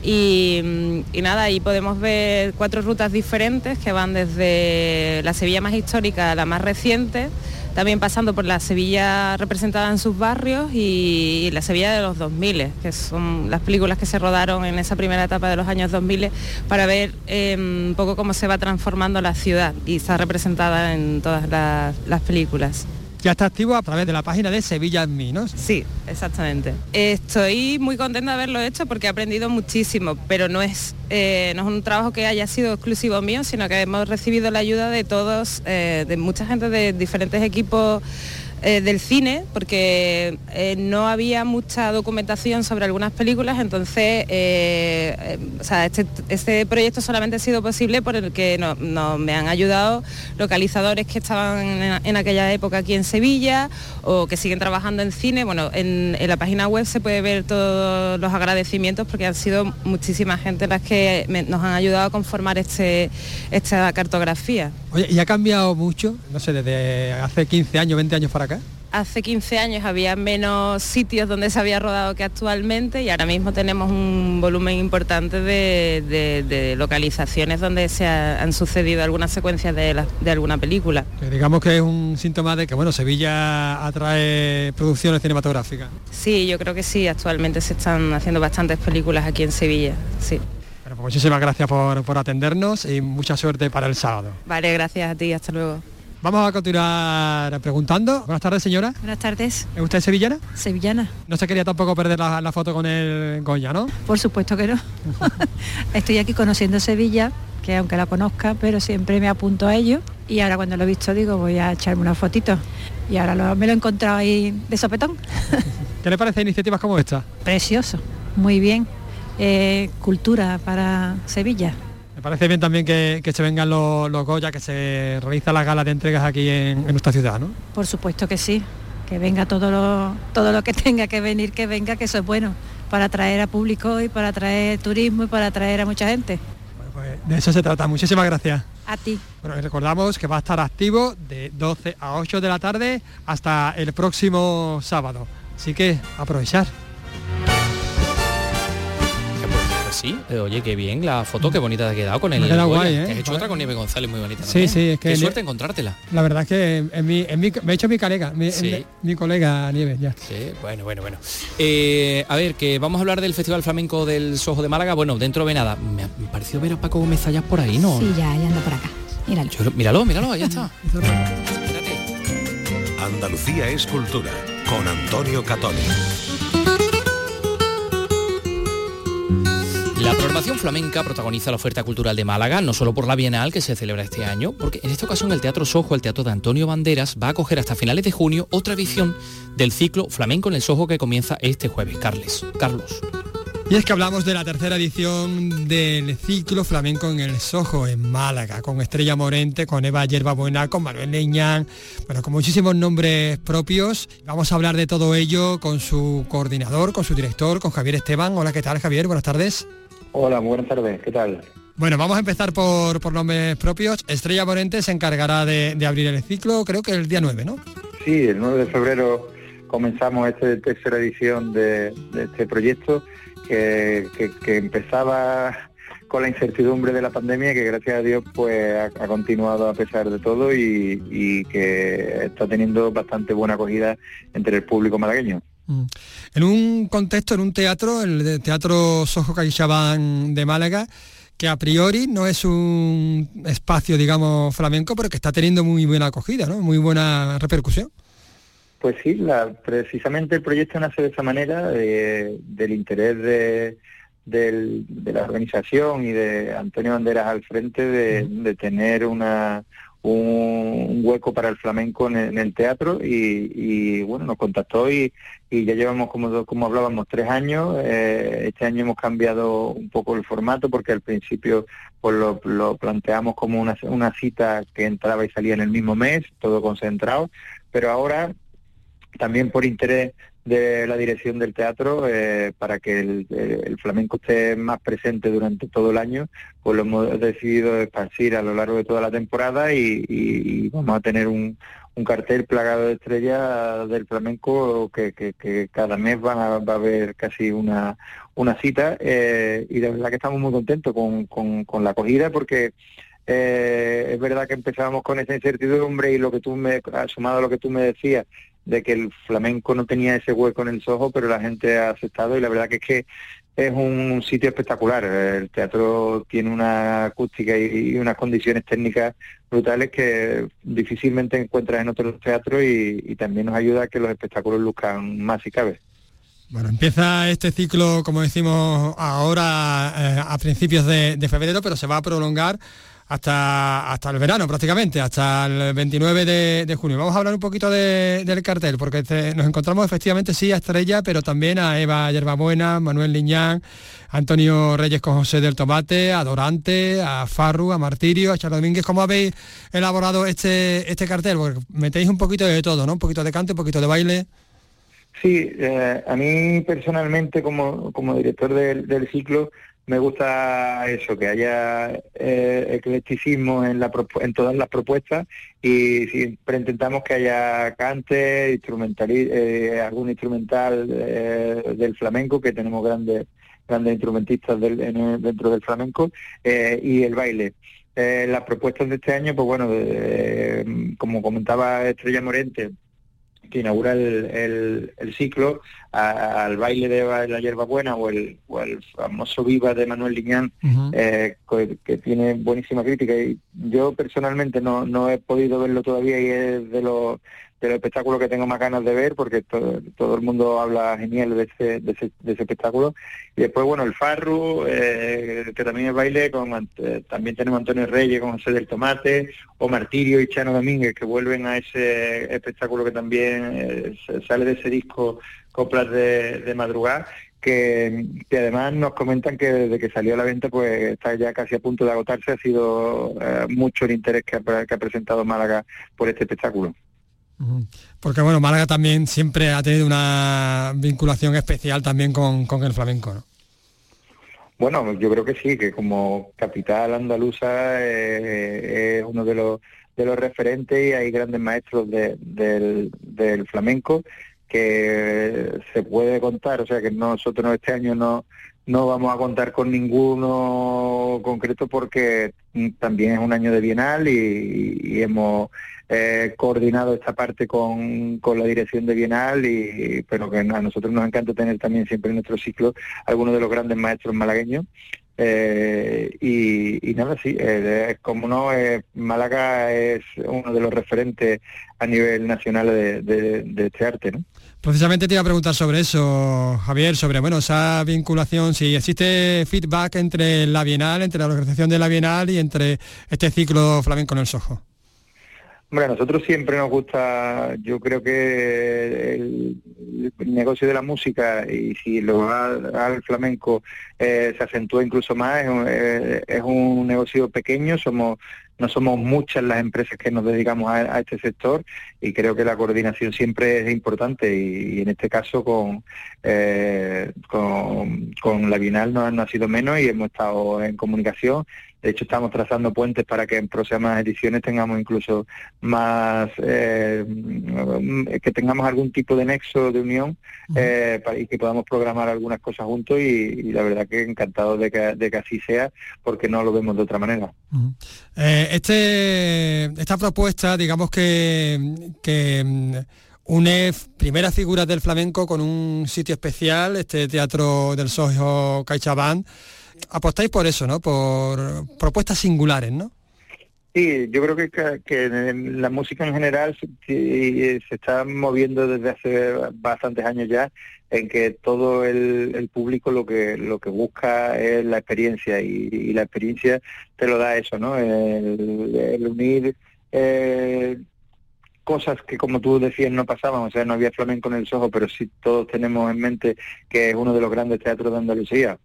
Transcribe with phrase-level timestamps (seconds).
[0.04, 5.60] Y, mm, y nada, ahí podemos ver cuatro rutas diferentes que van desde la Sevilla
[5.60, 7.28] más histórica a la más reciente,
[7.74, 12.70] también pasando por la Sevilla representada en sus barrios y, la Sevilla de los 2000,
[12.82, 16.30] que son las películas que se rodaron en esa primera etapa de los años 2000
[16.68, 21.20] para ver eh, un poco cómo se va transformando la ciudad y está representada en
[21.20, 22.86] todas las, las películas.
[23.22, 25.46] Ya está activo a través de la página de Sevilla en mí, ¿no?
[25.46, 26.74] Sí, exactamente.
[26.92, 31.62] Estoy muy contenta de haberlo hecho porque he aprendido muchísimo, pero no es, eh, no
[31.62, 35.04] es un trabajo que haya sido exclusivo mío, sino que hemos recibido la ayuda de
[35.04, 38.02] todos, eh, de mucha gente de diferentes equipos
[38.62, 45.64] eh, del cine, porque eh, no había mucha documentación sobre algunas películas, entonces eh, o
[45.64, 49.48] sea, este, este proyecto solamente ha sido posible por el que no- no- me han
[49.48, 50.02] ayudado
[50.38, 53.68] localizadores que estaban en, aquella época aquí en Sevilla
[54.02, 55.44] o que siguen trabajando en cine.
[55.44, 60.38] Bueno, en, la página web se puede ver todos los agradecimientos porque han sido muchísima
[60.38, 63.10] gente las que nos han ayudado a conformar este,
[63.50, 64.70] esta cartografía.
[64.92, 68.60] Oye, ¿y ha cambiado mucho, no sé, desde hace 15 años, 20 años para acá?
[68.90, 73.54] Hace 15 años había menos sitios donde se había rodado que actualmente y ahora mismo
[73.54, 79.74] tenemos un volumen importante de, de- de localizaciones donde se ha- han sucedido algunas secuencias
[79.74, 81.06] de, la- de alguna película.
[81.20, 85.88] Que digamos que es un síntoma de que, bueno, Sevilla atrae producciones cinematográficas.
[86.10, 90.38] Sí, yo creo que sí, actualmente se están haciendo bastantes películas aquí en Sevilla, sí.
[91.02, 94.30] Muchísimas gracias por, por atendernos y mucha suerte para el sábado.
[94.46, 95.82] Vale, gracias a ti, hasta luego.
[96.22, 98.20] Vamos a continuar preguntando.
[98.20, 98.94] Buenas tardes, señora.
[99.00, 99.66] Buenas tardes.
[99.74, 100.38] ¿Es usted sevillana?
[100.54, 101.08] Sevillana.
[101.26, 103.88] No se quería tampoco perder la, la foto con el Goya, ¿no?
[104.06, 104.78] Por supuesto que no.
[105.94, 107.32] Estoy aquí conociendo Sevilla,
[107.64, 110.00] que aunque la conozca, pero siempre me apunto a ello.
[110.28, 112.56] Y ahora cuando lo he visto digo, voy a echarme una fotito.
[113.10, 115.16] Y ahora lo- me lo he encontrado ahí de sopetón.
[116.04, 117.24] ¿Qué le parece iniciativas como esta?
[117.42, 117.98] Precioso,
[118.36, 118.86] muy bien.
[119.38, 121.74] Eh, cultura para Sevilla.
[122.14, 125.64] Me parece bien también que, que se vengan los, los Goya, que se realiza la
[125.64, 127.50] gala de entregas aquí en, en nuestra ciudad, ¿no?
[127.74, 128.62] Por supuesto que sí.
[129.08, 132.24] Que venga todo lo, todo lo que tenga que venir, que venga, que eso es
[132.24, 132.54] bueno.
[132.90, 136.38] Para atraer a público y para atraer turismo y para atraer a mucha gente.
[137.26, 137.86] De eso se trata.
[137.86, 138.62] Muchísimas gracias.
[138.86, 139.18] A ti.
[139.40, 143.02] Bueno, y recordamos que va a estar activo de 12 a 8 de la tarde
[143.26, 145.26] hasta el próximo sábado.
[145.56, 146.66] Así que aprovechar.
[149.92, 152.40] Pues sí, eh, oye, qué bien la foto, qué bonita te ha quedado con el
[152.48, 152.64] Goya.
[152.64, 153.02] guay, ¿eh?
[153.12, 154.68] Has hecho otra con Nieve González muy bonita Sí, también.
[154.70, 155.98] sí, es que Qué suerte encontrártela.
[156.12, 158.70] La verdad es que en mi, en mi- me he hecho mi colega, mi, Sí.
[159.02, 160.14] mi- mi colega Nieves ya.
[160.16, 161.18] Sí, bueno, bueno, bueno.
[161.58, 164.94] Eh, a ver, que vamos a hablar del Festival Flamenco del Sojo de Málaga.
[164.94, 167.98] Bueno, dentro de nada, me ha parecido ver a Paco Gómez Zayas por ahí, ¿no?
[168.00, 168.88] Sí, ya, ya anda por acá.
[169.26, 169.50] Míralo.
[169.50, 170.70] Yo míralo, míralo, ahí está.
[173.04, 174.30] Andalucía es cultura
[174.70, 175.76] con Antonio Catoni.
[180.02, 183.60] La programación flamenca protagoniza la oferta cultural de Málaga, no solo por la Bienal que
[183.60, 186.66] se celebra este año, porque en esta ocasión el Teatro Sojo, el Teatro de Antonio
[186.66, 189.16] Banderas, va a acoger hasta finales de junio otra edición
[189.56, 191.98] del ciclo Flamenco en el Sojo que comienza este jueves.
[191.98, 193.00] Carles, Carlos.
[193.70, 198.10] Y es que hablamos de la tercera edición del ciclo flamenco en el Sojo, en
[198.10, 201.66] Málaga, con Estrella Morente, con Eva Yerbabuena, con Manuel Leñán,
[202.06, 204.08] bueno, con muchísimos nombres propios.
[204.26, 208.36] Vamos a hablar de todo ello con su coordinador, con su director, con Javier Esteban.
[208.36, 209.06] Hola, ¿qué tal Javier?
[209.06, 209.66] Buenas tardes.
[210.12, 211.40] Hola, muy buenas tardes, ¿qué tal?
[211.76, 214.04] Bueno, vamos a empezar por, por nombres propios.
[214.06, 217.56] Estrella Morente se encargará de, de abrir el ciclo, creo que el día 9, ¿no?
[218.04, 219.28] Sí, el 9 de febrero
[219.72, 223.02] comenzamos esta tercera edición de, este proyecto
[223.48, 224.06] que,
[224.46, 225.70] empezaba
[226.08, 230.10] con la incertidumbre de la pandemia que gracias a Dios pues ha, continuado a pesar
[230.10, 233.96] de todo y, que está teniendo bastante buena acogida
[234.34, 235.42] entre el público malagueño.
[235.72, 235.86] Mm.
[236.34, 240.86] En un contexto, en un teatro, el Teatro Sojo Caixabán de Málaga,
[241.36, 246.06] que a priori no es un espacio, digamos, flamenco, pero que está teniendo muy buena
[246.06, 246.60] acogida, ¿no?
[246.60, 247.90] Muy buena repercusión.
[248.78, 249.20] Pues sí,
[249.64, 253.76] precisamente el proyecto nace de esa manera, del interés
[254.26, 259.64] de, la organización y de Antonio Banderas al frente de tener una,
[260.02, 265.12] un, hueco para el flamenco en, el teatro y, bueno, nos contactó y,
[265.50, 267.76] ya llevamos, como, como hablábamos, tres años.
[267.78, 271.66] Eh, este año hemos cambiado un poco el formato porque al principio
[272.00, 276.24] pues lo, planteamos como una, una cita que entraba y salía en el mismo mes,
[276.40, 277.30] todo concentrado,
[277.70, 278.34] pero ahora
[279.18, 280.12] también por interés
[280.44, 285.90] de la dirección del teatro eh, para que el, flamenco esté más presente durante todo
[285.90, 286.28] el año,
[286.62, 291.00] pues lo hemos decidido esparcir a lo largo de toda la temporada y, vamos a
[291.00, 291.56] tener un,
[292.06, 297.50] cartel plagado de estrellas del flamenco que, cada mes van a, va a haber casi
[297.50, 297.96] una,
[298.34, 302.72] una cita eh, y de verdad que estamos muy contentos con, con, la acogida porque
[303.26, 307.42] eh, es verdad que empezábamos con esa incertidumbre y lo que tú me, sumado a
[307.42, 308.26] lo que tú me decías,
[308.64, 311.90] de que el flamenco no tenía ese hueco en el Soho, pero la gente ha
[311.90, 313.06] aceptado y la verdad que es que
[313.56, 315.04] es un sitio espectacular.
[315.04, 319.14] El teatro tiene una acústica y, unas condiciones técnicas
[319.50, 324.60] brutales que difícilmente encuentras en otros teatros y, también nos ayuda a que los espectáculos
[324.60, 325.80] luzcan más si cabe.
[326.48, 331.96] Bueno, empieza este ciclo, como decimos ahora, eh, a principios de febrero, pero se va
[331.96, 332.58] a prolongar
[333.12, 336.24] hasta, hasta el verano prácticamente, hasta el 29
[336.64, 336.96] de, junio.
[336.96, 339.02] Vamos a hablar un poquito del cartel, porque
[339.36, 343.62] nos encontramos efectivamente sí a Estrella, pero también a Eva Yerbabuena, Manuel Liñán,
[344.08, 348.82] Antonio Reyes con José del Tomate, a Dorante, a Farru, a Martirio, a Charlo Domínguez.
[348.82, 349.34] ¿Cómo habéis
[349.72, 351.36] elaborado este, este cartel?
[351.36, 352.94] Porque metéis un poquito de todo, ¿no?
[352.94, 354.26] Un poquito de canto, un poquito de baile.
[355.20, 359.50] Sí, eh, a mí personalmente como, como director del ciclo
[359.86, 365.26] me gusta eso, que haya eh, eclecticismo en, la, en todas las propuestas
[365.60, 372.84] y siempre intentamos que haya cante, instrumental, eh, algún instrumental eh, del flamenco, que tenemos
[372.84, 373.26] grandes
[373.66, 376.10] grandes instrumentistas dentro del flamenco,
[376.44, 377.54] eh, y el baile.
[377.94, 379.68] las propuestas de este año, pues bueno,
[380.98, 382.72] como comentaba Estrella Morente,
[383.52, 385.60] que inaugura el, ciclo
[385.92, 388.38] al baile de la hierba buena o el,
[388.96, 390.52] famoso Viva de Manuel Liñán,
[390.92, 391.36] eh,
[391.84, 393.14] que, tiene buenísima crítica.
[393.14, 397.20] Y yo personalmente no, no he podido verlo todavía y es de los
[397.66, 401.44] del espectáculo que tengo más ganas de ver porque todo, el mundo habla genial de
[401.44, 402.94] ese, de ese, espectáculo.
[403.36, 407.86] Y después, bueno, el Farru, eh, que también es baile, con, eh, también tenemos Antonio
[407.86, 412.84] Reyes con José del Tomate, o Martirio y Chano Domínguez, que vuelven a ese espectáculo
[412.84, 415.20] que también eh, sale de ese disco
[415.52, 417.06] Coplas de, de Madrugada.
[417.40, 421.56] Que, además nos comentan que desde que salió a la venta pues está ya casi
[421.56, 423.16] a punto de agotarse, ha sido
[423.48, 425.64] mucho el interés que ha presentado Málaga
[425.96, 426.72] por este espectáculo.
[428.00, 433.24] Porque bueno, Málaga también siempre ha tenido una vinculación especial también con, el flamenco, ¿no?
[434.58, 439.60] Bueno, yo creo que sí, que como capital andaluza eh, es uno de los
[439.96, 444.02] de los referentes y hay grandes maestros del, del flamenco
[444.48, 448.24] que se puede contar, o sea que nosotros este año no,
[448.66, 452.34] no vamos a contar con ninguno concreto porque
[452.78, 455.50] también es un año de bienal y hemos
[455.94, 461.06] eh, coordinado esta parte con, la dirección de Bienal, y, pero que a nosotros nos
[461.06, 462.72] encanta tener también siempre en nuestro ciclo
[463.04, 464.64] algunos de los grandes maestros malagueños.
[465.18, 468.48] Eh, y, nada, sí, eh, como no,
[468.94, 471.42] Málaga es uno de los referentes
[471.78, 474.24] a nivel nacional de, este arte, ¿no?
[474.62, 479.96] Precisamente te iba a preguntar sobre eso, Javier, sobre bueno esa vinculación, si existe feedback
[479.96, 482.78] entre la Bienal, entre la organización de la Bienal y entre
[483.10, 484.62] este ciclo flamenco en el Sojo.
[485.72, 489.62] Bueno, a nosotros siempre nos gusta, yo creo que el,
[490.18, 492.48] negocio de la música y si lo va
[492.88, 493.62] al flamenco
[493.98, 498.18] eh, se acentúa incluso más, es un, eh, negocio pequeño, somos
[498.58, 501.64] no somos muchas las empresas que nos dedicamos a, este sector
[502.02, 505.82] y creo que la coordinación siempre es importante y, en este caso con,
[506.22, 511.46] eh, con, la Bienal no ha sido menos y hemos estado en comunicación
[511.82, 515.26] de hecho, estamos trazando puentes para que en próximas ediciones tengamos incluso
[515.60, 517.04] más, eh,
[518.22, 520.16] que tengamos algún tipo de nexo de unión
[520.54, 524.70] eh, para, y que podamos programar algunas cosas juntos y, la verdad que encantado de
[524.70, 525.72] que, así sea
[526.04, 527.32] porque no lo vemos de otra manera.
[528.16, 532.76] Eh, este, esta propuesta, digamos que, que mm,
[533.24, 539.26] une primeras figuras del flamenco con un sitio especial, este Teatro del Sojo CaixaBank,
[539.90, 540.80] apostáis por eso, ¿no?
[540.80, 542.90] Por propuestas singulares, ¿no?
[543.74, 544.50] Sí, yo creo que,
[544.84, 546.56] que la música en general
[546.86, 550.52] se, está moviendo desde hace bastantes años ya
[550.90, 556.02] en que todo el, público lo que lo que busca es la experiencia y, la
[556.02, 556.60] experiencia
[556.96, 557.78] te lo da eso, ¿no?
[557.78, 559.56] El, unir
[559.90, 560.78] eh,
[561.64, 564.70] cosas que como tú decías no pasaban, o sea, no había flamenco en el Soho,
[564.70, 566.36] pero sí todos tenemos en mente
[566.68, 568.58] que es uno de los grandes teatros de Andalucía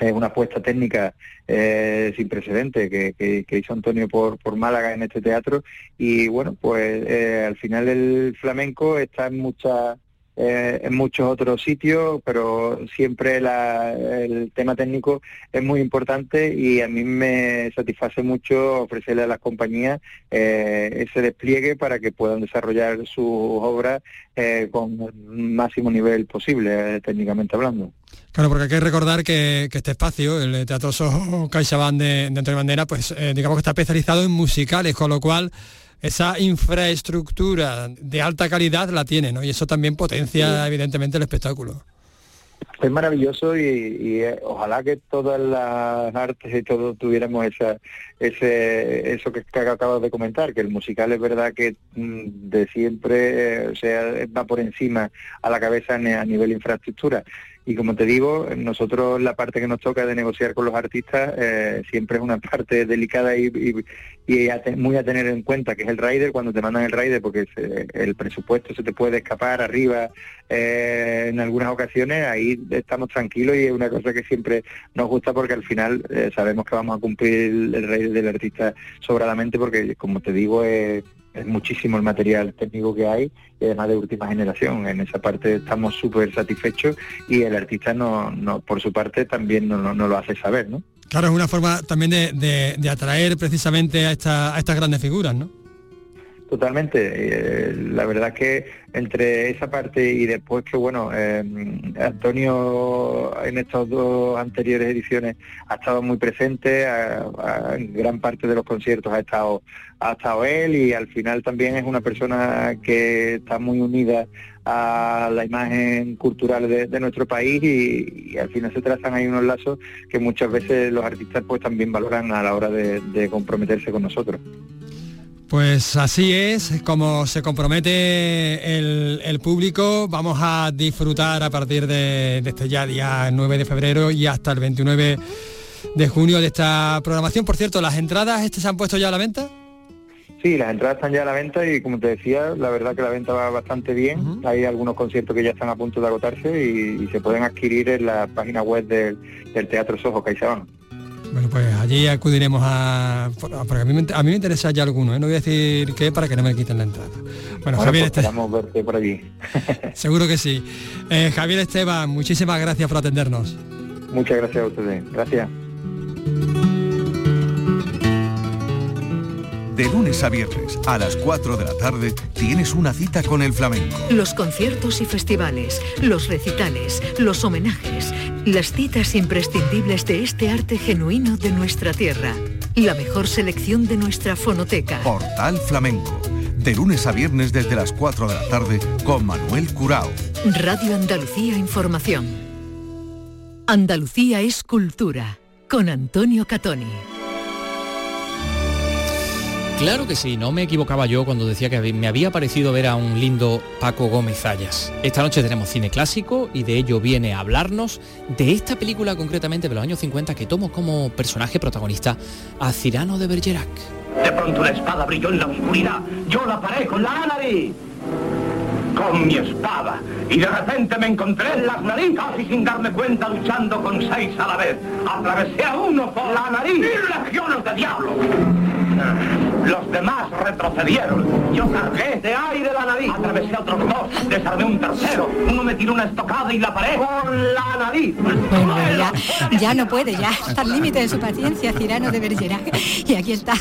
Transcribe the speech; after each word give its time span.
es 0.00 0.12
una 0.12 0.26
apuesta 0.26 0.60
técnica 0.60 1.14
eh, 1.46 2.12
sin 2.16 2.28
precedente 2.28 2.88
que, 2.88 3.44
hizo 3.50 3.72
Antonio 3.72 4.08
por, 4.08 4.38
por 4.38 4.56
Málaga 4.56 4.92
en 4.92 5.02
este 5.02 5.20
teatro. 5.20 5.62
Y 5.98 6.28
bueno 6.28 6.56
pues 6.60 7.04
eh, 7.06 7.44
al 7.46 7.56
final 7.56 7.88
el 7.88 8.36
flamenco 8.40 8.98
está 8.98 9.26
en 9.26 9.38
muchas 9.38 9.98
eh, 10.36 10.80
en 10.82 10.96
muchos 10.96 11.30
otros 11.30 11.62
sitios, 11.62 12.20
pero 12.24 12.80
siempre 12.96 13.36
el 13.36 14.50
tema 14.52 14.74
técnico 14.74 15.22
es 15.52 15.62
muy 15.62 15.80
importante 15.80 16.52
y 16.52 16.80
a 16.80 16.88
mí 16.88 17.04
me 17.04 17.70
satisface 17.72 18.20
mucho 18.24 18.82
ofrecerle 18.82 19.22
a 19.22 19.26
las 19.28 19.38
compañías 19.38 20.00
eh, 20.32 21.06
ese 21.08 21.22
despliegue 21.22 21.76
para 21.76 22.00
que 22.00 22.10
puedan 22.10 22.40
desarrollar 22.40 22.98
sus 23.06 23.24
obras 23.24 24.02
eh, 24.34 24.68
con 24.72 25.00
el 25.02 25.14
máximo 25.14 25.88
nivel 25.88 26.26
posible, 26.26 27.00
técnicamente 27.00 27.54
hablando. 27.54 27.92
Claro, 28.32 28.48
porque 28.48 28.64
hay 28.64 28.70
que 28.70 28.80
recordar 28.80 29.22
que, 29.22 29.68
este 29.72 29.92
espacio, 29.92 30.42
el 30.42 30.66
Teatro 30.66 30.90
Soho 30.90 31.48
CaixaBank 31.48 31.96
de, 31.96 32.30
de 32.30 32.38
Antonio 32.40 32.56
Bandera, 32.56 32.86
pues 32.86 33.14
digamos 33.36 33.56
que 33.56 33.60
está 33.60 33.70
especializado 33.70 34.24
en 34.24 34.32
musicales, 34.32 34.96
con 34.96 35.10
lo 35.10 35.20
cual 35.20 35.52
esa 36.04 36.38
infraestructura 36.38 37.88
de 37.88 38.20
alta 38.20 38.50
calidad 38.50 38.90
la 38.90 39.06
tiene, 39.06 39.32
¿no? 39.32 39.42
Y 39.42 39.48
eso 39.48 39.66
también 39.66 39.96
potencia 39.96 40.66
evidentemente 40.66 41.16
el 41.16 41.22
espectáculo. 41.22 41.82
Es 42.82 42.90
maravilloso 42.90 43.56
y, 43.56 44.20
eh, 44.22 44.38
ojalá 44.42 44.82
que 44.82 44.98
todas 44.98 45.40
las 45.40 46.14
artes 46.14 46.54
y 46.54 46.62
todo 46.62 46.92
tuviéramos 46.92 47.46
esa, 47.46 47.78
ese, 48.20 49.14
eso 49.14 49.32
que, 49.32 49.44
que 49.44 49.58
acabas 49.60 50.02
de 50.02 50.10
comentar, 50.10 50.52
que 50.52 50.60
el 50.60 50.68
musical 50.68 51.10
es 51.12 51.20
verdad 51.20 51.54
que 51.54 51.76
mm, 51.94 52.50
de 52.50 52.66
siempre, 52.66 53.64
eh, 53.64 53.68
o 53.68 53.74
sea, 53.74 54.26
va 54.36 54.44
por 54.44 54.60
encima 54.60 55.10
a 55.40 55.48
la 55.48 55.58
cabeza 55.58 55.94
a 55.94 56.24
nivel 56.26 56.52
infraestructura 56.52 57.24
y 57.66 57.74
como 57.74 57.94
te 57.94 58.04
digo, 58.04 58.46
nosotros 58.56 59.22
la 59.22 59.34
parte 59.34 59.60
que 59.60 59.68
nos 59.68 59.80
toca 59.80 60.04
de 60.04 60.14
negociar 60.14 60.52
con 60.52 60.66
los 60.66 60.74
artistas 60.74 61.32
eh, 61.38 61.82
siempre 61.90 62.18
es 62.18 62.22
una 62.22 62.38
parte 62.50 62.84
delicada 62.84 63.36
y, 63.36 63.50
muy 64.76 64.96
a 64.96 65.04
tener 65.04 65.26
en 65.26 65.42
cuenta, 65.42 65.74
que 65.74 65.82
es 65.82 65.88
el 65.88 65.98
rider, 65.98 66.32
cuando 66.32 66.52
te 66.52 66.62
mandan 66.62 66.84
el 66.84 66.92
rider, 66.92 67.20
porque 67.20 67.46
el 67.92 68.14
presupuesto 68.14 68.74
se 68.74 68.82
te 68.82 68.92
puede 68.92 69.18
escapar 69.18 69.60
arriba 69.60 70.10
eh, 70.48 71.26
en 71.28 71.40
algunas 71.40 71.70
ocasiones, 71.70 72.26
ahí 72.26 72.58
estamos 72.70 73.08
tranquilos 73.08 73.56
y 73.56 73.66
es 73.66 73.72
una 73.72 73.90
cosa 73.90 74.12
que 74.12 74.22
siempre 74.24 74.64
nos 74.94 75.08
gusta 75.08 75.32
porque 75.32 75.54
al 75.54 75.62
final 75.62 76.04
eh, 76.10 76.30
sabemos 76.34 76.64
que 76.64 76.74
vamos 76.74 76.96
a 76.96 77.00
cumplir 77.00 77.50
el 77.74 77.88
rider 77.88 78.10
del 78.10 78.28
artista 78.28 78.74
sobradamente, 79.00 79.58
porque 79.58 79.94
como 79.96 80.20
te 80.20 80.32
digo, 80.32 80.64
es 80.64 81.04
es 81.34 81.46
muchísimo 81.46 81.96
el 81.96 82.02
material 82.02 82.54
técnico 82.54 82.94
que 82.94 83.06
hay 83.06 83.30
y 83.60 83.64
además 83.66 83.88
de 83.88 83.96
última 83.96 84.28
generación. 84.28 84.86
En 84.86 85.00
esa 85.00 85.18
parte 85.18 85.56
estamos 85.56 85.94
súper 85.96 86.32
satisfechos 86.32 86.96
y 87.28 87.42
el 87.42 87.54
artista 87.54 87.92
no, 87.92 88.30
no, 88.30 88.60
por 88.60 88.80
su 88.80 88.92
parte 88.92 89.24
también 89.24 89.68
no, 89.68 89.94
no, 89.94 90.08
lo 90.08 90.16
hace 90.16 90.34
saber, 90.36 90.70
¿no? 90.70 90.82
Claro, 91.08 91.28
es 91.28 91.34
una 91.34 91.48
forma 91.48 91.82
también 91.82 92.10
de, 92.10 92.74
de, 92.78 92.90
atraer 92.90 93.36
precisamente 93.36 94.06
a, 94.06 94.12
esta, 94.12 94.54
a 94.54 94.58
estas 94.58 94.74
grandes 94.74 95.00
figuras, 95.00 95.34
¿no? 95.34 95.63
Totalmente. 96.54 97.00
Eh, 97.12 97.74
la 97.74 98.06
verdad 98.06 98.32
que 98.32 98.66
entre 98.92 99.50
esa 99.50 99.68
parte 99.68 100.12
y 100.12 100.24
después 100.24 100.64
que, 100.64 100.76
bueno, 100.76 101.10
eh, 101.12 101.42
Antonio 101.98 103.32
en 103.44 103.58
estas 103.58 103.88
dos 103.88 104.38
anteriores 104.38 104.86
ediciones 104.86 105.34
ha 105.66 105.74
estado 105.74 106.00
muy 106.00 106.16
presente, 106.16 106.86
en 107.76 107.92
gran 107.92 108.20
parte 108.20 108.46
de 108.46 108.54
los 108.54 108.62
conciertos 108.62 109.12
ha 109.12 109.18
estado, 109.18 109.62
ha 109.98 110.12
estado 110.12 110.44
él 110.44 110.76
y 110.76 110.92
al 110.92 111.08
final 111.08 111.42
también 111.42 111.74
es 111.74 111.82
una 111.82 112.00
persona 112.00 112.76
que 112.80 113.34
está 113.34 113.58
muy 113.58 113.80
unida 113.80 114.28
a 114.64 115.30
la 115.34 115.44
imagen 115.44 116.14
cultural 116.14 116.68
de, 116.68 117.00
nuestro 117.00 117.26
país 117.26 117.64
y, 117.64 118.38
al 118.38 118.48
final 118.50 118.72
se 118.72 118.80
trazan 118.80 119.12
ahí 119.14 119.26
unos 119.26 119.42
lazos 119.42 119.80
que 120.08 120.20
muchas 120.20 120.52
veces 120.52 120.92
los 120.92 121.04
artistas 121.04 121.42
pues 121.48 121.60
también 121.60 121.90
valoran 121.90 122.30
a 122.30 122.44
la 122.44 122.54
hora 122.54 122.70
de 122.70 123.28
comprometerse 123.28 123.90
con 123.90 124.02
nosotros. 124.02 124.40
Pues 125.54 125.94
así 125.94 126.32
es, 126.32 126.82
como 126.84 127.28
se 127.28 127.40
compromete 127.40 128.76
el, 128.76 129.38
público, 129.38 130.08
vamos 130.08 130.36
a 130.42 130.72
disfrutar 130.74 131.44
a 131.44 131.48
partir 131.48 131.86
de, 131.86 132.38
este 132.38 132.68
ya 132.68 132.84
día 132.84 133.30
9 133.32 133.58
de 133.58 133.64
febrero 133.64 134.10
y 134.10 134.26
hasta 134.26 134.50
el 134.50 134.58
29 134.58 135.16
de 135.94 136.08
junio 136.08 136.40
de 136.40 136.48
esta 136.48 137.00
programación. 137.04 137.44
Por 137.44 137.56
cierto, 137.56 137.80
¿las 137.80 137.96
entradas 137.96 138.42
este 138.42 138.60
se 138.60 138.66
han 138.66 138.76
puesto 138.76 138.96
ya 138.96 139.06
a 139.06 139.10
la 139.12 139.18
venta? 139.18 139.48
Sí, 140.42 140.58
las 140.58 140.72
entradas 140.72 140.96
están 140.96 141.12
ya 141.12 141.22
a 141.22 141.26
la 141.26 141.32
venta 141.32 141.64
y 141.64 141.80
como 141.80 142.00
te 142.00 142.08
decía, 142.08 142.56
la 142.56 142.70
verdad 142.70 142.96
que 142.96 143.02
la 143.02 143.10
venta 143.10 143.32
va 143.32 143.48
bastante 143.50 143.94
bien. 143.94 144.40
Hay 144.44 144.64
algunos 144.64 144.96
conciertos 144.96 145.36
que 145.36 145.44
ya 145.44 145.50
están 145.50 145.68
a 145.68 145.76
punto 145.76 146.00
de 146.00 146.08
agotarse 146.08 146.64
y, 146.64 147.06
se 147.12 147.20
pueden 147.20 147.44
adquirir 147.44 147.90
en 147.90 148.06
la 148.06 148.26
página 148.26 148.60
web 148.62 148.88
del, 148.88 149.68
Teatro 149.68 149.96
Sojo 149.98 150.24
CaixaBank. 150.24 150.68
Bueno, 151.32 151.48
pues 151.48 151.66
allí 151.74 152.06
acudiremos 152.06 152.60
a... 152.64 153.30
Porque 153.40 153.80
a 153.80 153.84
mí, 153.84 153.94
me, 153.94 154.34
interesa 154.34 154.70
ya 154.70 154.82
alguno, 154.82 155.14
¿eh? 155.14 155.18
no 155.18 155.26
voy 155.26 155.34
a 155.34 155.40
decir 155.40 155.94
qué 155.94 156.12
para 156.12 156.28
que 156.28 156.36
no 156.36 156.42
me 156.42 156.54
quiten 156.54 156.78
la 156.78 156.84
entrada. 156.84 157.10
Bueno, 157.62 157.78
Javier 157.78 158.10
pues 158.10 158.24
Esteban... 158.24 158.52
verte 158.52 158.84
por 158.84 158.96
allí. 158.96 159.20
Seguro 159.94 160.26
que 160.26 160.38
sí. 160.38 160.64
Eh, 161.10 161.32
Javier 161.34 161.60
Esteban, 161.60 162.10
muchísimas 162.10 162.60
gracias 162.60 162.88
por 162.88 162.98
atendernos. 162.98 163.56
Muchas 164.12 164.36
gracias 164.36 164.64
a 164.64 164.66
ustedes. 164.66 165.12
Gracias. 165.12 165.48
De 169.76 169.86
lunes 169.86 170.22
a 170.22 170.28
viernes 170.28 170.78
a 170.86 170.98
las 170.98 171.16
4 171.16 171.56
de 171.56 171.64
la 171.64 171.76
tarde 171.76 172.14
tienes 172.32 172.74
una 172.74 172.92
cita 172.92 173.24
con 173.24 173.42
el 173.42 173.52
flamenco. 173.52 173.96
Los 174.08 174.32
conciertos 174.32 175.00
y 175.00 175.04
festivales, 175.04 175.82
los 176.00 176.28
recitales, 176.28 177.02
los 177.18 177.42
homenajes, 177.42 178.14
las 178.44 178.72
citas 178.72 179.14
imprescindibles 179.14 180.04
de 180.04 180.22
este 180.22 180.50
arte 180.50 180.76
genuino 180.76 181.36
de 181.36 181.50
nuestra 181.50 181.92
tierra. 181.92 182.34
La 182.74 182.94
mejor 182.94 183.26
selección 183.26 183.86
de 183.86 183.96
nuestra 183.96 184.36
fonoteca. 184.36 185.00
Portal 185.02 185.58
Flamenco. 185.58 186.20
De 186.58 186.74
lunes 186.74 187.06
a 187.06 187.12
viernes 187.12 187.52
desde 187.52 187.76
las 187.76 187.92
4 187.92 188.28
de 188.28 188.34
la 188.34 188.48
tarde 188.48 188.80
con 189.04 189.24
Manuel 189.24 189.72
Curao. 189.72 190.10
Radio 190.44 190.94
Andalucía 190.94 191.56
Información. 191.56 192.26
Andalucía 193.66 194.40
es 194.40 194.62
cultura. 194.62 195.38
Con 195.68 195.88
Antonio 195.88 196.46
Catoni. 196.46 197.13
Claro 199.78 200.06
que 200.06 200.14
sí, 200.14 200.36
no 200.36 200.52
me 200.52 200.62
equivocaba 200.62 201.04
yo 201.06 201.24
cuando 201.24 201.46
decía 201.46 201.68
que 201.68 201.92
me 201.92 202.06
había 202.06 202.30
parecido 202.30 202.72
ver 202.72 202.86
a 202.86 202.94
un 202.94 203.18
lindo 203.18 203.60
Paco 203.80 204.06
Gómez 204.06 204.46
Ayas. 204.46 204.92
Esta 205.02 205.20
noche 205.20 205.42
tenemos 205.42 205.68
cine 205.68 205.90
clásico 205.90 206.48
y 206.54 206.62
de 206.62 206.76
ello 206.76 207.00
viene 207.00 207.34
a 207.34 207.40
hablarnos 207.40 208.00
de 208.38 208.52
esta 208.52 208.76
película 208.76 209.16
concretamente 209.16 209.68
de 209.68 209.74
los 209.74 209.82
años 209.82 209.98
50 209.98 210.34
que 210.36 210.46
tomó 210.46 210.70
como 210.70 211.10
personaje 211.10 211.58
protagonista 211.58 212.16
a 212.60 212.72
Cirano 212.72 213.18
de 213.18 213.26
Bergerac. 213.26 213.68
De 214.22 214.32
pronto 214.32 214.62
la 214.62 214.70
espada 214.70 215.04
brilló 215.04 215.30
en 215.30 215.38
la 215.40 215.46
oscuridad. 215.46 216.00
Yo 216.28 216.46
la 216.46 216.60
paré 216.60 216.86
con 216.86 217.02
la 217.02 217.26
nariz. 217.26 217.72
con 218.94 219.26
mi 219.26 219.34
espada 219.36 220.00
y 220.30 220.38
de 220.38 220.46
repente 220.46 220.96
me 220.98 221.08
encontré 221.08 221.52
en 221.52 221.66
las 221.66 221.82
narices 221.82 222.14
casi 222.14 222.44
sin 222.46 222.64
darme 222.64 222.92
cuenta 222.92 223.28
luchando 223.28 223.82
con 223.82 224.00
seis 224.00 224.30
a 224.38 224.46
la 224.46 224.56
vez. 224.56 224.76
Atravesé 225.06 225.64
a 225.64 225.76
uno 225.76 226.14
por 226.14 226.32
la 226.32 226.48
nariz. 226.48 226.74
¡Mil 226.74 227.24
legiones 227.24 227.64
de 227.64 227.74
diablos! 227.74 228.14
Los 229.66 229.90
demás 229.90 230.30
retrocedieron. 230.30 231.54
Yo 231.54 231.70
cargué 231.70 232.20
de 232.22 232.34
aire 232.34 232.70
la 232.72 232.86
nariz. 232.86 233.10
Atravesé 233.16 233.54
a 233.54 233.60
otros 233.60 233.78
dos. 233.80 234.28
Desarmé 234.28 234.64
un 234.64 234.78
tercero. 234.78 235.30
Uno 235.48 235.64
me 235.64 235.74
tiró 235.74 235.92
una 235.94 236.04
estocada 236.04 236.52
y 236.52 236.58
la 236.58 236.74
paré 236.74 236.96
con 236.96 237.54
la 237.54 237.76
nariz. 237.78 238.14
Bueno, 238.18 238.76
ya, 238.96 239.12
ya 239.58 239.74
no 239.74 239.86
puede, 239.88 240.12
ya 240.12 240.30
está 240.48 240.62
al 240.62 240.72
límite 240.72 241.00
de 241.00 241.08
su 241.08 241.18
paciencia, 241.18 241.72
Cirano 241.72 242.10
de 242.10 242.20
Bergerac. 242.20 242.76
Y 243.08 243.14
aquí 243.14 243.32
está 243.32 243.54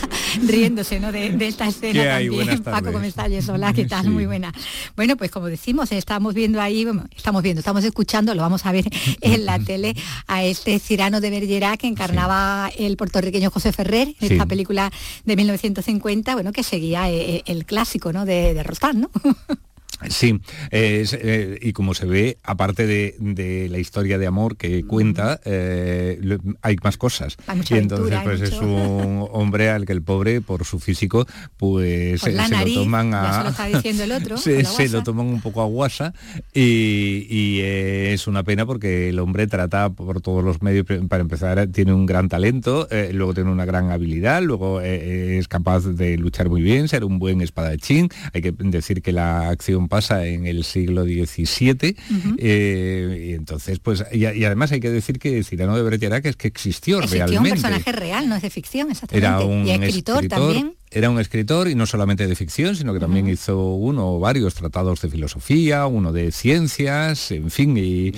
riéndose 0.45 0.99
¿no? 0.99 1.11
de, 1.11 1.31
de 1.31 1.47
esta 1.47 1.67
escena 1.67 1.93
¿Qué 1.93 2.09
hay? 2.09 2.27
también. 2.29 2.63
Paco. 2.63 2.91
Comensales, 2.91 3.47
hola, 3.49 3.73
¿qué 3.73 3.85
tal? 3.85 4.09
Muy 4.09 4.25
buena. 4.25 4.51
Bueno, 4.95 5.15
pues 5.17 5.31
como 5.31 5.47
decimos, 5.47 5.91
estamos 5.91 6.33
viendo 6.33 6.61
ahí, 6.61 6.85
estamos 7.15 7.41
viendo, 7.43 7.59
estamos 7.59 7.83
escuchando, 7.83 8.33
lo 8.35 8.41
vamos 8.41 8.65
a 8.65 8.71
ver 8.71 8.85
en 9.21 9.45
la 9.45 9.59
tele, 9.59 9.95
a 10.27 10.43
este 10.43 10.79
Cirano 10.79 11.21
de 11.21 11.29
Bergerac 11.29 11.79
que 11.79 11.87
encarnaba 11.87 12.69
el 12.77 12.97
puertorriqueño 12.97 13.49
José 13.51 13.71
Ferrer, 13.71 14.09
en 14.19 14.27
Sí. 14.27 14.33
esta 14.33 14.45
película 14.45 14.91
de 15.25 15.35
1950, 15.35 15.92
bueno, 16.33 16.51
que 16.51 16.63
seguía 16.63 17.09
eh, 17.09 17.43
el 17.45 17.65
clásico, 17.65 18.13
¿no? 18.13 18.25
De, 18.25 18.53
de 18.53 18.63
¿no? 18.95 19.09
Sí, 20.09 20.39
es, 20.71 21.13
eh, 21.13 21.59
y 21.61 21.73
como 21.73 21.93
se 21.93 22.05
ve, 22.05 22.37
aparte 22.43 22.85
de, 22.87 23.15
de 23.19 23.69
la 23.69 23.79
historia 23.79 24.17
de 24.17 24.27
amor 24.27 24.57
que 24.57 24.83
cuenta, 24.85 25.39
eh, 25.45 26.37
hay 26.61 26.75
más 26.83 26.97
cosas. 26.97 27.37
Hay 27.47 27.57
mucha 27.57 27.75
y 27.75 27.79
entonces 27.79 28.13
aventura, 28.13 28.37
pues 28.37 28.53
es 28.53 28.59
un 28.59 29.27
hombre 29.31 29.69
al 29.69 29.85
que 29.85 29.93
el 29.93 30.01
pobre, 30.01 30.41
por 30.41 30.65
su 30.65 30.79
físico, 30.79 31.25
pues 31.57 32.23
eh, 32.23 32.31
se 32.31 32.33
nariz, 32.33 32.75
lo 32.75 32.83
toman 32.83 33.11
ya 33.11 33.29
a... 33.29 33.37
se 33.37 33.43
lo 33.43 33.49
está 33.49 33.65
diciendo 33.67 34.03
el 34.03 34.11
otro, 34.11 34.37
se, 34.37 34.89
lo 34.89 35.03
toman 35.03 35.27
un 35.27 35.41
poco 35.41 35.61
a 35.61 35.65
guasa 35.65 36.13
y, 36.53 37.27
y, 37.29 37.61
es 37.61 38.27
una 38.27 38.43
pena 38.43 38.65
porque 38.65 39.09
el 39.09 39.19
hombre 39.19 39.47
trata 39.47 39.89
por 39.89 40.21
todos 40.21 40.43
los 40.43 40.61
medios, 40.61 40.85
para 41.07 41.21
empezar, 41.21 41.67
tiene 41.67 41.93
un 41.93 42.05
gran 42.05 42.29
talento, 42.29 42.87
luego 43.11 43.33
tiene 43.33 43.51
una 43.51 43.65
gran 43.65 43.91
habilidad, 43.91 44.41
luego 44.41 44.81
es 44.81 45.47
capaz 45.47 45.81
de 45.81 46.17
luchar 46.17 46.49
muy 46.49 46.61
bien, 46.61 46.87
ser 46.87 47.03
un 47.03 47.19
buen 47.19 47.41
espadachín. 47.41 48.09
Hay 48.33 48.41
que 48.41 48.51
decir 48.51 49.01
que 49.01 49.11
la 49.11 49.49
acción 49.49 49.87
pasa 49.93 50.25
en 50.25 50.47
el 50.47 50.63
siglo 50.63 51.03
XVII 51.03 51.95
eh, 52.39 53.27
y 53.29 53.33
entonces, 53.33 53.77
pues, 53.77 54.03
y, 54.11 54.25
y 54.25 54.43
además 54.45 54.71
hay 54.71 54.79
que 54.79 54.89
decir 54.89 55.19
que 55.19 55.43
Cirano 55.43 55.75
de 55.75 55.83
Bergerac 55.83 56.25
es 56.25 56.35
que 56.35 56.47
existió, 56.47 56.97
Existió 56.97 57.25
un 57.25 57.29
realmente. 57.29 57.61
personaje 57.61 57.91
real, 57.91 58.27
no 58.27 58.35
es 58.35 58.41
de 58.41 58.49
ficción, 58.49 58.89
exactamente. 58.89 59.27
Era 59.27 59.39
un 59.41 59.67
y 59.67 59.71
escritor, 59.71 60.27
también. 60.27 60.73
Era 60.95 61.09
un 61.09 61.19
escritor 61.19 61.67
y 61.67 61.75
no 61.75 61.85
solamente 61.87 62.27
de 62.27 62.35
ficción, 62.35 62.75
sino 62.75 62.93
que 62.93 62.99
también 62.99 63.27
hizo 63.27 63.73
uno 63.73 64.13
o 64.15 64.19
varios 64.19 64.53
tratados 64.53 65.01
de 65.01 65.09
filosofía, 65.09 65.87
uno 65.87 66.13
de 66.13 66.31
ciencias, 66.31 67.31
en 67.31 67.49
fin, 67.49 67.75
y, 67.77 68.11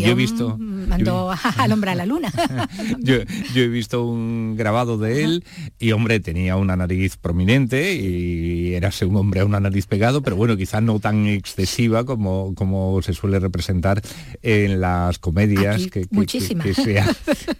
yo 0.00 0.12
he 0.12 0.14
visto... 0.14 0.56
Mandó 0.58 1.30
al 1.58 1.72
hombre 1.72 1.90
a 1.90 1.94
la 1.94 2.06
luna. 2.06 2.32
Yo, 3.00 3.16
yo 3.54 3.62
he 3.62 3.68
visto 3.68 4.04
un 4.06 4.54
grabado 4.56 4.96
de 4.98 5.24
él 5.24 5.44
y 5.78 5.92
hombre 5.92 6.20
tenía 6.20 6.56
una 6.56 6.76
nariz 6.76 7.16
prominente 7.16 7.94
y 7.94 8.74
era 8.74 8.90
un 9.06 9.16
hombre 9.16 9.40
a 9.40 9.44
una 9.44 9.60
nariz 9.60 9.86
pegado, 9.86 10.22
pero 10.22 10.36
bueno, 10.36 10.56
quizás 10.56 10.82
no 10.82 10.98
tan 11.00 11.26
excesiva 11.26 12.04
como, 12.04 12.54
como 12.54 13.00
se 13.02 13.12
suele 13.14 13.38
representar 13.40 14.00
en 14.42 14.80
las 14.80 15.18
comedias 15.18 15.76
Aquí, 15.76 15.90
que, 15.90 16.00
que- 16.06 16.26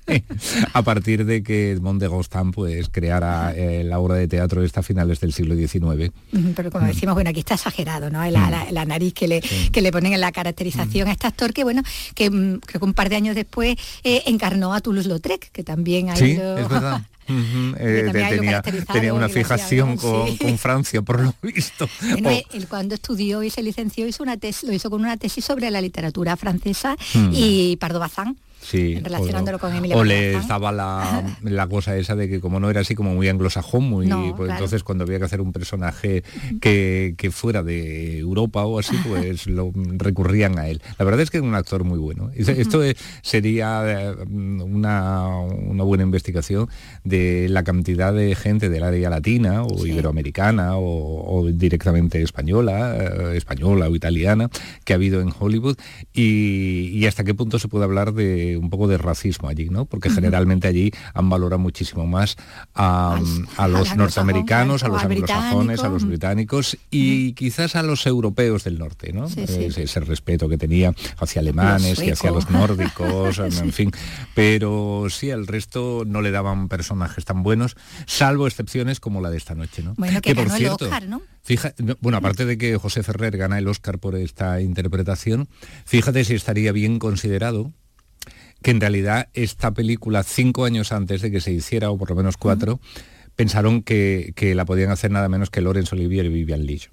que- 0.06 0.24
a 0.72 0.82
partir 0.82 1.24
de 1.24 1.42
que 1.42 1.72
Edmond 1.72 2.00
de 2.00 2.06
Gostan 2.08 2.50
pues 2.52 2.88
creara 2.88 3.52
eh, 3.56 3.84
la 3.84 3.98
obra 3.98 4.14
de 4.16 4.28
teatro 4.28 4.61
esta 4.64 4.80
a 4.80 4.82
finales 4.82 5.20
del 5.20 5.32
siglo 5.32 5.54
XIX. 5.54 6.12
Pero 6.56 6.68
Mm. 6.68 6.72
como 6.72 6.86
decimos, 6.86 7.14
bueno, 7.14 7.30
aquí 7.30 7.40
está 7.40 7.54
exagerado, 7.54 8.10
¿no? 8.10 8.18
La, 8.30 8.50
la- 8.50 8.66
la 8.70 8.84
nariz 8.84 9.12
que 9.14 9.28
le, 9.28 9.40
que 9.40 9.80
le 9.82 9.92
ponen 9.92 10.12
en 10.12 10.20
la 10.20 10.32
caracterización 10.32 11.08
a 11.08 11.12
este 11.12 11.26
actor 11.26 11.52
que, 11.52 11.64
bueno, 11.64 11.82
que 12.14 12.30
mm, 12.30 12.60
creo 12.60 12.80
que 12.80 12.84
un 12.84 12.94
par 12.94 13.08
de 13.08 13.16
años 13.16 13.34
después 13.36 13.76
eh, 14.04 14.22
encarnó 14.26 14.74
a 14.74 14.80
Toulouse-Lautrec, 14.80 15.50
que 15.52 15.62
también 15.62 16.10
ha 16.10 16.16
Sí, 16.16 16.32
ido... 16.32 16.58
es 16.58 16.68
verdad. 16.68 17.02
Eh, 17.78 18.10
tenía, 18.92 19.14
una 19.14 19.28
fijación 19.28 19.96
con, 19.96 20.26
Sí. 20.28 20.38
con 20.38 20.58
Francia, 20.58 21.02
por 21.02 21.20
lo 21.22 21.34
visto. 21.40 21.88
Bueno, 22.00 22.28
O- 22.28 22.32
él, 22.32 22.44
él 22.52 22.66
cuando 22.68 22.94
estudió 22.96 23.42
y 23.42 23.48
se 23.50 23.62
licenció 23.62 24.06
hizo 24.08 24.22
una 24.22 24.36
tesis, 24.36 24.64
lo 24.68 24.74
hizo 24.74 24.90
con 24.90 25.00
una 25.00 25.16
tesis 25.16 25.44
sobre 25.44 25.70
la 25.70 25.80
literatura 25.80 26.36
francesa 26.36 26.96
y 27.32 27.76
Pardo 27.76 28.00
Bazán. 28.00 28.36
Sí, 28.62 28.94
relacionándolo 29.02 29.56
o, 29.56 29.60
con 29.60 29.74
Emilio 29.74 29.96
o 29.96 30.04
le 30.04 30.36
estaba 30.36 30.70
la, 30.72 31.36
la 31.42 31.66
cosa 31.66 31.96
esa 31.96 32.14
de 32.14 32.28
que 32.28 32.40
como 32.40 32.60
no 32.60 32.70
era 32.70 32.80
así 32.82 32.94
como 32.94 33.12
muy 33.14 33.28
anglosajón, 33.28 33.84
muy 33.84 34.06
No, 34.06 34.22
pues 34.36 34.46
claro. 34.46 34.52
entonces 34.52 34.84
cuando 34.84 35.02
había 35.04 35.18
que 35.18 35.24
hacer 35.24 35.40
un 35.40 35.52
personaje 35.52 36.22
que, 36.60 37.14
que 37.18 37.30
fuera 37.32 37.62
de 37.64 38.18
Europa 38.18 38.64
o 38.64 38.78
así, 38.78 38.96
pues 39.08 39.46
lo 39.48 39.72
recurrían 39.74 40.58
a 40.58 40.68
él. 40.68 40.80
La 40.98 41.04
verdad 41.04 41.20
es 41.22 41.30
que 41.30 41.38
es 41.38 41.42
un 41.42 41.54
actor 41.56 41.82
muy 41.84 41.98
bueno. 41.98 42.30
Esto 42.34 42.82
es- 42.82 42.96
sería 43.22 43.82
eh, 44.12 44.14
una, 44.30 45.28
una 45.38 45.82
buena 45.84 46.04
investigación 46.04 46.68
de 47.04 47.48
la 47.48 47.64
cantidad 47.64 48.12
de 48.14 48.34
gente 48.34 48.68
del 48.68 48.84
área 48.84 49.10
latina 49.10 49.64
o 49.64 49.86
iberoamericana 49.86 50.76
o, 50.76 51.40
o 51.40 51.46
directamente 51.50 52.22
española, 52.22 52.96
eh, 52.96 53.36
española 53.36 53.88
o 53.88 53.96
italiana 53.96 54.48
que 54.84 54.92
ha 54.92 54.96
habido 54.96 55.20
en 55.20 55.30
Hollywood 55.36 55.76
y, 56.12 56.88
y 56.92 57.06
hasta 57.06 57.24
qué 57.24 57.34
punto 57.34 57.58
se 57.58 57.68
puede 57.68 57.84
hablar 57.84 58.12
de 58.14 58.51
un 58.56 58.70
poco 58.70 58.88
de 58.88 58.98
racismo 58.98 59.48
allí, 59.48 59.68
¿no? 59.68 59.84
Porque 59.86 60.10
generalmente 60.10 60.68
allí 60.68 60.90
han 61.14 61.28
valorado 61.28 61.58
muchísimo 61.58 62.06
más 62.06 62.36
a, 62.74 63.18
a 63.56 63.68
los 63.68 63.96
norteamericanos, 63.96 64.82
a 64.82 64.88
los 64.88 65.02
anglosajones, 65.02 65.82
a 65.84 65.88
los 65.88 66.06
británicos 66.06 66.76
y 66.90 67.32
quizás 67.34 67.76
a 67.76 67.82
los 67.82 68.06
europeos 68.06 68.64
del 68.64 68.78
norte, 68.78 69.12
¿no? 69.12 69.28
Sí, 69.28 69.46
sí. 69.46 69.64
Ese, 69.64 69.82
ese 69.84 70.00
respeto 70.00 70.48
que 70.48 70.58
tenía 70.58 70.92
hacia 71.18 71.40
alemanes 71.40 72.00
y 72.02 72.10
hacia 72.10 72.30
los 72.30 72.50
nórdicos, 72.50 73.38
en- 73.38 73.72
fin. 73.72 73.90
Pero 74.34 75.06
sí, 75.10 75.30
al 75.30 75.46
resto 75.46 76.04
no 76.06 76.20
le 76.22 76.30
daban 76.30 76.68
personajes 76.68 77.24
tan 77.24 77.42
buenos, 77.42 77.76
salvo 78.06 78.46
excepciones 78.46 79.00
como 79.00 79.20
la 79.20 79.30
de 79.30 79.36
esta 79.36 79.54
noche, 79.54 79.82
¿no? 79.82 79.94
Bueno, 79.96 80.20
que, 80.20 80.34
por 80.34 80.44
ganó 80.46 80.56
cierto, 80.58 80.84
el 80.86 80.92
Oscar, 80.92 81.08
¿no? 81.08 81.22
Fija, 81.42 81.74
no, 81.78 81.96
bueno, 82.00 82.18
aparte 82.18 82.44
de 82.44 82.56
que 82.56 82.76
José 82.76 83.02
Ferrer 83.02 83.36
gana 83.36 83.58
el 83.58 83.66
Oscar 83.66 83.98
por 83.98 84.14
esta 84.14 84.60
interpretación, 84.60 85.48
fíjate 85.84 86.24
si 86.24 86.34
estaría 86.34 86.70
bien 86.72 86.98
considerado 86.98 87.72
que 88.62 88.70
en 88.70 88.80
realidad 88.80 89.28
esta 89.34 89.72
película, 89.72 90.22
cinco 90.22 90.64
años 90.64 90.92
antes 90.92 91.22
de 91.22 91.30
que 91.30 91.40
se 91.40 91.52
hiciera, 91.52 91.90
o 91.90 91.98
por 91.98 92.10
lo 92.10 92.16
menos 92.16 92.36
cuatro, 92.36 92.80
pensaron 93.36 93.82
que, 93.82 94.32
que 94.36 94.54
la 94.54 94.64
podían 94.64 94.90
hacer 94.90 95.10
nada 95.10 95.28
menos 95.28 95.50
que 95.50 95.60
Laurence 95.60 95.94
Olivier 95.94 96.26
y 96.26 96.30
Vivian 96.30 96.64
Leigh 96.66 96.88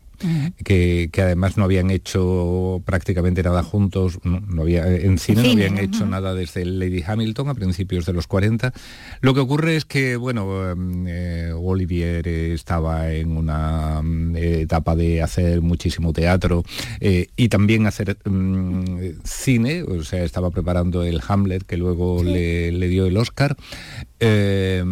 que, 0.64 1.10
que 1.12 1.22
además 1.22 1.58
no 1.58 1.64
habían 1.64 1.92
hecho 1.92 2.82
prácticamente 2.86 3.44
nada 3.44 3.64
juntos, 3.64 4.20
no, 4.24 4.40
no 4.42 4.62
había, 4.62 4.88
en 4.88 5.18
cine 5.18 5.44
no 5.44 5.52
habían 5.52 5.78
hecho 5.78 6.06
nada 6.06 6.34
desde 6.34 6.66
Lady 6.66 7.04
Hamilton 7.06 7.50
a 7.50 7.54
principios 7.54 8.06
de 8.06 8.14
los 8.14 8.28
40. 8.28 8.74
Lo 9.22 9.34
que 9.34 9.40
ocurre 9.40 9.76
es 9.76 9.86
que, 9.86 10.16
bueno, 10.16 10.70
em, 10.70 11.06
eh, 11.08 11.52
Olivier 11.56 12.28
estaba 12.28 13.12
en 13.12 13.38
una 13.38 14.02
mm, 14.02 14.36
etapa 14.38 14.96
de 14.96 15.22
hacer 15.22 15.62
muchísimo 15.62 16.14
teatro 16.14 16.64
eh, 17.00 17.28
y 17.36 17.50
también 17.50 17.88
hacer 17.88 18.18
mm, 18.26 19.22
cine, 19.24 19.84
o 19.84 20.04
sea, 20.04 20.24
estaba 20.24 20.52
preparando 20.52 21.04
el 21.04 21.22
Hamlet 21.28 21.64
que 21.64 21.78
luego 21.78 22.24
le, 22.24 22.72
le 22.72 22.88
dio 22.88 23.06
el 23.06 23.18
Oscar. 23.18 23.56
Eh, 24.20 24.84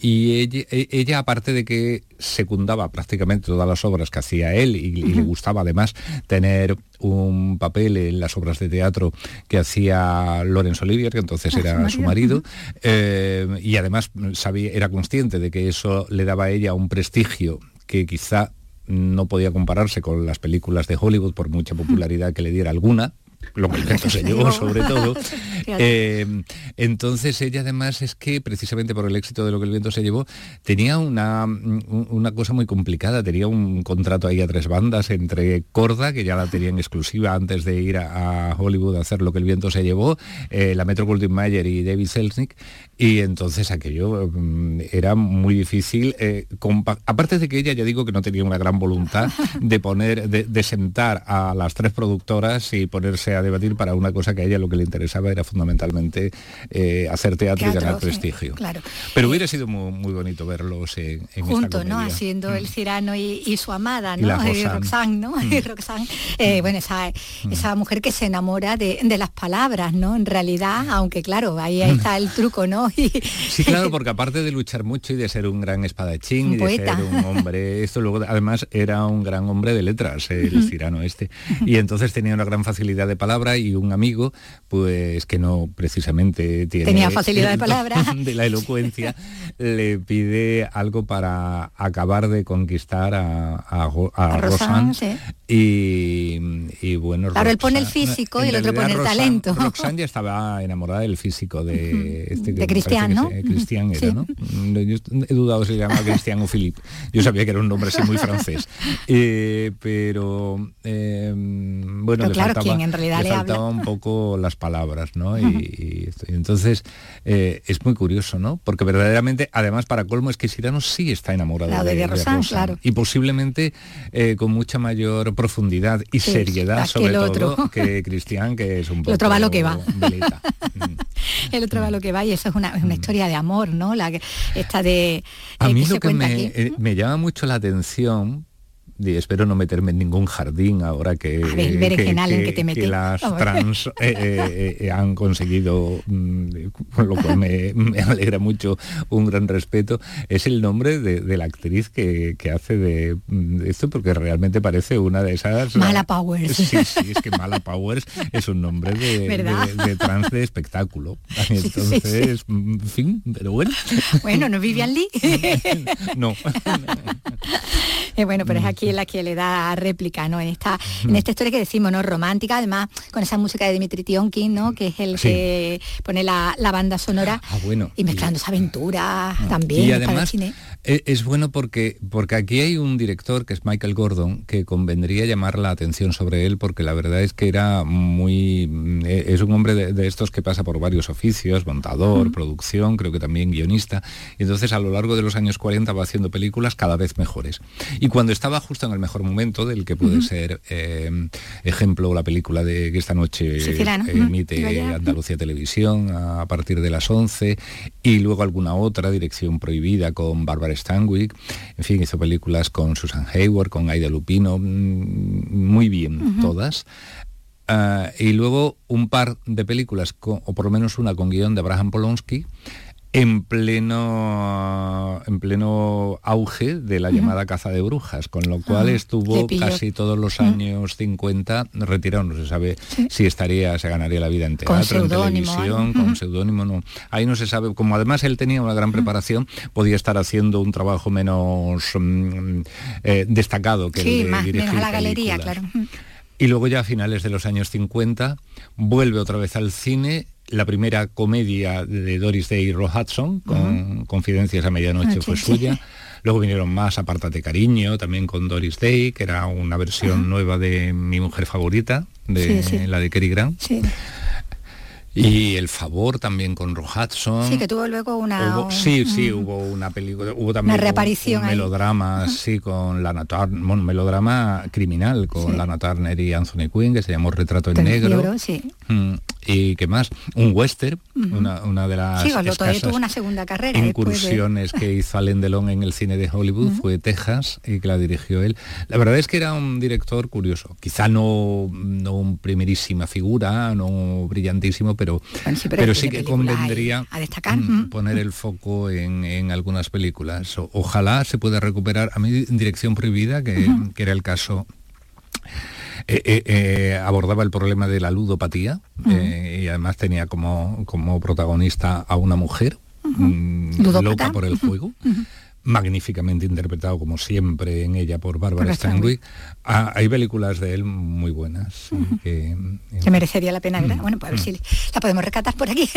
y 0.00 0.40
ella, 0.40 0.64
e- 0.70 0.88
ella, 0.90 1.18
aparte 1.20 1.52
de 1.52 1.64
que 1.64 2.02
secundaba 2.18 2.90
prácticamente 2.90 3.46
todas 3.46 3.68
las 3.68 3.84
obras 3.84 4.10
que 4.10 4.18
hacía 4.18 4.54
él 4.54 4.76
y, 4.76 4.86
y 4.86 5.14
le 5.14 5.22
gustaba 5.22 5.60
además 5.60 5.94
tener 6.26 6.76
un 6.98 7.58
papel 7.58 7.96
en 7.96 8.18
las 8.20 8.36
obras 8.36 8.58
de 8.58 8.68
teatro 8.68 9.12
que 9.46 9.58
hacía 9.58 10.42
Laurence 10.44 10.84
Olivier, 10.84 11.12
que 11.12 11.18
entonces 11.18 11.54
Ah, 11.56 11.60
era 11.60 11.88
su 11.88 11.96
su 11.98 12.02
marido. 12.02 12.42
marido, 12.42 12.42
eh, 12.82 13.46
y 13.62 13.76
además 13.76 14.10
sabía, 14.32 14.72
era 14.72 14.88
consciente 14.88 15.38
de 15.38 15.50
que 15.50 15.68
eso 15.68 16.06
le 16.10 16.24
daba 16.24 16.44
a 16.44 16.50
ella 16.50 16.74
un 16.74 16.88
prestigio 16.88 17.60
que 17.86 18.06
quizá 18.06 18.52
no 18.86 19.26
podía 19.26 19.50
compararse 19.52 20.00
con 20.00 20.26
las 20.26 20.38
películas 20.38 20.86
de 20.88 20.96
Hollywood 21.00 21.34
por 21.34 21.48
mucha 21.48 21.74
popularidad 21.74 22.32
que 22.32 22.42
le 22.42 22.50
diera 22.50 22.70
alguna, 22.70 23.12
lo 23.54 23.68
que 23.68 23.76
el 23.78 23.84
viento 23.84 24.10
se 24.10 24.22
llevó 24.22 24.50
sobre 24.52 24.82
todo. 24.82 25.14
Eh, 25.80 26.24
entonces 26.78 27.42
ella 27.42 27.60
además 27.60 28.00
es 28.00 28.14
que 28.14 28.40
precisamente 28.40 28.94
por 28.94 29.04
el 29.06 29.14
éxito 29.16 29.44
de 29.44 29.50
lo 29.52 29.58
que 29.58 29.66
el 29.66 29.70
viento 29.70 29.90
se 29.90 30.02
llevó, 30.02 30.24
tenía 30.62 30.96
una, 30.96 31.44
un- 31.44 32.06
una 32.10 32.32
cosa 32.32 32.54
muy 32.54 32.64
complicada, 32.64 33.22
tenía 33.22 33.46
un 33.48 33.82
contrato 33.82 34.28
ahí 34.28 34.40
a 34.40 34.46
tres 34.46 34.66
bandas 34.66 35.10
entre 35.10 35.64
Corda, 35.70 36.14
que 36.14 36.24
ya 36.24 36.36
la 36.36 36.46
tenía 36.46 36.70
en 36.70 36.78
exclusiva 36.78 37.34
antes 37.34 37.64
de 37.64 37.82
ir 37.82 37.98
a, 37.98 38.52
a 38.52 38.54
Hollywood 38.56 38.96
a 38.96 39.00
hacer 39.02 39.20
lo 39.20 39.30
que 39.30 39.38
el 39.40 39.44
viento 39.44 39.70
se 39.70 39.82
llevó, 39.82 40.16
eh, 40.48 40.74
la 40.74 40.86
Metro 40.86 41.04
Goldwyn 41.04 41.32
Mayer 41.32 41.66
y 41.66 41.84
David 41.84 42.06
Selznick, 42.06 42.56
y 42.96 43.18
entonces 43.18 43.70
aquello 43.70 44.30
mm, 44.32 44.80
era 44.92 45.14
muy 45.16 45.54
difícil, 45.54 46.16
eh, 46.18 46.46
aparte 47.04 47.38
de 47.38 47.46
que 47.48 47.58
ella 47.58 47.74
ya 47.74 47.84
digo 47.84 48.06
que 48.06 48.12
no 48.12 48.22
tenía 48.22 48.42
una 48.44 48.56
gran 48.56 48.78
voluntad 48.78 49.28
de 49.60 49.80
poner, 49.80 50.30
de, 50.30 50.44
de 50.44 50.62
sentar 50.62 51.24
a 51.26 51.54
las 51.54 51.74
tres 51.74 51.92
productoras 51.92 52.72
y 52.72 52.86
ponerse 52.86 53.27
a 53.34 53.42
debatir 53.42 53.76
para 53.76 53.94
una 53.94 54.12
cosa 54.12 54.34
que 54.34 54.42
a 54.42 54.44
ella 54.44 54.58
lo 54.58 54.68
que 54.68 54.76
le 54.76 54.84
interesaba 54.84 55.30
era 55.30 55.44
fundamentalmente 55.44 56.30
eh, 56.70 57.08
hacer 57.10 57.36
teatro, 57.36 57.68
y 57.68 57.72
ganar 57.72 57.98
prestigio. 57.98 58.54
Claro. 58.54 58.80
Pero 59.14 59.28
hubiera 59.28 59.46
sido 59.46 59.66
muy, 59.66 59.92
muy 59.92 60.12
bonito 60.12 60.46
verlos 60.46 60.96
en, 60.98 61.28
en 61.34 61.44
Juntos, 61.44 61.84
¿no? 61.84 61.98
Haciendo 61.98 62.54
el 62.54 62.68
Cirano 62.68 63.14
y, 63.14 63.42
y 63.46 63.56
su 63.56 63.72
amada, 63.72 64.16
Y 64.18 64.22
¿no? 64.22 64.28
la 64.28 64.48
Eh, 64.48 64.68
Roxanne. 64.68 65.16
¿no? 65.16 65.34
Y 65.42 65.60
Roxanne, 65.62 66.06
eh, 66.38 66.60
bueno, 66.60 66.78
esa, 66.78 67.12
esa 67.50 67.74
mujer 67.74 68.00
que 68.00 68.12
se 68.12 68.26
enamora 68.26 68.76
de, 68.76 69.00
de 69.02 69.18
las 69.18 69.30
palabras, 69.30 69.92
¿no? 69.92 70.16
En 70.16 70.26
realidad, 70.26 70.86
aunque 70.90 71.22
claro, 71.22 71.58
ahí 71.58 71.82
está 71.82 72.16
el 72.16 72.30
truco, 72.30 72.66
¿no? 72.66 72.88
Y, 72.96 73.10
Sí, 73.48 73.64
claro, 73.64 73.90
porque 73.90 74.10
aparte 74.10 74.42
de 74.42 74.50
luchar 74.50 74.84
mucho 74.84 75.12
y 75.12 75.16
de 75.16 75.28
ser 75.28 75.46
un 75.46 75.60
gran 75.60 75.84
espadachín 75.84 76.46
Un 76.48 76.52
y 76.52 76.56
de 76.56 76.58
poeta. 76.60 76.96
ser 76.96 77.04
un 77.04 77.24
hombre, 77.24 77.84
esto 77.84 78.00
luego 78.00 78.24
además 78.26 78.66
era 78.70 79.06
un 79.06 79.22
gran 79.22 79.48
hombre 79.48 79.72
de 79.74 79.82
letras, 79.82 80.30
el 80.30 80.62
cirano 80.68 81.02
este. 81.02 81.30
Y 81.64 81.76
entonces 81.76 82.12
tenía 82.12 82.34
una 82.34 82.44
gran 82.44 82.64
facilidad 82.64 83.06
de 83.06 83.16
palabra 83.18 83.56
y 83.58 83.74
un 83.74 83.92
amigo, 83.92 84.32
pues 84.68 85.26
que 85.26 85.38
no 85.38 85.68
precisamente 85.74 86.66
tiene 86.66 86.86
Tenía 86.86 87.10
facilidad 87.10 87.50
de 87.50 87.58
palabra. 87.58 88.02
de 88.16 88.34
la 88.34 88.46
elocuencia, 88.46 89.14
le 89.58 89.98
pide 89.98 90.68
algo 90.72 91.04
para 91.06 91.72
acabar 91.76 92.28
de 92.28 92.44
conquistar 92.44 93.14
a, 93.14 93.56
a. 93.68 93.88
Y, 95.50 96.38
y 96.82 96.96
bueno, 96.96 97.30
Claro, 97.30 97.50
él 97.50 97.58
pone 97.58 97.78
el 97.78 97.86
físico 97.86 98.44
y 98.44 98.48
el 98.48 98.56
otro 98.56 98.74
pone 98.74 98.92
el 98.92 99.02
talento. 99.02 99.54
Roxanne 99.54 99.98
ya 99.98 100.04
estaba 100.04 100.62
enamorada 100.62 101.00
del 101.00 101.16
físico 101.16 101.64
de 101.64 102.24
este 102.30 102.54
que 102.54 102.60
De 102.60 102.66
Cristian, 102.66 103.14
¿no? 103.14 103.28
Cristian 103.30 103.90
era, 103.90 103.98
Sí. 104.00 104.12
¿no? 104.12 104.26
Yo 104.80 104.96
he 105.28 105.34
dudado 105.34 105.64
si 105.64 105.72
se 105.72 105.78
llamaba 105.78 106.02
Cristian 106.02 106.40
o 106.42 106.46
Philippe. 106.46 106.80
Yo 107.12 107.22
sabía 107.22 107.44
que 107.44 107.50
era 107.52 107.60
un 107.60 107.68
nombre 107.68 107.88
así 107.88 108.02
muy 108.02 108.18
francés. 108.18 108.68
Eh, 109.10 109.72
pero 109.80 110.70
eh, 110.84 111.32
bueno, 111.34 112.06
Pero 112.24 112.28
le 112.28 112.32
claro, 112.34 112.54
faltaba, 112.54 112.82
en 112.82 112.92
realidad 112.92 113.07
le 113.08 113.28
faltaba 113.30 113.68
habla. 113.68 113.78
un 113.78 113.82
poco 113.82 114.36
las 114.40 114.56
palabras, 114.56 115.10
¿no? 115.14 115.38
Y, 115.38 116.10
entonces 116.28 116.82
eh, 117.24 117.62
es 117.66 117.84
muy 117.84 117.94
curioso, 117.94 118.38
¿no? 118.38 118.60
Porque 118.64 118.84
verdaderamente, 118.84 119.48
además 119.52 119.86
para 119.86 120.04
colmo 120.04 120.30
es 120.30 120.36
que 120.36 120.48
Cyrano 120.48 120.80
sí 120.80 121.10
está 121.12 121.34
enamorado 121.34 121.70
Claro, 121.72 121.84
de 121.84 121.94
de, 121.94 122.06
claro. 122.48 122.78
y 122.82 122.92
posiblemente 122.92 123.72
eh, 124.12 124.36
con 124.36 124.52
mucha 124.52 124.78
mayor 124.78 125.34
profundidad 125.34 126.02
y 126.12 126.20
Sí, 126.20 126.32
seriedad 126.32 126.86
sobre 126.86 127.12
todo 127.12 127.52
otro. 127.52 127.70
que 127.70 128.02
Cristian, 128.02 128.56
que 128.56 128.80
es 128.80 128.90
un 128.90 128.98
poco 129.02 129.10
El 129.12 129.14
otro 129.14 129.28
va 129.28 129.38
lo 129.38 129.50
que 129.50 129.62
va. 129.62 129.78
veleta. 129.96 130.40
el 131.52 131.64
otro 131.64 131.80
va 131.80 131.86
a 131.88 131.90
lo 131.90 132.00
que 132.00 132.12
va 132.12 132.24
y 132.24 132.32
eso 132.32 132.48
es 132.48 132.54
una, 132.54 132.76
es 132.76 132.82
una 132.82 132.94
historia 132.94 133.26
de 133.28 133.34
amor, 133.34 133.68
¿no? 133.68 133.94
La 133.94 134.10
que 134.10 134.20
esta 134.54 134.82
de 134.82 135.22
Mm. 135.60 135.64
A 135.64 135.68
mí 135.68 135.82
que 135.82 135.88
lo 135.88 135.94
se 135.94 136.00
que 136.00 136.14
me, 136.14 136.44
eh, 136.46 136.72
me 136.78 136.94
llama 136.94 137.16
mucho 137.16 137.46
la 137.46 137.54
atención, 137.54 138.46
y 138.98 139.16
espero 139.16 139.46
no 139.46 139.54
meterme 139.54 139.92
en 139.92 139.98
ningún 139.98 140.26
jardín 140.26 140.82
ahora 140.82 141.16
que, 141.16 141.38
ver, 141.38 141.60
el 141.60 141.78
berenjenal 141.78 142.32
en 142.32 142.44
que 142.44 142.52
te 142.52 142.64
metes. 142.64 142.88
las 142.88 143.20
trans 143.20 143.86
eh, 143.86 143.92
eh, 144.00 144.76
eh, 144.80 144.90
han 144.90 145.14
conseguido, 145.14 146.00
mm, 146.06 146.48
con 146.94 147.08
lo 147.08 147.16
cual 147.16 147.36
me, 147.36 147.72
me 147.74 148.00
alegra 148.00 148.38
mucho, 148.38 148.76
un 149.08 149.26
gran 149.26 149.46
respeto, 149.46 150.00
es 150.28 150.46
el 150.46 150.60
nombre 150.60 150.98
de, 150.98 151.20
de 151.20 151.36
la 151.36 151.44
actriz 151.44 151.88
que, 151.88 152.34
que 152.38 152.50
hace 152.50 152.76
de, 152.76 153.16
mm, 153.28 153.56
de 153.58 153.70
esto, 153.70 153.88
porque 153.88 154.14
realmente 154.14 154.60
parece 154.60 154.98
una 154.98 155.22
de 155.22 155.34
esas... 155.34 155.76
Mala 155.76 156.04
Powers. 156.04 156.56
Sí, 156.56 156.64
sí, 156.64 157.12
es 157.14 157.22
que 157.22 157.30
Mala 157.30 157.60
Powers 157.60 158.04
es 158.32 158.48
un 158.48 158.60
nombre 158.60 158.94
de, 158.94 159.96
trans 159.96 160.30
de 160.30 160.42
espectáculo. 160.42 161.18
Entonces, 161.48 162.42
mm, 162.46 162.72
en 162.72 162.80
fin, 162.80 163.22
pero 163.32 163.52
bueno. 163.52 163.70
Bueno, 164.22 164.48
¿no 164.48 164.58
Vivian 164.60 164.92
Lee? 164.94 165.08
No. 166.16 166.34
Bueno, 168.24 168.44
pero 168.44 168.58
es 168.58 168.64
Mm. 168.64 168.68
Aquí 168.88 168.96
la 168.96 169.06
que 169.06 169.22
le 169.22 169.34
da 169.34 169.74
réplica, 169.74 170.28
¿no? 170.28 170.40
En 170.40 170.48
esta, 170.48 170.78
en 171.04 171.16
esta 171.16 171.30
historia 171.30 171.50
que 171.50 171.58
decimos, 171.58 171.92
¿no? 171.92 172.02
Romántica, 172.02 172.58
además, 172.58 172.88
con 173.12 173.22
esa 173.22 173.38
música 173.38 173.66
de 173.66 173.72
Dimitri 173.72 174.04
Tionkin, 174.04 174.54
¿no? 174.54 174.72
Que 174.72 174.88
es 174.88 175.00
el 175.00 175.18
Sí. 175.18 175.28
que 175.28 175.80
pone 176.04 176.22
la, 176.22 176.54
la 176.58 176.72
banda 176.72 176.98
sonora 176.98 177.40
Ah, 177.50 177.58
bueno. 177.64 177.90
y 177.96 178.04
mezclando 178.04 178.36
esa 178.38 178.48
aventura 178.48 179.36
también 179.48 180.00
Y 180.00 180.04
para 180.06 180.22
el 180.22 180.28
cine. 180.28 180.52
E- 180.84 181.02
es 181.06 181.24
bueno 181.24 181.50
porque, 181.50 181.98
porque 182.10 182.34
aquí 182.36 182.60
hay 182.60 182.76
un 182.76 182.96
director 182.96 183.44
que 183.44 183.54
es 183.54 183.64
Michael 183.64 183.94
Gordon 183.94 184.42
que 184.46 184.64
convendría 184.64 185.26
llamar 185.26 185.58
la 185.58 185.70
atención 185.70 186.12
sobre 186.12 186.46
él 186.46 186.58
porque 186.58 186.82
la 186.82 186.94
verdad 186.94 187.22
es 187.22 187.32
que 187.32 187.48
era 187.48 187.84
muy... 187.84 188.66
mm, 188.66 189.06
e- 189.06 189.32
Es 189.34 189.42
un 189.42 189.52
hombre 189.52 189.74
de, 189.74 189.92
de 189.92 190.06
estos 190.06 190.30
que 190.30 190.42
pasa 190.42 190.64
por 190.64 190.78
varios 190.80 191.10
oficios, 191.10 191.66
montador, 191.66 192.32
producción, 192.32 192.96
creo 192.96 193.12
que 193.12 193.18
también 193.20 193.50
guionista. 193.50 194.02
Y 194.38 194.44
entonces 194.44 194.72
a 194.72 194.78
lo 194.78 194.90
largo 194.90 195.16
de 195.16 195.22
los 195.22 195.36
años 195.36 195.58
40 195.58 195.92
va 195.92 196.02
haciendo 196.02 196.30
películas 196.30 196.74
cada 196.74 196.96
vez 196.96 197.18
mejores. 197.18 197.60
Y 198.00 198.08
cuando 198.08 198.32
estaba 198.32 198.60
justo 198.60 198.86
en 198.86 198.92
el 198.92 198.98
mejor 198.98 199.22
momento, 199.22 199.66
del 199.66 199.84
que 199.84 199.96
puede 199.96 200.22
ser 200.22 200.60
eh, 200.70 201.10
ejemplo 201.64 202.14
la 202.14 202.22
película 202.22 202.64
de 202.64 202.92
que 202.92 202.98
esta 202.98 203.14
noche 203.14 203.60
Sí, 203.60 203.70
eh, 203.70 204.12
emite. 204.14 204.80
Andalucía 204.80 205.36
Televisión 205.36 206.10
a 206.10 206.46
partir 206.46 206.80
de 206.80 206.90
las 206.90 207.10
11 207.10 207.58
y 208.02 208.18
luego 208.20 208.42
alguna 208.42 208.74
otra, 208.74 209.10
Dirección 209.10 209.58
Prohibida 209.58 210.12
con 210.12 210.46
Barbara 210.68 210.76
Stanwyck, 210.76 211.34
en 211.76 211.84
fin, 211.84 212.02
hizo 212.02 212.18
películas 212.18 212.70
con 212.70 212.96
Susan 212.96 213.26
Hayward, 213.32 213.68
con 213.70 213.88
Aida 213.90 214.08
Lupino, 214.08 214.58
mm, 214.58 214.62
muy 215.52 215.88
bien 215.88 216.40
todas. 216.40 216.84
Ah, 217.70 218.10
y 218.18 218.32
luego 218.32 218.76
un 218.86 219.08
par 219.10 219.36
de 219.44 219.64
películas, 219.64 220.12
con- 220.14 220.40
o 220.46 220.54
por 220.54 220.64
lo 220.64 220.70
menos 220.70 220.98
una 220.98 221.14
con 221.14 221.28
guion 221.28 221.54
de 221.54 221.60
Abraham 221.60 221.90
Polonsky, 221.90 222.46
en 223.12 223.42
pleno 223.42 225.22
en 225.26 225.40
pleno 225.40 226.20
auge 226.22 226.74
de 226.76 227.00
la 227.00 227.10
llamada 227.10 227.46
caza 227.46 227.70
de 227.70 227.80
brujas, 227.80 228.28
con 228.28 228.42
lo 228.48 228.60
cual 228.60 228.88
Ah, 228.88 228.92
estuvo 228.92 229.46
casi 229.58 229.92
todos 229.92 230.18
los 230.18 230.40
años 230.40 230.96
50 230.96 231.68
retirado, 231.72 232.24
no 232.24 232.34
se 232.36 232.46
sabe 232.46 232.76
si 233.08 233.26
estaría, 233.26 233.78
se 233.78 233.88
ganaría 233.88 234.20
la 234.20 234.28
vida 234.28 234.46
en 234.46 234.56
teatro, 234.56 235.02
en 235.02 235.08
televisión, 235.08 235.90
¿eh? 235.90 235.92
con 235.94 236.16
seudónimo, 236.16 236.64
no. 236.64 236.82
Ahí 237.10 237.26
no 237.26 237.34
se 237.36 237.46
sabe, 237.46 237.74
como 237.74 237.96
además 237.96 238.24
él 238.24 238.36
tenía 238.36 238.62
una 238.62 238.74
gran 238.74 238.92
preparación, 238.92 239.48
podía 239.72 239.96
estar 239.96 240.18
haciendo 240.18 240.60
un 240.60 240.72
trabajo 240.72 241.10
menos 241.10 241.84
mm, 241.98 242.60
eh, 243.04 243.24
destacado 243.28 243.90
que 243.90 244.02
Sí, 244.02 244.18
el 244.20 244.24
de 244.26 244.30
más 244.30 244.44
dirigir 244.44 244.68
menos 244.68 244.82
a 244.82 244.86
la 244.86 244.92
galería, 244.92 245.36
películas. 245.38 245.58
claro. 245.72 245.88
Y 246.38 246.46
luego 246.46 246.68
ya 246.68 246.80
a 246.80 246.84
finales 246.84 247.22
de 247.22 247.30
los 247.30 247.46
años 247.46 247.70
50 247.70 248.36
vuelve 248.76 249.18
otra 249.18 249.38
vez 249.38 249.56
al 249.56 249.72
cine. 249.72 250.26
La 250.48 250.64
primera 250.64 251.08
comedia 251.08 251.84
de 251.84 252.18
Doris 252.18 252.48
Day 252.48 252.70
y 252.70 252.74
Hudson, 252.74 253.40
con 253.40 254.06
Confidencias 254.06 254.64
a 254.64 254.70
Medianoche, 254.70 255.08
Noche, 255.08 255.20
fue 255.20 255.36
sí. 255.36 255.44
suya. 255.44 255.80
Luego 256.22 256.40
vinieron 256.40 256.72
más, 256.72 256.98
Apártate 256.98 257.42
Cariño, 257.42 257.98
también 257.98 258.26
con 258.26 258.48
Doris 258.48 258.78
Day, 258.78 259.12
que 259.12 259.24
era 259.24 259.46
una 259.46 259.76
versión 259.76 260.30
nueva 260.30 260.58
de 260.58 260.92
Mi 260.92 261.20
Mujer 261.20 261.46
Favorita, 261.46 262.06
de 262.26 262.62
sí. 262.62 262.86
la 262.86 262.98
de 262.98 263.10
Cary 263.10 263.28
Grant. 263.28 263.60
Y 265.18 265.56
El 265.56 265.68
Favor 265.68 266.18
también 266.18 266.54
con 266.54 266.74
Roy 266.74 266.86
Hudson. 266.86 267.48
Sí, 267.48 267.58
que 267.58 267.66
tuvo 267.68 267.86
luego 267.88 268.16
una... 268.16 268.56
Hubo- 268.56 268.64
un- 268.66 268.72
sí, 268.72 269.04
sí, 269.04 269.30
un- 269.30 269.44
hubo 269.44 269.58
una 269.58 269.90
película, 269.90 270.32
hubo 270.36 270.52
también 270.52 270.74
un- 270.74 270.80
reaparición 270.80 271.42
un, 271.42 271.48
ahí. 271.48 271.56
melodrama, 271.56 272.28
sí, 272.28 272.58
con 272.60 273.02
Lana 273.02 273.24
Turner, 273.24 273.60
bueno, 273.62 273.82
melodrama 273.82 274.64
criminal 274.70 275.26
con 275.28 275.52
Sí. 275.52 275.56
Lana 275.56 275.78
Turner 275.78 276.18
y 276.18 276.32
Anthony 276.32 276.68
Quinn, 276.72 276.94
que 276.94 277.02
se 277.02 277.12
llamó 277.12 277.30
Retrato 277.30 277.70
en 277.70 277.84
Negro. 277.84 278.08
Libro, 278.16 278.38
sí. 278.38 278.62
Mm, 278.88 279.14
y 279.46 279.76
qué 279.76 279.86
más, 279.86 280.10
un 280.34 280.52
western, 280.54 280.98
una, 281.14 281.62
una 281.64 281.88
de 281.88 281.96
las 281.96 282.22
Sí, 282.22 282.30
Goloto 282.30 282.64
escasas 282.64 282.82
tuvo 282.82 282.96
una 282.96 283.08
segunda 283.08 283.46
carrera 283.46 283.80
después 283.80 284.06
de- 284.08 284.12
incursiones 284.12 284.72
que 284.72 284.92
hizo 284.94 285.18
Alain 285.18 285.40
Delon 285.40 285.70
en 285.70 285.82
el 285.82 285.92
cine 285.92 286.16
de 286.16 286.28
Hollywood 286.32 286.72
fue 286.80 286.98
Texas 286.98 287.60
y 287.66 287.80
que 287.80 287.88
la 287.88 287.98
dirigió 287.98 288.42
él. 288.42 288.56
La 288.88 288.98
verdad 288.98 289.18
es 289.18 289.26
que 289.26 289.36
era 289.38 289.54
un 289.54 289.80
director 289.80 290.28
curioso, 290.28 290.76
quizá 290.80 291.08
no, 291.08 291.70
no 291.72 292.12
un 292.12 292.38
primerísima 292.38 293.06
figura, 293.06 293.74
no 293.74 294.26
brillantísimo, 294.28 294.94
pero, 294.96 295.07
Bueno, 295.44 295.58
sí, 295.58 295.68
pero 295.68 295.80
pero 295.82 295.92
tiene 295.92 295.94
sí 295.94 296.08
que 296.08 296.24
convendría 296.24 297.04
a 297.10 297.18
destacar. 297.18 297.56
mm, 297.58 297.88
poner 297.90 298.18
el 298.18 298.32
foco 298.32 298.90
en, 298.90 299.24
en 299.24 299.50
algunas 299.50 299.90
películas. 299.90 300.56
O- 300.58 300.70
ojalá 300.72 301.24
se 301.24 301.38
pueda 301.38 301.60
recuperar, 301.60 302.10
a 302.14 302.18
mí 302.18 302.30
Dirección 302.48 302.94
Prohibida, 302.94 303.42
que, 303.42 303.70
que 303.94 304.02
era 304.02 304.12
el 304.12 304.22
caso 304.22 304.66
eh, 306.06 306.22
eh, 306.24 306.42
eh, 306.46 307.00
abordaba 307.04 307.42
el 307.42 307.50
problema 307.50 307.86
de 307.88 308.00
la 308.00 308.10
ludopatía 308.10 308.80
y 309.06 309.68
además 309.68 309.96
tenía 309.96 310.26
como, 310.26 310.84
como 310.86 311.20
protagonista 311.20 311.98
a 312.08 312.16
una 312.16 312.36
mujer 312.36 312.78
mm, 313.04 313.82
loca 314.02 314.26
por 314.32 314.44
el 314.44 314.56
juego. 314.58 314.92
Magníficamente 315.68 316.46
interpretado 316.46 316.98
como 316.98 317.18
siempre 317.18 317.84
en 317.84 317.94
ella 317.94 318.18
por 318.18 318.38
Bárbara 318.38 318.74
Stanwyck. 318.74 319.20
Ah, 319.64 319.92
hay 319.94 320.08
películas 320.08 320.60
de 320.60 320.72
él 320.72 320.82
muy 320.82 321.30
buenas. 321.30 321.74
sí, 321.90 321.96
que, 322.22 322.56
que 323.04 323.10
merecería 323.10 323.52
la 323.52 323.60
pena, 323.60 323.80
¿verdad? 323.80 323.96
Mm, 323.96 324.02
Bueno, 324.02 324.18
pues 324.18 324.28
a 324.28 324.32
ver 324.32 324.40
mm. 324.40 324.44
si 324.44 324.52
la 324.94 325.00
podemos 325.00 325.22
rescatar 325.22 325.54
por 325.54 325.68
aquí. 325.68 325.88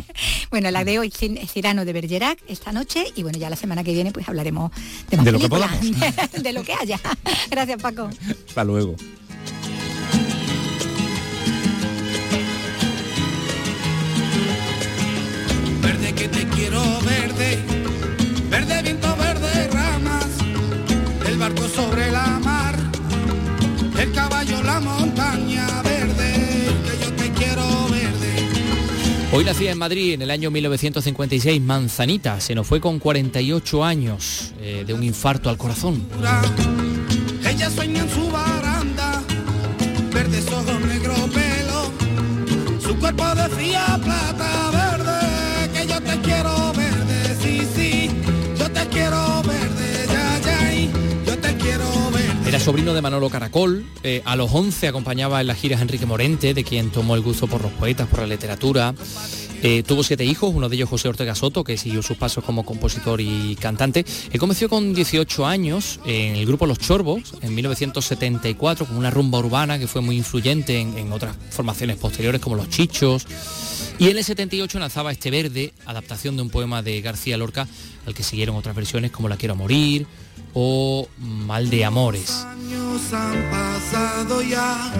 bueno, 0.50 0.70
la 0.70 0.82
de 0.82 0.98
hoy, 0.98 1.10
Cirano 1.10 1.84
de 1.84 1.92
Bergerac, 1.92 2.38
esta 2.48 2.72
noche, 2.72 3.04
y 3.14 3.22
bueno, 3.22 3.38
ya 3.38 3.50
la 3.50 3.56
semana 3.56 3.84
que 3.84 3.92
viene 3.92 4.12
pues 4.12 4.26
hablaremos 4.28 4.72
de 5.10 5.16
más 5.18 5.26
De 5.26 5.32
lo 5.32 5.38
que 5.38 5.48
películas, 5.48 6.32
de, 6.32 6.42
de 6.42 6.52
lo 6.54 6.64
que 6.64 6.72
haya. 6.72 6.98
Gracias, 7.50 7.82
Paco. 7.82 8.08
Hasta 8.48 8.64
luego. 8.64 8.96
Verde 15.82 16.14
que 16.14 16.28
te 16.28 16.46
quiero 16.48 16.80
verde, 17.02 17.58
verde 18.50 18.78
viento, 18.82 18.87
verde 18.87 18.87
ramas, 18.87 18.87
el 18.87 18.87
barco 21.48 21.68
sobre 21.68 22.10
la 22.10 22.26
mar, 22.40 22.76
el 23.98 24.12
caballo 24.12 24.62
la 24.62 24.80
montaña 24.80 25.66
verde, 25.82 26.32
que 26.84 27.04
yo 27.04 27.12
te 27.14 27.30
quiero 27.30 27.88
verde. 27.88 29.28
Hoy 29.32 29.44
nacía 29.44 29.72
en 29.72 29.78
Madrid 29.78 30.14
en 30.14 30.22
el 30.22 30.30
año 30.30 30.50
1956 30.50 31.60
Manzanita, 31.62 32.40
se 32.40 32.54
nos 32.54 32.66
fue 32.66 32.80
con 32.80 32.98
48 32.98 33.84
años 33.84 34.52
eh, 34.60 34.84
de 34.86 34.92
un 34.92 35.02
infarto 35.02 35.48
al 35.48 35.56
corazón. 35.56 36.06
Ella 37.46 37.70
sueña 37.70 38.02
en 38.02 38.10
su 38.10 38.30
baranda, 38.30 39.22
verdes 40.12 40.46
ojos, 40.48 40.80
negro 40.80 41.14
pelo, 41.32 42.80
su 42.80 42.94
cuerpo 42.98 43.34
de 43.34 43.48
fría 43.48 43.98
plata. 44.02 44.77
Sobrino 52.68 52.92
de 52.92 53.00
Manolo 53.00 53.30
Caracol, 53.30 53.86
eh, 54.02 54.20
a 54.26 54.36
los 54.36 54.52
11 54.52 54.88
acompañaba 54.88 55.40
en 55.40 55.46
las 55.46 55.56
giras 55.56 55.80
a 55.80 55.84
Enrique 55.84 56.04
Morente, 56.04 56.52
de 56.52 56.64
quien 56.64 56.90
tomó 56.90 57.14
el 57.14 57.22
gusto 57.22 57.46
por 57.46 57.62
los 57.62 57.72
poetas, 57.72 58.08
por 58.08 58.18
la 58.18 58.26
literatura. 58.26 58.94
Eh, 59.62 59.82
tuvo 59.84 60.02
siete 60.02 60.26
hijos, 60.26 60.52
uno 60.54 60.68
de 60.68 60.76
ellos 60.76 60.90
José 60.90 61.08
Ortega 61.08 61.34
Soto, 61.34 61.64
que 61.64 61.78
siguió 61.78 62.02
sus 62.02 62.18
pasos 62.18 62.44
como 62.44 62.66
compositor 62.66 63.22
y 63.22 63.56
cantante. 63.58 64.04
Él 64.30 64.38
comenzó 64.38 64.68
con 64.68 64.92
18 64.92 65.46
años 65.46 65.98
en 66.04 66.36
el 66.36 66.44
grupo 66.44 66.66
Los 66.66 66.78
Chorbos, 66.78 67.36
en 67.40 67.54
1974, 67.54 68.84
con 68.84 68.98
una 68.98 69.10
rumba 69.10 69.38
urbana 69.38 69.78
que 69.78 69.86
fue 69.86 70.02
muy 70.02 70.18
influyente 70.18 70.78
en, 70.78 70.98
en 70.98 71.10
otras 71.10 71.36
formaciones 71.48 71.96
posteriores 71.96 72.38
como 72.38 72.54
Los 72.54 72.68
Chichos. 72.68 73.26
Y 73.98 74.10
en 74.10 74.18
el 74.18 74.24
78 74.24 74.78
lanzaba 74.78 75.10
Este 75.10 75.30
Verde, 75.30 75.72
adaptación 75.86 76.36
de 76.36 76.42
un 76.42 76.50
poema 76.50 76.82
de 76.82 77.00
García 77.00 77.38
Lorca, 77.38 77.66
al 78.04 78.12
que 78.12 78.22
siguieron 78.22 78.56
otras 78.56 78.76
versiones 78.76 79.10
como 79.10 79.30
La 79.30 79.38
Quiero 79.38 79.56
Morir 79.56 80.06
o 80.54 81.08
Mal 81.18 81.70
de 81.70 81.84
Amores. 81.84 82.44
Años 82.46 83.12
han 83.12 83.50
pasado 83.50 84.42
ya. 84.42 84.92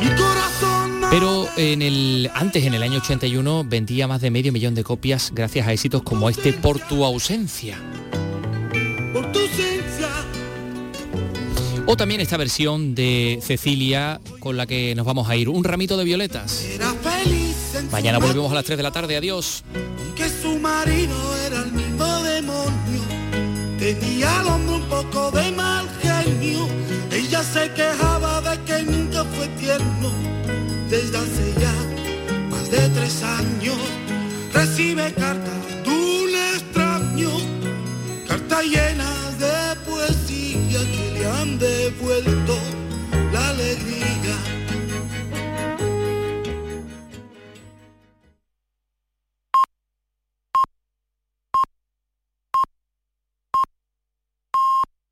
Y 0.00 0.04
mi 0.04 0.10
corazón 0.16 1.00
no 1.00 1.10
Pero 1.10 1.48
en 1.56 1.82
el, 1.82 2.30
antes, 2.34 2.64
en 2.64 2.74
el 2.74 2.82
año 2.82 2.98
81, 2.98 3.64
vendía 3.68 4.08
más 4.08 4.20
de 4.20 4.30
medio 4.30 4.52
millón 4.52 4.74
de 4.74 4.84
copias 4.84 5.30
gracias 5.34 5.66
a 5.66 5.72
éxitos 5.72 6.02
como 6.02 6.28
este 6.28 6.52
Por 6.52 6.78
tu 6.80 7.04
ausencia. 7.04 7.76
por 9.12 9.30
tu 9.32 9.38
ausencia. 9.40 10.08
O 11.86 11.96
también 11.96 12.20
esta 12.20 12.36
versión 12.36 12.94
de 12.94 13.40
Cecilia 13.42 14.20
con 14.38 14.56
la 14.56 14.66
que 14.66 14.94
nos 14.94 15.04
vamos 15.04 15.28
a 15.28 15.36
ir, 15.36 15.48
Un 15.48 15.64
ramito 15.64 15.96
de 15.96 16.04
violetas. 16.04 16.64
Mañana 17.90 18.18
volvemos 18.18 18.50
a 18.50 18.54
las 18.54 18.64
3 18.64 18.76
de 18.76 18.82
la 18.82 18.92
tarde, 18.92 19.16
adiós. 19.16 19.64
que 20.16 20.28
su 20.28 20.58
marido 20.58 21.14
era 21.46 21.62
el 21.64 21.72
demonio. 21.98 23.02
Tenía 23.78 24.40
al 24.40 24.46
hombre 24.48 24.74
un 24.76 24.82
poco 24.88 25.30
de 25.30 25.50
mal 25.52 25.86
genio. 26.00 26.68
Ella 27.10 27.42
se 27.42 27.70
quejaba 27.72 28.40
de 28.40 28.60
que 28.64 28.82
nunca 28.82 29.24
fue 29.24 29.48
tierno. 29.60 30.10
Desde 30.88 31.16
hace 31.18 31.54
ya 31.60 31.74
más 32.50 32.70
de 32.70 32.88
tres 32.90 33.22
años 33.22 33.78
recibe 34.52 35.12
cartas 35.14 35.60
de 35.84 35.90
un 35.90 36.30
extraño. 36.54 37.30
Cartas 38.28 38.64
llenas 38.64 39.38
de 39.38 39.76
poesía 39.88 40.80
que 40.92 41.10
le 41.14 41.26
han 41.26 41.58
devuelto 41.58 42.41